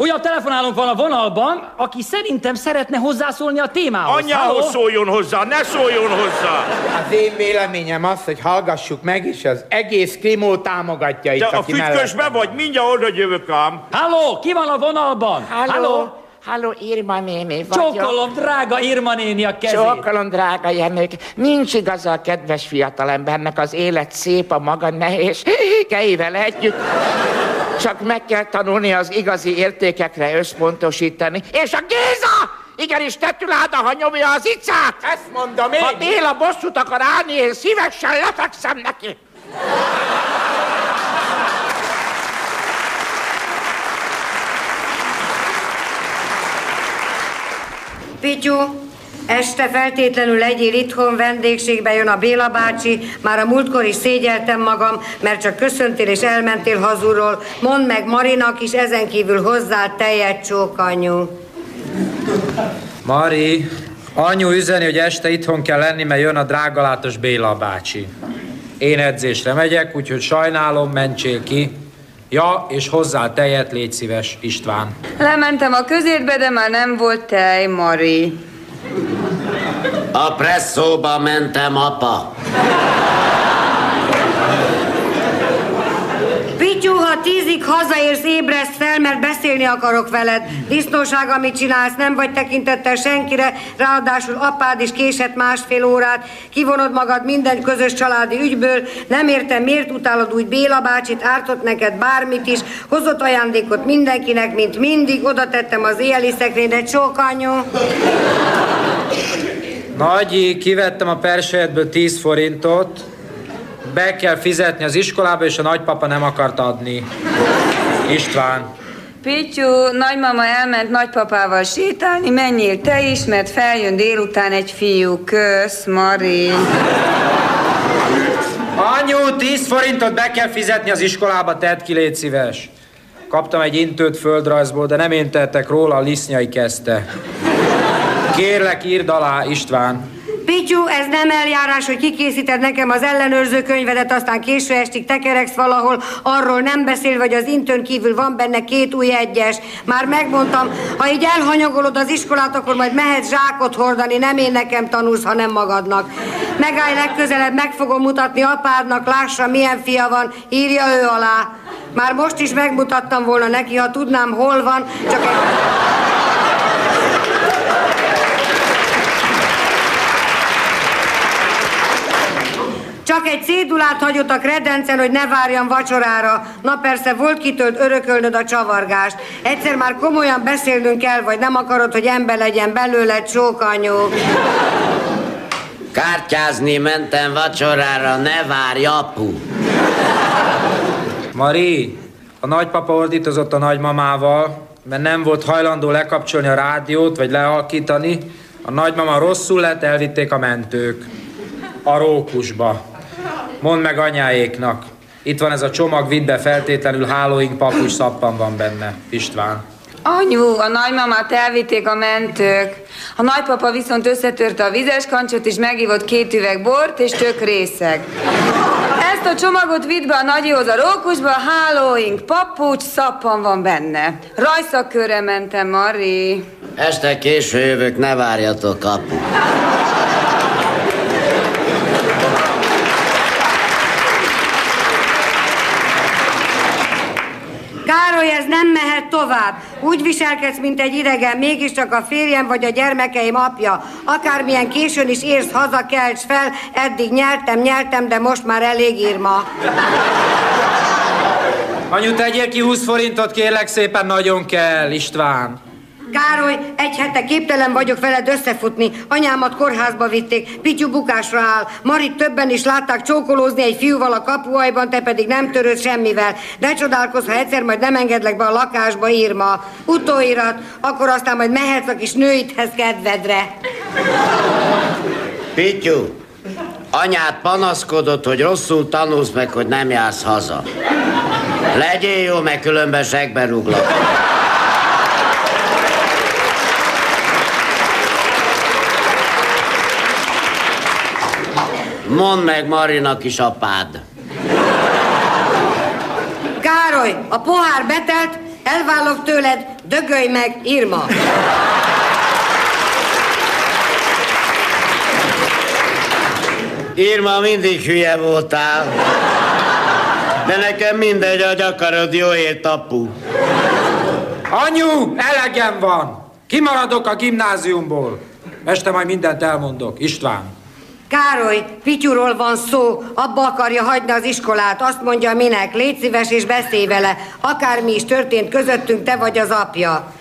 Újabb 0.00 0.20
telefonálunk 0.20 0.74
van 0.74 0.88
a 0.88 0.94
vonalban, 0.94 1.72
aki 1.76 2.02
szerintem 2.02 2.54
szeretne 2.54 2.96
hozzászólni 2.96 3.58
a 3.58 3.66
témához. 3.66 4.22
Anyához 4.22 4.56
Halló? 4.56 4.70
szóljon 4.70 5.08
hozzá, 5.08 5.44
ne 5.44 5.62
szóljon 5.62 6.08
hozzá. 6.08 6.64
Az 7.06 7.12
én 7.12 7.36
véleményem 7.36 8.04
az, 8.04 8.24
hogy 8.24 8.40
hallgassuk 8.40 9.02
meg, 9.02 9.26
és 9.26 9.44
az 9.44 9.64
egész 9.68 10.18
krimó 10.18 10.56
támogatja 10.56 11.32
itt, 11.32 11.40
Te 11.40 11.46
a 11.46 11.58
aki 11.58 11.72
fütkösbe 11.72 12.16
mellettem 12.16 12.32
vagy, 12.32 12.50
mindjárt 12.54 12.88
oda 12.88 13.06
jövök 13.14 13.48
ám. 13.48 13.82
Halló, 13.90 14.38
ki 14.38 14.52
van 14.52 14.68
a 14.68 14.78
vonalban? 14.78 15.46
Halló, 15.50 15.70
halló, 15.70 16.19
Irma 16.78 17.20
néni 17.20 17.64
vagyok. 17.68 17.94
Csókolom, 17.96 18.32
drága 18.34 18.80
Irma 18.80 19.14
néni 19.14 19.44
a 19.44 19.58
kezét. 19.58 19.78
Csókolom, 19.78 20.28
drága 20.28 20.68
Jenők. 20.68 21.10
Nincs 21.34 21.74
igaza 21.74 22.12
a 22.12 22.20
kedves 22.20 22.66
fiatalembernek, 22.66 23.58
az 23.58 23.72
élet 23.72 24.12
szép 24.12 24.50
a 24.50 24.58
maga 24.58 24.90
nehézségeivel 24.90 26.34
együtt. 26.34 26.74
Csak 27.80 28.00
meg 28.00 28.24
kell 28.24 28.44
tanulni 28.44 28.92
az 28.92 29.12
igazi 29.12 29.56
értékekre 29.56 30.36
összpontosítani. 30.36 31.42
És 31.52 31.72
a 31.72 31.80
Géza! 31.88 32.58
Igenis 32.76 33.16
tetüláda, 33.16 33.76
ha 33.76 33.92
nyomja 33.98 34.32
az 34.32 34.46
icát! 34.46 34.94
Ezt 35.02 35.32
mondom 35.32 35.72
én! 35.72 35.80
Ha 35.80 35.92
Béla 35.98 36.34
bosszút 36.34 36.76
akar 36.76 37.00
állni, 37.16 37.32
én 37.32 37.54
szívesen 37.54 38.10
lefekszem 38.10 38.78
neki! 38.78 39.16
Pityu, 48.20 48.54
Este 49.26 49.68
feltétlenül 49.72 50.38
legyél 50.38 50.74
itthon, 50.74 51.16
vendégségbe 51.16 51.94
jön 51.94 52.08
a 52.08 52.16
Béla 52.16 52.48
bácsi, 52.48 53.00
már 53.20 53.38
a 53.38 53.44
múltkor 53.44 53.84
is 53.84 53.94
szégyeltem 53.94 54.60
magam, 54.60 55.02
mert 55.20 55.40
csak 55.40 55.56
köszöntél 55.56 56.06
és 56.06 56.20
elmentél 56.20 56.78
hazulról. 56.78 57.42
Mondd 57.60 57.86
meg 57.86 58.06
Marinak 58.06 58.62
is, 58.62 58.72
ezen 58.72 59.08
kívül 59.08 59.42
hozzá 59.42 59.94
tejet 59.98 60.46
csókanyu. 60.46 61.28
Mari, 63.02 63.68
anyu 64.14 64.50
üzeni, 64.50 64.84
hogy 64.84 64.98
este 64.98 65.30
itthon 65.30 65.62
kell 65.62 65.78
lenni, 65.78 66.04
mert 66.04 66.20
jön 66.20 66.36
a 66.36 66.44
drágalátos 66.44 67.16
Béla 67.16 67.54
bácsi. 67.54 68.06
Én 68.78 68.98
edzésre 68.98 69.52
megyek, 69.52 69.96
úgyhogy 69.96 70.20
sajnálom, 70.20 70.90
mentsél 70.90 71.42
ki. 71.42 71.70
Ja, 72.32 72.66
és 72.68 72.88
hozzá 72.88 73.32
tejet, 73.32 73.72
légy 73.72 73.92
szíves, 73.92 74.38
István. 74.40 74.96
Lementem 75.18 75.72
a 75.72 75.84
közérbe, 75.84 76.36
de 76.36 76.50
már 76.50 76.70
nem 76.70 76.96
volt 76.96 77.24
tej, 77.24 77.66
Mari. 77.66 78.38
A 80.12 80.32
presszóba 80.32 81.18
mentem, 81.18 81.76
apa. 81.76 82.34
Pityu, 86.80 86.94
ha 86.94 87.20
tízig 87.20 87.64
hazaérsz, 87.64 88.24
ébreszt 88.24 88.76
fel, 88.78 88.98
mert 88.98 89.20
beszélni 89.20 89.64
akarok 89.64 90.10
veled. 90.10 90.42
Disznóság, 90.68 91.28
amit 91.28 91.56
csinálsz, 91.56 91.96
nem 91.96 92.14
vagy 92.14 92.32
tekintettel 92.32 92.94
senkire, 92.94 93.52
ráadásul 93.76 94.34
apád 94.34 94.80
is 94.80 94.92
késett 94.92 95.34
másfél 95.34 95.84
órát, 95.84 96.28
kivonod 96.50 96.92
magad 96.92 97.24
minden 97.24 97.62
közös 97.62 97.92
családi 97.92 98.40
ügyből, 98.40 98.82
nem 99.08 99.28
értem, 99.28 99.62
miért 99.62 99.90
utálod 99.90 100.34
úgy 100.34 100.46
Béla 100.46 100.80
bácsit, 100.80 101.24
ártott 101.24 101.62
neked 101.62 101.94
bármit 101.94 102.46
is, 102.46 102.58
hozott 102.88 103.20
ajándékot 103.20 103.84
mindenkinek, 103.84 104.54
mint 104.54 104.78
mindig, 104.78 105.24
oda 105.24 105.48
tettem 105.48 105.84
az 105.84 105.98
éjjeli 105.98 106.34
szekrényre, 106.38 106.82
csókanyó. 106.82 107.52
Nagyi, 109.96 110.58
kivettem 110.58 111.08
a 111.08 111.16
persejtből 111.16 111.88
10 111.88 112.20
forintot, 112.20 113.09
be 113.94 114.16
kell 114.16 114.36
fizetni 114.36 114.84
az 114.84 114.94
iskolába, 114.94 115.44
és 115.44 115.58
a 115.58 115.62
nagypapa 115.62 116.06
nem 116.06 116.22
akart 116.22 116.58
adni. 116.58 117.06
István. 118.10 118.78
Pityu, 119.22 119.92
nagymama 119.92 120.44
elment 120.44 120.90
nagypapával 120.90 121.62
sétálni, 121.62 122.30
menjél 122.30 122.80
te 122.80 123.00
is, 123.02 123.24
mert 123.24 123.50
feljön 123.50 123.96
délután 123.96 124.52
egy 124.52 124.70
fiú. 124.70 125.24
Kösz, 125.24 125.84
Mari. 125.84 126.50
Anyu, 129.00 129.36
10 129.36 129.66
forintot 129.66 130.14
be 130.14 130.30
kell 130.30 130.48
fizetni 130.48 130.90
az 130.90 131.00
iskolába, 131.00 131.58
tedd 131.58 131.82
ki, 131.84 131.92
légy 131.92 132.14
szíves. 132.14 132.70
Kaptam 133.28 133.60
egy 133.60 133.76
intőt 133.76 134.16
földrajzból, 134.16 134.86
de 134.86 134.96
nem 134.96 135.10
én 135.10 135.30
tettek 135.30 135.68
róla, 135.68 135.94
a 135.94 136.00
Lisznyai 136.00 136.48
kezdte. 136.48 137.06
Kérlek, 138.36 138.84
írd 138.84 139.08
alá, 139.08 139.44
István. 139.44 140.19
Pityu, 140.70 140.86
ez 140.86 141.06
nem 141.10 141.30
eljárás, 141.30 141.86
hogy 141.86 141.96
kikészíted 141.96 142.60
nekem 142.60 142.90
az 142.90 143.02
ellenőrző 143.02 143.62
könyvedet, 143.62 144.12
aztán 144.12 144.40
késő 144.40 144.74
estig 144.74 145.04
tekereksz 145.04 145.54
valahol, 145.54 146.02
arról 146.22 146.60
nem 146.60 146.84
beszél, 146.84 147.18
vagy 147.18 147.34
az 147.34 147.46
intőn 147.46 147.82
kívül 147.82 148.14
van 148.14 148.36
benne 148.36 148.64
két 148.64 148.94
új 148.94 149.14
egyes. 149.14 149.56
Már 149.84 150.04
megmondtam, 150.06 150.70
ha 150.98 151.10
így 151.10 151.26
elhanyagolod 151.36 151.96
az 151.96 152.08
iskolát, 152.08 152.56
akkor 152.56 152.74
majd 152.74 152.94
mehetsz 152.94 153.28
zsákot 153.28 153.74
hordani, 153.74 154.16
nem 154.16 154.36
én 154.36 154.52
nekem 154.52 154.88
tanulsz, 154.88 155.24
hanem 155.24 155.50
magadnak. 155.50 156.10
Megállj 156.58 156.94
legközelebb, 156.94 157.54
meg 157.54 157.72
fogom 157.72 158.02
mutatni 158.02 158.42
apádnak, 158.42 159.06
lássa 159.06 159.46
milyen 159.46 159.82
fia 159.82 160.08
van, 160.08 160.32
írja 160.48 160.84
ő 161.02 161.06
alá. 161.06 161.50
Már 161.94 162.14
most 162.14 162.40
is 162.40 162.52
megmutattam 162.52 163.24
volna 163.24 163.46
neki, 163.46 163.76
ha 163.76 163.90
tudnám, 163.90 164.30
hol 164.30 164.62
van, 164.62 164.86
csak 165.10 165.20
egy... 165.20 165.99
Csak 173.22 173.32
egy 173.32 173.44
cédulát 173.44 174.02
hagyott 174.02 174.30
a 174.30 174.38
kredencen, 174.38 174.98
hogy 174.98 175.10
ne 175.10 175.26
várjam 175.26 175.68
vacsorára. 175.68 176.46
Na 176.62 176.76
persze, 176.82 177.14
volt 177.14 177.38
kitől 177.38 177.74
örökölnöd 177.74 178.34
a 178.34 178.44
csavargást. 178.44 179.16
Egyszer 179.42 179.76
már 179.76 179.96
komolyan 179.96 180.42
beszélnünk 180.44 180.98
kell, 180.98 181.20
vagy 181.20 181.38
nem 181.38 181.54
akarod, 181.54 181.92
hogy 181.92 182.04
ember 182.04 182.38
legyen 182.38 182.72
belőle 182.72 183.22
csókanyó. 183.22 184.08
Kártyázni 185.92 186.76
mentem 186.76 187.32
vacsorára, 187.32 188.16
ne 188.16 188.42
várj, 188.48 188.84
apu. 188.84 189.32
Mari, 191.34 191.98
a 192.40 192.46
nagypapa 192.46 192.92
ordítozott 192.92 193.52
a 193.52 193.58
nagymamával, 193.58 194.68
mert 194.82 195.02
nem 195.02 195.22
volt 195.22 195.44
hajlandó 195.44 195.90
lekapcsolni 195.90 196.48
a 196.48 196.54
rádiót, 196.54 197.16
vagy 197.16 197.30
lealkítani. 197.30 198.18
A 198.62 198.70
nagymama 198.70 199.18
rosszul 199.18 199.60
lett, 199.60 199.82
elvitték 199.82 200.32
a 200.32 200.38
mentők. 200.38 201.04
A 201.82 201.98
rókusba. 201.98 202.89
Mondd 203.60 203.82
meg 203.82 203.98
anyáéknak. 203.98 204.84
Itt 205.22 205.40
van 205.40 205.52
ez 205.52 205.62
a 205.62 205.70
csomag, 205.70 206.08
vidd 206.08 206.26
be 206.26 206.38
feltétlenül 206.38 207.06
hálóink 207.06 207.58
papucs 207.58 207.92
szappan 207.92 208.36
van 208.36 208.56
benne. 208.56 208.94
István. 209.08 209.64
Anyu, 210.02 210.58
a 210.58 210.68
nagymamát 210.68 211.32
elvitték 211.32 211.88
a 211.88 211.94
mentők. 211.94 212.74
A 213.16 213.22
nagypapa 213.22 213.70
viszont 213.70 214.06
összetörte 214.06 214.64
a 214.64 214.70
vizes 214.70 215.06
kancsot, 215.06 215.46
és 215.46 215.54
megívott 215.54 216.04
két 216.04 216.34
üveg 216.34 216.62
bort, 216.62 216.98
és 216.98 217.10
tök 217.10 217.40
részeg. 217.40 218.04
Ezt 219.12 219.26
a 219.26 219.34
csomagot 219.34 219.86
vidd 219.86 220.06
be 220.06 220.14
a 220.14 220.22
nagyihoz 220.22 220.66
a 220.66 220.76
rókusba, 220.76 221.28
a 221.28 221.42
hálóink, 221.48 222.20
papucs, 222.20 222.82
szappan 222.82 223.42
van 223.42 223.62
benne. 223.62 224.18
Rajszakörre 224.34 225.20
mentem, 225.20 225.68
Mari. 225.68 226.44
Este 226.74 227.18
késő 227.18 227.58
jövök, 227.58 227.98
ne 227.98 228.14
várjatok, 228.14 228.84
apu. 228.84 229.16
Károly, 237.90 238.30
ez 238.30 238.44
nem 238.48 238.68
mehet 238.68 239.06
tovább. 239.08 239.54
Úgy 239.80 240.02
viselkedsz, 240.02 240.58
mint 240.58 240.80
egy 240.80 240.94
idegen, 240.94 241.36
mégiscsak 241.36 241.92
a 241.92 242.02
férjem 242.02 242.46
vagy 242.46 242.64
a 242.64 242.68
gyermekeim 242.68 243.34
apja. 243.34 243.84
Akármilyen 244.04 244.68
későn 244.68 245.08
is 245.08 245.22
érsz 245.22 245.52
haza, 245.52 245.86
kelts 245.86 246.20
fel, 246.20 246.52
eddig 246.72 247.12
nyertem, 247.12 247.60
nyertem, 247.60 248.08
de 248.08 248.18
most 248.18 248.44
már 248.44 248.62
elég 248.62 248.98
írma. 248.98 249.48
Anyu, 251.88 252.14
tegyél 252.14 252.48
ki 252.48 252.60
20 252.60 252.84
forintot, 252.84 253.30
kérlek 253.30 253.66
szépen, 253.66 254.06
nagyon 254.06 254.46
kell, 254.46 254.90
István. 254.90 255.69
Károly, 256.12 256.58
egy 256.76 256.96
hete 256.96 257.24
képtelen 257.24 257.72
vagyok 257.72 258.00
veled 258.00 258.28
összefutni. 258.28 258.90
Anyámat 259.08 259.56
kórházba 259.56 260.08
vitték, 260.08 260.60
Pityu 260.60 260.90
bukásra 260.90 261.38
áll. 261.38 261.66
Marit 261.82 262.16
többen 262.16 262.50
is 262.50 262.64
látták 262.64 263.02
csókolózni 263.02 263.62
egy 263.62 263.76
fiúval 263.76 264.12
a 264.12 264.22
kapuajban, 264.22 264.90
te 264.90 265.00
pedig 265.00 265.26
nem 265.26 265.50
törőd 265.50 265.80
semmivel. 265.80 266.36
De 266.58 266.74
csodálkozz, 266.74 267.26
ha 267.26 267.32
egyszer 267.32 267.62
majd 267.62 267.80
nem 267.80 267.96
engedlek 267.96 268.36
be 268.36 268.44
a 268.44 268.52
lakásba, 268.52 269.08
írma. 269.08 269.64
Utóirat, 269.84 270.58
akkor 270.80 271.08
aztán 271.08 271.36
majd 271.36 271.50
mehetsz 271.50 271.88
a 271.88 271.96
kis 271.96 272.12
nőidhez 272.12 272.70
kedvedre. 272.76 273.54
Pityu, 275.54 276.06
anyád 276.90 277.34
panaszkodott, 277.42 278.24
hogy 278.24 278.40
rosszul 278.40 278.88
tanulsz 278.88 279.30
meg, 279.30 279.50
hogy 279.50 279.66
nem 279.66 279.90
jársz 279.90 280.22
haza. 280.22 280.62
Legyél 281.76 282.24
jó, 282.24 282.40
meg 282.40 282.60
különben 282.60 283.02
segbe 283.02 283.46
rúglak. 283.46 283.86
Mondd 292.16 292.44
meg 292.44 292.68
Marinak 292.68 293.24
is 293.24 293.38
apád. 293.38 294.02
Károly, 296.60 297.16
a 297.28 297.38
pohár 297.38 297.86
betelt, 297.86 298.38
elválok 298.62 299.24
tőled, 299.24 299.66
dögölj 299.84 300.28
meg, 300.28 300.60
Irma. 300.62 301.04
Irma, 306.94 307.40
mindig 307.40 307.80
hülye 307.80 308.16
voltál. 308.16 308.84
De 310.46 310.56
nekem 310.56 310.96
mindegy, 310.96 311.42
hogy 311.42 311.60
akarod, 311.60 312.12
jó 312.12 312.32
ért, 312.32 312.66
apu. 312.66 313.08
Anyu, 314.50 315.14
elegem 315.16 315.78
van! 315.80 316.32
Kimaradok 316.46 317.06
a 317.06 317.14
gimnáziumból. 317.14 318.18
Este 318.64 318.90
majd 318.90 319.06
mindent 319.06 319.42
elmondok. 319.42 320.00
István. 320.00 320.59
Károly, 321.10 321.64
Pityuról 321.82 322.36
van 322.36 322.56
szó, 322.56 323.02
abba 323.14 323.46
akarja 323.46 323.82
hagyni 323.82 324.10
az 324.10 324.24
iskolát, 324.24 324.82
azt 324.82 325.02
mondja 325.02 325.34
minek, 325.34 325.74
légy 325.74 325.98
szíves 326.00 326.30
és 326.30 326.44
beszélj 326.44 326.86
vele, 326.86 327.16
akármi 327.40 327.94
is 327.94 328.04
történt 328.04 328.48
közöttünk, 328.48 329.04
te 329.04 329.16
vagy 329.16 329.38
az 329.38 329.50
apja. 329.50 330.12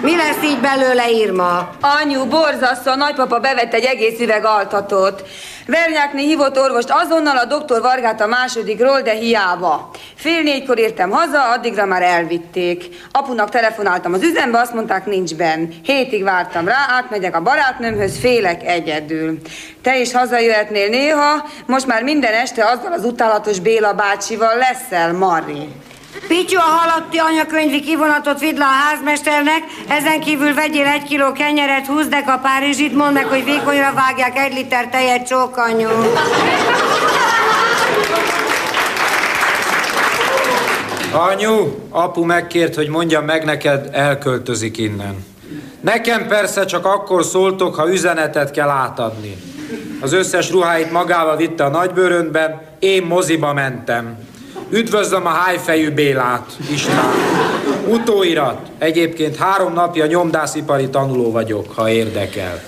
Mi 0.00 0.16
lesz 0.16 0.42
így 0.44 0.60
belőle, 0.60 1.10
Irma? 1.10 1.70
Anyu, 1.80 2.26
borzasztó, 2.26 2.90
a 2.90 2.96
nagypapa 2.96 3.38
bevett 3.38 3.74
egy 3.74 3.84
egész 3.84 4.20
üveg 4.20 4.44
altatót. 4.44 5.28
Vernyákné 5.66 6.22
hívott 6.22 6.58
orvost 6.58 6.90
azonnal 6.90 7.36
a 7.36 7.44
doktor 7.44 7.80
Vargát 7.80 8.20
a 8.20 8.26
másodikról, 8.26 9.00
de 9.00 9.12
hiába. 9.12 9.90
Fél 10.14 10.42
négykor 10.42 10.78
értem 10.78 11.10
haza, 11.10 11.50
addigra 11.50 11.86
már 11.86 12.02
elvitték. 12.02 12.84
Apunak 13.12 13.50
telefonáltam 13.50 14.12
az 14.12 14.22
üzembe, 14.22 14.58
azt 14.58 14.74
mondták 14.74 15.06
nincs 15.06 15.34
benn. 15.34 15.68
Hétig 15.82 16.22
vártam 16.22 16.68
rá, 16.68 16.86
átmegyek 16.88 17.36
a 17.36 17.42
barátnőmhöz, 17.42 18.18
félek 18.18 18.62
egyedül. 18.66 19.38
Te 19.82 19.98
is 19.98 20.12
hazajöhetnél 20.12 20.88
néha, 20.88 21.48
most 21.66 21.86
már 21.86 22.02
minden 22.02 22.32
este 22.32 22.64
azzal 22.64 22.92
az 22.92 23.04
utálatos 23.04 23.60
Béla 23.60 23.92
bácsival 23.92 24.56
leszel, 24.56 25.12
Mari. 25.12 25.68
Pityu, 26.28 26.58
a 26.58 26.62
halatti 26.62 27.18
anyakönyvi 27.18 27.80
kivonatot 27.80 28.40
vidd 28.40 28.58
le 28.58 28.64
a 28.64 28.68
házmesternek, 28.68 29.62
ezen 29.88 30.20
kívül 30.20 30.54
vegyél 30.54 30.86
egy 30.86 31.02
kiló 31.02 31.32
kenyeret, 31.32 31.86
húzd 31.86 32.14
a 32.26 32.38
Párizsit, 32.42 32.94
mondd 32.94 33.12
meg, 33.12 33.24
hogy 33.24 33.44
vékonyra 33.44 33.92
vágják 33.94 34.38
egy 34.38 34.52
liter 34.52 34.88
tejet 34.88 35.26
csókanyú. 35.26 35.88
Anyu, 41.12 41.74
apu 41.90 42.24
megkért, 42.24 42.74
hogy 42.74 42.88
mondjam 42.88 43.24
meg 43.24 43.44
neked, 43.44 43.88
elköltözik 43.92 44.78
innen. 44.78 45.24
Nekem 45.80 46.26
persze 46.26 46.64
csak 46.64 46.86
akkor 46.86 47.24
szóltok, 47.24 47.74
ha 47.74 47.90
üzenetet 47.90 48.50
kell 48.50 48.68
átadni. 48.68 49.36
Az 50.00 50.12
összes 50.12 50.50
ruháit 50.50 50.92
magával 50.92 51.36
vitte 51.36 51.64
a 51.64 51.68
nagybőröntben, 51.68 52.60
én 52.78 53.02
moziba 53.02 53.52
mentem. 53.52 54.18
Üdvözlöm 54.70 55.26
a 55.26 55.30
hájfejű 55.30 55.90
Bélát, 55.90 56.46
István. 56.72 57.12
Utóirat. 57.88 58.60
Egyébként 58.78 59.36
három 59.36 59.72
napja 59.72 60.06
nyomdászipari 60.06 60.88
tanuló 60.90 61.30
vagyok, 61.30 61.72
ha 61.74 61.90
érdekel. 61.90 62.60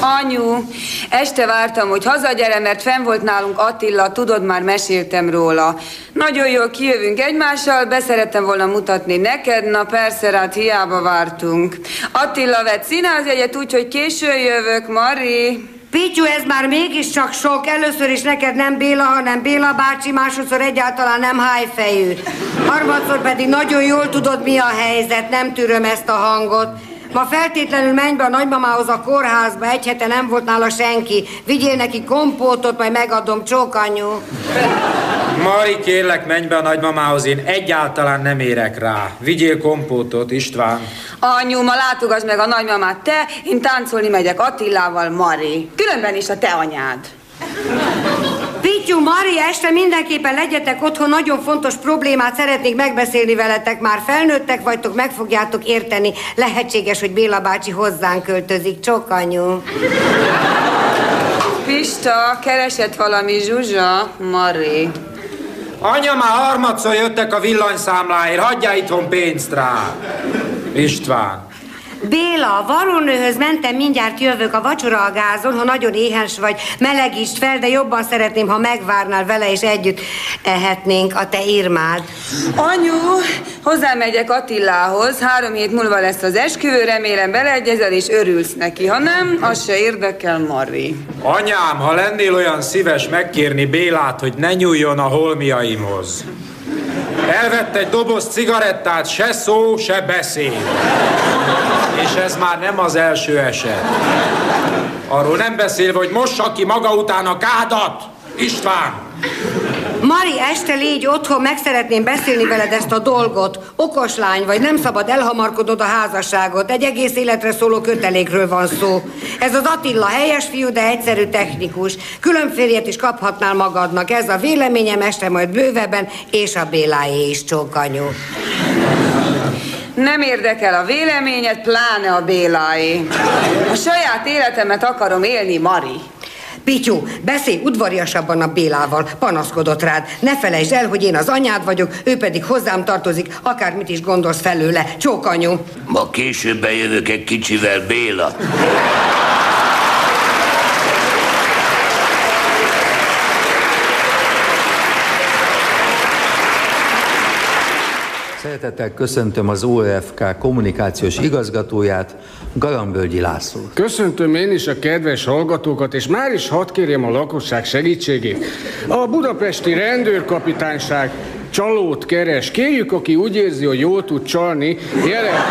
Anyu, 0.00 0.62
este 1.10 1.46
vártam, 1.46 1.88
hogy 1.88 2.04
hazagyere, 2.04 2.58
mert 2.58 2.82
fenn 2.82 3.02
volt 3.02 3.22
nálunk 3.22 3.58
Attila, 3.58 4.12
tudod, 4.12 4.44
már 4.44 4.62
meséltem 4.62 5.30
róla. 5.30 5.78
Nagyon 6.12 6.48
jól 6.48 6.70
kijövünk 6.70 7.20
egymással, 7.20 7.84
beszerettem 7.84 8.44
volna 8.44 8.66
mutatni 8.66 9.16
neked, 9.16 9.70
na 9.70 9.84
persze, 9.84 10.36
hát 10.36 10.54
hiába 10.54 11.02
vártunk. 11.02 11.76
Attila 12.12 12.62
vett 12.62 12.84
színházjegyet, 12.84 13.56
úgyhogy 13.56 13.88
későn 13.88 14.38
jövök, 14.38 14.88
Mari. 14.88 15.75
Pityu, 15.90 16.24
ez 16.24 16.44
már 16.44 16.66
mégiscsak 16.66 17.32
sok. 17.32 17.66
Először 17.66 18.10
is 18.10 18.22
neked 18.22 18.54
nem 18.54 18.78
Béla, 18.78 19.04
hanem 19.04 19.42
Béla 19.42 19.72
bácsi, 19.72 20.10
másodszor 20.10 20.60
egyáltalán 20.60 21.20
nem 21.20 21.38
hájfejű. 21.38 22.12
Harmadszor 22.66 23.22
pedig 23.22 23.48
nagyon 23.48 23.82
jól 23.82 24.08
tudod, 24.08 24.42
mi 24.42 24.58
a 24.58 24.66
helyzet, 24.66 25.30
nem 25.30 25.52
tűröm 25.52 25.84
ezt 25.84 26.08
a 26.08 26.12
hangot. 26.12 26.68
Ma 27.16 27.24
feltétlenül 27.24 27.92
menj 27.92 28.16
be 28.16 28.24
a 28.24 28.28
nagymamához 28.28 28.88
a 28.88 29.00
kórházba, 29.00 29.66
egy 29.66 29.86
hete 29.86 30.06
nem 30.06 30.28
volt 30.28 30.44
nála 30.44 30.70
senki. 30.70 31.28
Vigyél 31.44 31.76
neki 31.76 32.04
kompótot, 32.04 32.78
majd 32.78 32.92
megadom 32.92 33.44
csókanyú. 33.44 34.20
Mari, 35.42 35.80
kérlek, 35.80 36.26
menj 36.26 36.46
be 36.46 36.56
a 36.56 36.62
nagymamához, 36.62 37.26
én 37.26 37.38
egyáltalán 37.38 38.22
nem 38.22 38.40
érek 38.40 38.78
rá. 38.78 39.10
Vigyél 39.18 39.58
kompótot, 39.58 40.30
István. 40.30 40.80
Anyu, 41.18 41.62
ma 41.62 41.74
látogass 41.74 42.22
meg 42.22 42.38
a 42.38 42.46
nagymamát, 42.46 42.98
te, 42.98 43.26
én 43.44 43.60
táncolni 43.60 44.08
megyek 44.08 44.40
Attilával, 44.40 45.10
Mari. 45.10 45.70
Különben 45.76 46.14
is 46.14 46.28
a 46.28 46.38
te 46.38 46.48
anyád. 46.48 46.98
Pityu, 48.66 49.00
Mari, 49.00 49.38
este 49.38 49.70
mindenképpen 49.70 50.34
legyetek 50.34 50.82
otthon, 50.82 51.08
nagyon 51.08 51.42
fontos 51.42 51.74
problémát 51.74 52.34
szeretnék 52.34 52.74
megbeszélni 52.74 53.34
veletek. 53.34 53.80
Már 53.80 54.02
felnőttek 54.06 54.62
vagytok, 54.62 54.94
meg 54.94 55.10
fogjátok 55.10 55.64
érteni. 55.64 56.12
Lehetséges, 56.34 57.00
hogy 57.00 57.10
Béla 57.10 57.40
bácsi 57.40 57.70
hozzánk 57.70 58.22
költözik. 58.22 58.80
Csokanyú. 58.80 59.62
Pista, 61.66 62.38
keresett 62.42 62.94
valami 62.94 63.38
zsuzsa, 63.38 64.10
Mari. 64.30 64.88
Anya, 65.78 66.14
már 66.14 66.46
harmadszor 66.46 66.94
jöttek 66.94 67.34
a 67.34 67.40
villanyszámláért, 67.40 68.40
hagyjál 68.40 68.76
itthon 68.76 69.08
pénzt 69.08 69.52
rá. 69.52 69.94
István. 70.72 71.46
Béla, 72.02 72.64
varrónőhöz 72.66 73.36
mentem, 73.36 73.76
mindjárt 73.76 74.20
jövök 74.20 74.54
a 74.54 74.62
vacsora 74.62 75.04
a 75.04 75.12
gázon, 75.12 75.58
ha 75.58 75.64
nagyon 75.64 75.92
éhens 75.92 76.38
vagy, 76.38 76.60
melegítsd 76.78 77.38
fel, 77.38 77.58
de 77.58 77.68
jobban 77.68 78.02
szeretném, 78.02 78.48
ha 78.48 78.58
megvárnál 78.58 79.24
vele, 79.24 79.50
és 79.50 79.60
együtt 79.60 80.00
ehetnénk 80.42 81.14
a 81.16 81.28
te 81.28 81.44
Irmád. 81.44 82.02
Anyu, 82.56 82.92
hozzámegyek 83.62 84.30
Attilához, 84.30 85.20
három 85.20 85.52
hét 85.52 85.72
múlva 85.72 86.00
lesz 86.00 86.22
az 86.22 86.34
esküvő, 86.34 86.84
remélem 86.84 87.30
beleegyezel, 87.30 87.92
és 87.92 88.08
örülsz 88.08 88.54
neki. 88.54 88.86
Ha 88.86 88.98
nem, 88.98 89.38
az 89.40 89.64
se 89.64 89.78
érdekel, 89.78 90.38
Mari. 90.38 90.96
Anyám, 91.22 91.78
ha 91.78 91.94
lennél 91.94 92.34
olyan 92.34 92.62
szíves 92.62 93.08
megkérni 93.08 93.66
Bélát, 93.66 94.20
hogy 94.20 94.34
ne 94.36 94.54
nyúljon 94.54 94.98
a 94.98 95.08
holmiaimhoz. 95.08 96.24
Elvett 97.42 97.76
egy 97.76 97.88
doboz 97.88 98.28
cigarettát, 98.28 99.08
se 99.08 99.32
szó, 99.32 99.76
se 99.76 100.00
beszéd. 100.00 100.56
És 102.02 102.14
ez 102.14 102.36
már 102.36 102.58
nem 102.58 102.78
az 102.80 102.94
első 102.94 103.38
eset. 103.38 103.84
Arról 105.08 105.36
nem 105.36 105.56
beszélve, 105.56 105.98
hogy 105.98 106.10
mossa 106.10 106.52
ki 106.52 106.64
maga 106.64 106.94
után 106.94 107.26
a 107.26 107.36
kádat. 107.38 108.02
István! 108.36 108.94
Mari, 110.06 110.40
este 110.52 110.74
légy 110.74 111.06
otthon, 111.06 111.40
meg 111.40 111.58
szeretném 111.64 112.04
beszélni 112.04 112.44
veled 112.44 112.72
ezt 112.72 112.92
a 112.92 112.98
dolgot. 112.98 113.58
Okos 113.76 114.16
lány 114.16 114.44
vagy, 114.44 114.60
nem 114.60 114.76
szabad 114.76 115.08
elhamarkodod 115.08 115.80
a 115.80 115.84
házasságot. 115.84 116.70
Egy 116.70 116.82
egész 116.82 117.16
életre 117.16 117.52
szóló 117.52 117.80
kötelékről 117.80 118.48
van 118.48 118.66
szó. 118.66 119.02
Ez 119.40 119.54
az 119.54 119.64
Attila 119.64 120.06
helyes 120.06 120.44
fiú, 120.44 120.70
de 120.70 120.86
egyszerű 120.86 121.26
technikus. 121.26 121.94
Különférjet 122.20 122.86
is 122.86 122.96
kaphatnál 122.96 123.54
magadnak. 123.54 124.10
Ez 124.10 124.28
a 124.28 124.36
véleményem 124.36 125.00
este 125.00 125.28
majd 125.28 125.48
bővebben, 125.48 126.08
és 126.30 126.56
a 126.56 126.68
Béláé 126.70 127.28
is 127.28 127.44
csókanyú. 127.44 128.04
Nem 129.94 130.20
érdekel 130.20 130.74
a 130.74 130.84
véleményed, 130.84 131.60
pláne 131.60 132.14
a 132.14 132.24
Béláé. 132.24 133.06
A 133.72 133.74
saját 133.74 134.26
életemet 134.26 134.84
akarom 134.84 135.22
élni, 135.22 135.58
Mari. 135.58 136.00
Pityu, 136.66 137.02
beszélj 137.24 137.60
udvariasabban 137.64 138.40
a 138.40 138.52
Bélával, 138.52 139.08
panaszkodott 139.18 139.82
rád. 139.82 140.04
Ne 140.20 140.38
felejtsd 140.38 140.72
el, 140.72 140.88
hogy 140.88 141.02
én 141.02 141.16
az 141.16 141.28
anyád 141.28 141.64
vagyok, 141.64 141.94
ő 142.04 142.16
pedig 142.16 142.44
hozzám 142.44 142.84
tartozik, 142.84 143.38
akármit 143.42 143.88
is 143.88 144.00
gondolsz 144.00 144.40
felőle. 144.40 144.94
Csókanyú. 144.98 145.60
Ma 145.84 146.10
később 146.10 146.60
bejövök 146.60 147.08
egy 147.08 147.24
kicsivel, 147.24 147.86
Béla. 147.86 148.36
Szeretettel 158.56 158.94
köszöntöm 158.94 159.48
az 159.48 159.64
OFK 159.64 160.38
kommunikációs 160.38 161.18
igazgatóját, 161.18 162.16
Galambölgyi 162.52 163.20
Lászlót. 163.20 163.70
Köszöntöm 163.74 164.34
én 164.34 164.52
is 164.52 164.66
a 164.66 164.78
kedves 164.78 165.24
hallgatókat, 165.24 165.94
és 165.94 166.06
már 166.06 166.32
is 166.32 166.48
hadd 166.48 166.72
kérjem 166.72 167.04
a 167.04 167.10
lakosság 167.10 167.64
segítségét. 167.64 168.44
A 168.88 169.06
budapesti 169.06 169.74
rendőrkapitányság 169.74 171.10
csalót 171.50 172.06
keres. 172.06 172.50
Kérjük, 172.50 172.92
aki 172.92 173.14
úgy 173.14 173.36
érzi, 173.36 173.64
hogy 173.64 173.78
jól 173.78 174.04
tud 174.04 174.22
csalni, 174.22 174.78
jelent... 175.06 175.44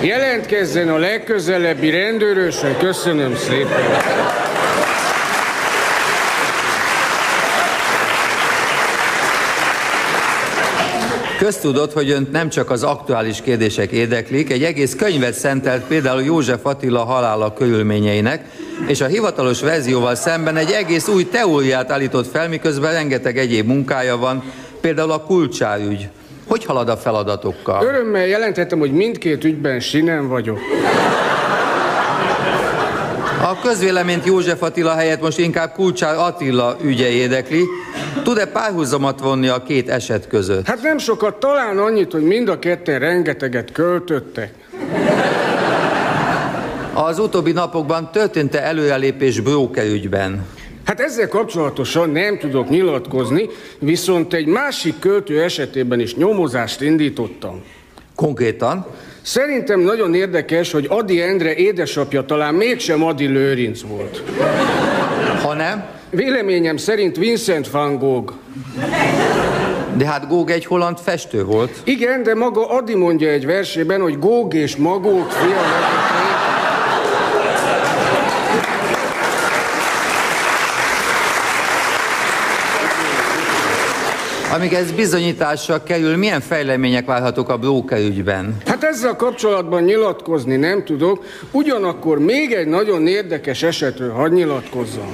jelentkezzen 0.00 0.88
a 0.88 0.96
legközelebbi 0.96 1.90
rendőrösen. 1.90 2.76
Köszönöm 2.78 3.36
szépen. 3.36 4.47
Köztudott, 11.38 11.92
hogy 11.92 12.10
önt 12.10 12.32
nem 12.32 12.48
csak 12.48 12.70
az 12.70 12.82
aktuális 12.82 13.40
kérdések 13.40 13.90
érdeklik, 13.90 14.50
egy 14.50 14.62
egész 14.62 14.94
könyvet 14.94 15.34
szentelt 15.34 15.84
például 15.84 16.22
József 16.22 16.66
Attila 16.66 17.04
halála 17.04 17.52
körülményeinek, 17.52 18.44
és 18.86 19.00
a 19.00 19.06
hivatalos 19.06 19.60
verzióval 19.60 20.14
szemben 20.14 20.56
egy 20.56 20.70
egész 20.70 21.08
új 21.08 21.28
teóriát 21.28 21.90
állított 21.90 22.30
fel, 22.30 22.48
miközben 22.48 22.92
rengeteg 22.92 23.38
egyéb 23.38 23.66
munkája 23.66 24.16
van, 24.16 24.42
például 24.80 25.10
a 25.10 25.22
kulcsárügy. 25.22 26.08
Hogy 26.46 26.64
halad 26.64 26.88
a 26.88 26.96
feladatokkal? 26.96 27.84
Örömmel 27.84 28.26
jelentettem, 28.26 28.78
hogy 28.78 28.92
mindkét 28.92 29.44
ügyben 29.44 29.80
sinem 29.80 30.28
vagyok. 30.28 30.58
A 33.48 33.58
közvéleményt 33.62 34.24
József 34.24 34.62
Attila 34.62 34.94
helyett 34.94 35.20
most 35.20 35.38
inkább 35.38 35.72
Kulcsár 35.72 36.14
Attila 36.16 36.76
ügye 36.82 37.08
érdekli. 37.08 37.64
Tud-e 38.22 38.46
párhuzamot 38.46 39.20
vonni 39.20 39.48
a 39.48 39.62
két 39.62 39.88
eset 39.88 40.26
között? 40.26 40.66
Hát 40.66 40.82
nem 40.82 40.98
sokat, 40.98 41.36
talán 41.36 41.78
annyit, 41.78 42.12
hogy 42.12 42.22
mind 42.22 42.48
a 42.48 42.58
ketten 42.58 42.98
rengeteget 42.98 43.72
költöttek. 43.72 44.54
Az 46.94 47.18
utóbbi 47.18 47.52
napokban 47.52 48.10
történt-e 48.12 48.62
előrelépés 48.62 49.40
Bróker 49.40 49.86
ügyben? 49.86 50.46
Hát 50.84 51.00
ezzel 51.00 51.28
kapcsolatosan 51.28 52.10
nem 52.10 52.38
tudok 52.38 52.68
nyilatkozni, 52.68 53.48
viszont 53.78 54.34
egy 54.34 54.46
másik 54.46 54.98
költő 54.98 55.42
esetében 55.42 56.00
is 56.00 56.14
nyomozást 56.14 56.80
indítottam. 56.80 57.62
Konkrétan? 58.14 58.86
Szerintem 59.28 59.80
nagyon 59.80 60.14
érdekes, 60.14 60.72
hogy 60.72 60.86
Adi 60.88 61.22
Endre 61.22 61.54
édesapja 61.54 62.24
talán 62.24 62.54
mégsem 62.54 63.04
Adi 63.04 63.26
Lőrinc 63.26 63.80
volt. 63.80 64.22
Hanem? 65.42 65.84
Véleményem 66.10 66.76
szerint 66.76 67.16
Vincent 67.16 67.70
van 67.70 67.98
Gogh. 67.98 68.32
De 69.96 70.06
hát 70.06 70.28
Gogh 70.28 70.52
egy 70.52 70.64
holland 70.64 70.98
festő 70.98 71.44
volt. 71.44 71.70
Igen, 71.84 72.22
de 72.22 72.34
maga 72.34 72.68
Adi 72.68 72.94
mondja 72.94 73.28
egy 73.28 73.46
versében, 73.46 74.00
hogy 74.00 74.18
Gogh 74.18 74.56
és 74.56 74.76
Magók 74.76 75.30
fia 75.30 75.60
Amíg 84.54 84.72
ez 84.72 84.92
bizonyításra 84.92 85.82
kerül, 85.82 86.16
milyen 86.16 86.40
fejlemények 86.40 87.06
várhatók 87.06 87.48
a 87.48 87.56
Bróker 87.56 87.98
ügyben? 87.98 88.56
Hát 88.66 88.84
ezzel 88.84 89.16
kapcsolatban 89.16 89.82
nyilatkozni 89.82 90.56
nem 90.56 90.84
tudok, 90.84 91.24
ugyanakkor 91.50 92.18
még 92.18 92.52
egy 92.52 92.66
nagyon 92.66 93.06
érdekes 93.06 93.62
esetről 93.62 94.10
hadd 94.10 94.32
nyilatkozzam. 94.32 95.12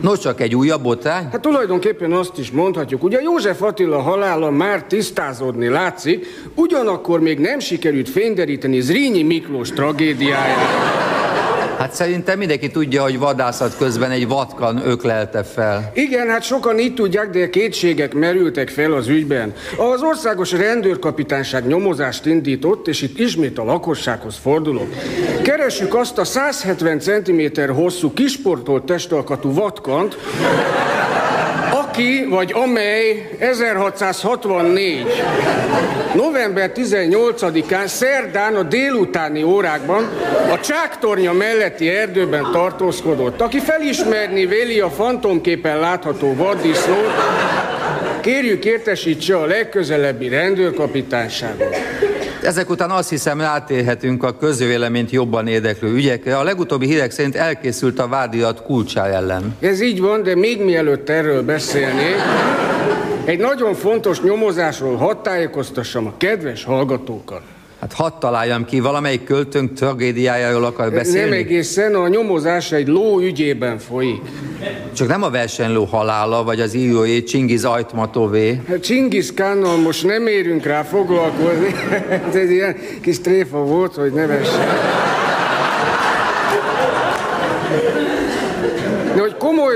No, 0.00 0.16
csak 0.16 0.40
egy 0.40 0.54
újabb 0.54 0.82
botrány? 0.82 1.28
Hát 1.32 1.40
tulajdonképpen 1.40 2.12
azt 2.12 2.38
is 2.38 2.50
mondhatjuk, 2.50 3.02
ugye 3.02 3.20
József 3.20 3.62
Attila 3.62 4.00
halála 4.00 4.50
már 4.50 4.82
tisztázódni 4.82 5.68
látszik, 5.68 6.26
ugyanakkor 6.54 7.20
még 7.20 7.38
nem 7.38 7.58
sikerült 7.58 8.08
fényderíteni 8.08 8.80
Zrínyi 8.80 9.22
Miklós 9.22 9.68
tragédiáját. 9.68 11.21
Hát 11.82 11.94
szerintem 11.94 12.38
mindenki 12.38 12.70
tudja, 12.70 13.02
hogy 13.02 13.18
vadászat 13.18 13.76
közben 13.76 14.10
egy 14.10 14.28
vatkan 14.28 14.80
öklelte 14.84 15.42
fel. 15.42 15.90
Igen, 15.94 16.28
hát 16.28 16.42
sokan 16.42 16.78
így 16.78 16.94
tudják, 16.94 17.30
de 17.30 17.50
kétségek 17.50 18.14
merültek 18.14 18.68
fel 18.68 18.92
az 18.92 19.08
ügyben. 19.08 19.54
Az 19.76 20.02
országos 20.02 20.52
rendőrkapitányság 20.52 21.66
nyomozást 21.66 22.26
indított, 22.26 22.88
és 22.88 23.02
itt 23.02 23.18
ismét 23.18 23.58
a 23.58 23.64
lakossághoz 23.64 24.36
fordulok. 24.42 24.94
Keressük 25.42 25.94
azt 25.94 26.18
a 26.18 26.24
170 26.24 26.98
cm 26.98 27.70
hosszú 27.72 28.12
kisportolt 28.12 28.84
testalkatú 28.84 29.54
vatkant, 29.54 30.16
aki 31.92 32.26
vagy 32.28 32.52
amely 32.52 33.28
1664. 33.38 35.06
november 36.14 36.70
18-án 36.74 37.86
szerdán 37.86 38.54
a 38.54 38.62
délutáni 38.62 39.42
órákban 39.42 40.08
a 40.52 40.60
Csáktornya 40.60 41.32
melletti 41.32 41.88
erdőben 41.88 42.48
tartózkodott. 42.52 43.40
Aki 43.40 43.58
felismerni 43.58 44.46
véli 44.46 44.80
a 44.80 44.90
fantomképen 44.90 45.78
látható 45.78 46.34
vaddisznót, 46.34 47.12
kérjük 48.20 48.64
értesítse 48.64 49.36
a 49.36 49.46
legközelebbi 49.46 50.28
rendőrkapitányságot. 50.28 51.76
Ezek 52.42 52.70
után 52.70 52.90
azt 52.90 53.08
hiszem 53.08 53.40
rátérhetünk 53.40 54.22
a 54.22 54.36
közvéleményt 54.36 55.10
jobban 55.10 55.46
érdeklő 55.46 55.92
ügyekre. 55.92 56.38
A 56.38 56.42
legutóbbi 56.42 56.86
hírek 56.86 57.10
szerint 57.10 57.36
elkészült 57.36 57.98
a 57.98 58.08
vádiat 58.08 58.62
kulcsár 58.62 59.10
ellen. 59.10 59.56
Ez 59.60 59.80
így 59.80 60.00
van, 60.00 60.22
de 60.22 60.34
még 60.36 60.64
mielőtt 60.64 61.08
erről 61.08 61.42
beszélnék, 61.42 62.14
egy 63.24 63.38
nagyon 63.38 63.74
fontos 63.74 64.20
nyomozásról 64.20 64.96
hadd 64.96 65.22
tájékoztassam 65.22 66.06
a 66.06 66.12
kedves 66.16 66.64
hallgatókat. 66.64 67.42
Hát 67.82 67.92
hadd 67.92 68.12
találjam 68.20 68.64
ki, 68.64 68.80
valamelyik 68.80 69.24
költőnk 69.24 69.72
tragédiájáról 69.72 70.64
akar 70.64 70.92
beszélni? 70.92 71.28
Nem 71.28 71.38
egészen, 71.38 71.94
a 71.94 72.08
nyomozás 72.08 72.72
egy 72.72 72.88
ló 72.88 73.20
ügyében 73.20 73.78
folyik. 73.78 74.20
Csak 74.92 75.08
nem 75.08 75.22
a 75.22 75.30
versenyló 75.30 75.84
halála, 75.84 76.44
vagy 76.44 76.60
az 76.60 76.74
íróé 76.74 77.22
Csingiz 77.22 77.64
Ajtmatové. 77.64 78.60
Hát 78.68 78.82
Csingiz 78.82 79.32
Kánnal 79.34 79.76
most 79.76 80.04
nem 80.04 80.26
érünk 80.26 80.64
rá 80.64 80.82
foglalkozni. 80.82 81.74
Ez 82.28 82.34
egy 82.34 82.50
ilyen 82.50 82.76
kis 83.00 83.20
tréfa 83.20 83.58
volt, 83.58 83.94
hogy 83.94 84.12
ne 84.12 84.26
vessen. 84.26 84.66
De 89.14 89.22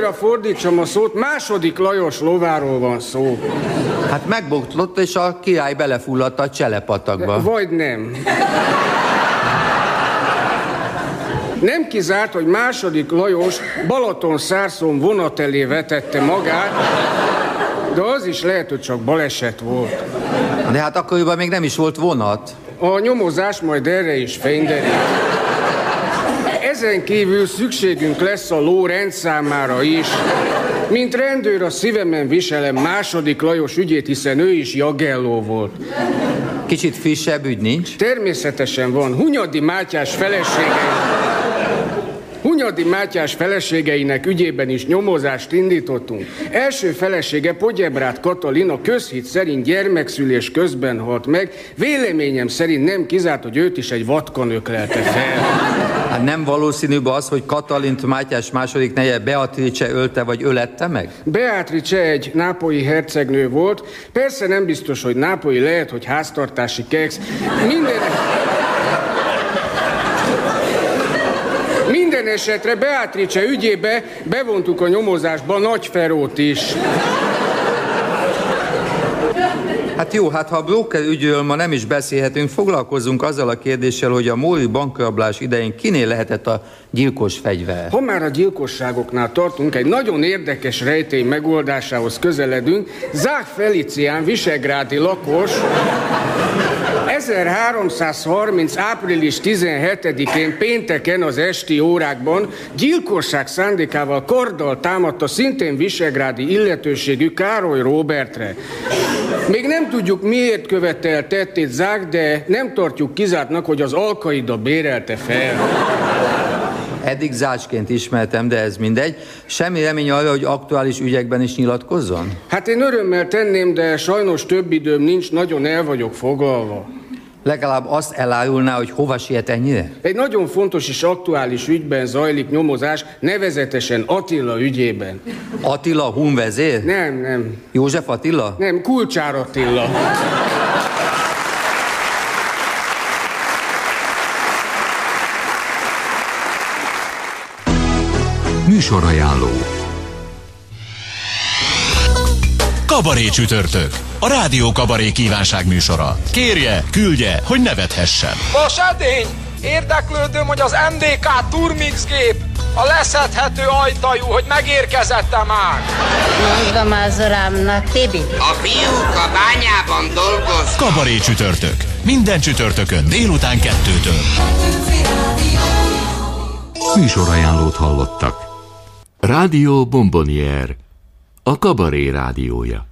komolyra 0.06 0.26
fordítsam 0.26 0.78
a 0.78 0.84
szót, 0.84 1.14
második 1.14 1.78
Lajos 1.78 2.20
lováról 2.20 2.78
van 2.78 3.00
szó. 3.00 3.38
Hát 4.10 4.26
megbotlott, 4.26 4.98
és 4.98 5.14
a 5.14 5.38
király 5.42 5.74
belefulladt 5.74 6.38
a 6.38 6.50
cselepatakba. 6.50 7.42
Vagy 7.42 7.70
nem. 7.70 8.16
Nem 11.60 11.86
kizárt, 11.88 12.32
hogy 12.32 12.46
második 12.46 13.10
Lajos 13.10 13.56
Balaton 13.86 14.38
szárszón 14.38 14.98
vonat 14.98 15.40
elé 15.40 15.64
vetette 15.64 16.20
magát, 16.20 16.70
de 17.94 18.00
az 18.00 18.26
is 18.26 18.42
lehet, 18.42 18.68
hogy 18.68 18.80
csak 18.80 19.00
baleset 19.00 19.60
volt. 19.60 20.04
De 20.72 20.78
hát 20.78 20.96
akkoriban 20.96 21.36
még 21.36 21.48
nem 21.48 21.62
is 21.62 21.76
volt 21.76 21.96
vonat. 21.96 22.50
A 22.78 22.98
nyomozás 22.98 23.60
majd 23.60 23.86
erre 23.86 24.16
is 24.16 24.36
fényderít. 24.36 25.35
Ezen 26.76 27.04
kívül 27.04 27.46
szükségünk 27.46 28.20
lesz 28.20 28.50
a 28.50 28.60
ló 28.60 28.86
rendszámára 28.86 29.82
is. 29.82 30.06
Mint 30.88 31.14
rendőr 31.14 31.62
a 31.62 31.70
szívemen 31.70 32.28
viselem 32.28 32.74
második 32.74 33.42
Lajos 33.42 33.76
ügyét, 33.76 34.06
hiszen 34.06 34.38
ő 34.38 34.52
is 34.52 34.74
Jagelló 34.74 35.42
volt. 35.42 35.74
Kicsit 36.66 36.96
frissebb 36.96 37.46
ügy 37.46 37.58
nincs? 37.58 37.96
Természetesen 37.96 38.92
van. 38.92 39.14
Hunyadi 39.14 39.60
Mátyás 39.60 40.14
felesége. 40.14 40.80
Hunyadi 42.42 42.84
Mátyás 42.84 43.34
feleségeinek 43.34 44.26
ügyében 44.26 44.68
is 44.68 44.86
nyomozást 44.86 45.52
indítottunk. 45.52 46.26
Első 46.50 46.90
felesége 46.90 47.52
Podjebrát 47.52 48.20
Katalin 48.20 48.68
a 48.68 48.80
közhit 48.80 49.24
szerint 49.24 49.64
gyermekszülés 49.64 50.50
közben 50.50 50.98
halt 50.98 51.26
meg. 51.26 51.52
Véleményem 51.74 52.48
szerint 52.48 52.84
nem 52.84 53.06
kizárt, 53.06 53.42
hogy 53.42 53.56
őt 53.56 53.76
is 53.76 53.90
egy 53.90 54.06
vatkan 54.06 54.50
öklelte 54.50 55.00
fel. 55.02 55.95
Hát 56.16 56.24
nem 56.24 56.44
valószínűbb 56.44 57.06
az, 57.06 57.28
hogy 57.28 57.46
Katalint 57.46 58.06
Mátyás 58.06 58.50
második 58.50 58.94
neje 58.94 59.18
Beatrice 59.18 59.90
ölte 59.90 60.22
vagy 60.22 60.42
ölette 60.42 60.86
meg? 60.86 61.10
Beatrice 61.24 62.00
egy 62.00 62.30
nápolyi 62.34 62.82
hercegnő 62.82 63.48
volt. 63.48 63.84
Persze 64.12 64.46
nem 64.46 64.64
biztos, 64.64 65.02
hogy 65.02 65.16
nápolyi 65.16 65.60
lehet, 65.60 65.90
hogy 65.90 66.04
háztartási 66.04 66.84
keks. 66.88 67.16
Minden... 67.66 67.94
Minden 71.90 72.26
esetre 72.26 72.74
Beatrice 72.74 73.42
ügyébe 73.42 74.02
bevontuk 74.22 74.80
a 74.80 74.88
nyomozásba 74.88 75.58
Nagy 75.58 75.86
Ferót 75.86 76.38
is. 76.38 76.60
Hát 79.96 80.12
jó, 80.12 80.28
hát 80.28 80.48
ha 80.48 80.56
a 80.56 80.62
broker 80.62 81.00
ügyről 81.00 81.42
ma 81.42 81.54
nem 81.54 81.72
is 81.72 81.84
beszélhetünk, 81.84 82.48
foglalkozunk 82.48 83.22
azzal 83.22 83.48
a 83.48 83.58
kérdéssel, 83.58 84.10
hogy 84.10 84.28
a 84.28 84.36
Móri 84.36 84.66
bankrablás 84.66 85.40
idején 85.40 85.76
kinél 85.76 86.06
lehetett 86.06 86.46
a 86.46 86.62
gyilkos 86.96 87.38
fegyver. 87.38 87.90
Ha 87.90 88.00
már 88.00 88.22
a 88.22 88.28
gyilkosságoknál 88.28 89.32
tartunk, 89.32 89.74
egy 89.74 89.86
nagyon 89.86 90.22
érdekes 90.22 90.80
rejtély 90.80 91.22
megoldásához 91.22 92.18
közeledünk. 92.18 92.90
Zák 93.12 93.46
Felicián, 93.56 94.24
visegrádi 94.24 94.96
lakos, 94.96 95.50
1330. 97.06 98.76
április 98.76 99.36
17-én 99.42 100.58
pénteken 100.58 101.22
az 101.22 101.38
esti 101.38 101.80
órákban 101.80 102.48
gyilkosság 102.76 103.46
szándékával 103.46 104.24
karddal 104.24 104.80
támadta 104.80 105.26
szintén 105.26 105.76
visegrádi 105.76 106.50
illetőségű 106.50 107.30
Károly 107.30 107.80
Robertre. 107.80 108.54
Még 109.48 109.66
nem 109.66 109.90
tudjuk 109.90 110.22
miért 110.22 110.66
követte 110.66 111.08
el 111.08 111.26
tettét 111.26 111.70
Zák, 111.70 112.08
de 112.08 112.44
nem 112.46 112.74
tartjuk 112.74 113.14
kizártnak, 113.14 113.66
hogy 113.66 113.82
az 113.82 113.92
Alkaida 113.92 114.56
bérelte 114.56 115.16
fel. 115.16 115.54
Eddig 117.06 117.32
zácsként 117.32 117.88
ismertem, 117.90 118.48
de 118.48 118.60
ez 118.60 118.76
mindegy. 118.76 119.16
Semmi 119.44 119.82
remény 119.82 120.10
arra, 120.10 120.30
hogy 120.30 120.44
aktuális 120.44 121.00
ügyekben 121.00 121.42
is 121.42 121.56
nyilatkozzon? 121.56 122.32
Hát 122.48 122.68
én 122.68 122.80
örömmel 122.80 123.28
tenném, 123.28 123.74
de 123.74 123.96
sajnos 123.96 124.46
több 124.46 124.72
időm 124.72 125.02
nincs, 125.02 125.32
nagyon 125.32 125.66
el 125.66 125.84
vagyok 125.84 126.14
foglalva. 126.14 126.88
Legalább 127.42 127.86
azt 127.88 128.12
elárulná, 128.12 128.76
hogy 128.76 128.90
hova 128.90 129.18
siet 129.18 129.48
ennyire? 129.48 129.90
Egy 130.02 130.14
nagyon 130.14 130.46
fontos 130.46 130.88
és 130.88 131.02
aktuális 131.02 131.68
ügyben 131.68 132.06
zajlik 132.06 132.50
nyomozás, 132.50 133.04
nevezetesen 133.20 134.02
Attila 134.06 134.60
ügyében. 134.60 135.20
Attila 135.60 136.04
Hun 136.04 136.34
vezér? 136.34 136.84
Nem, 136.84 137.20
nem. 137.20 137.56
József 137.72 138.08
Attila? 138.08 138.56
Nem, 138.58 138.80
Kulcsár 138.82 139.34
Attila. 139.34 139.90
Műsorajánló 148.90 149.50
Kabaré 152.86 153.28
csütörtök. 153.28 153.94
A 154.18 154.28
Rádió 154.28 154.72
Kabaré 154.72 155.12
kívánság 155.12 155.66
műsora. 155.66 156.18
Kérje, 156.30 156.84
küldje, 156.90 157.40
hogy 157.44 157.62
nevethessen. 157.62 158.34
Vas 158.52 158.74
edény! 158.90 159.26
Érdeklődöm, 159.60 160.46
hogy 160.46 160.60
az 160.60 160.76
MDK 160.92 161.48
Turmix 161.50 162.04
gép 162.04 162.42
a 162.74 162.84
leszedhető 162.84 163.62
ajtajú, 163.84 164.24
hogy 164.24 164.44
megérkezette 164.48 165.44
már. 165.46 165.82
Mondom 166.62 166.98
az 167.06 167.18
urámnak, 167.18 167.90
Tibi. 167.90 168.22
A 168.38 168.54
fiúk 168.62 169.14
a 169.14 169.30
bányában 169.32 170.14
dolgoz. 170.14 170.76
Kabaré 170.76 171.18
csütörtök. 171.18 171.76
Minden 172.02 172.40
csütörtökön 172.40 173.08
délután 173.08 173.60
kettőtől. 173.60 174.20
Műsorajánlót 176.96 177.76
hallottak. 177.76 178.45
Rádió 179.20 179.86
Bombonier, 179.86 180.76
a 181.44 181.58
kabaré 181.58 182.12
rádiója. 182.12 182.86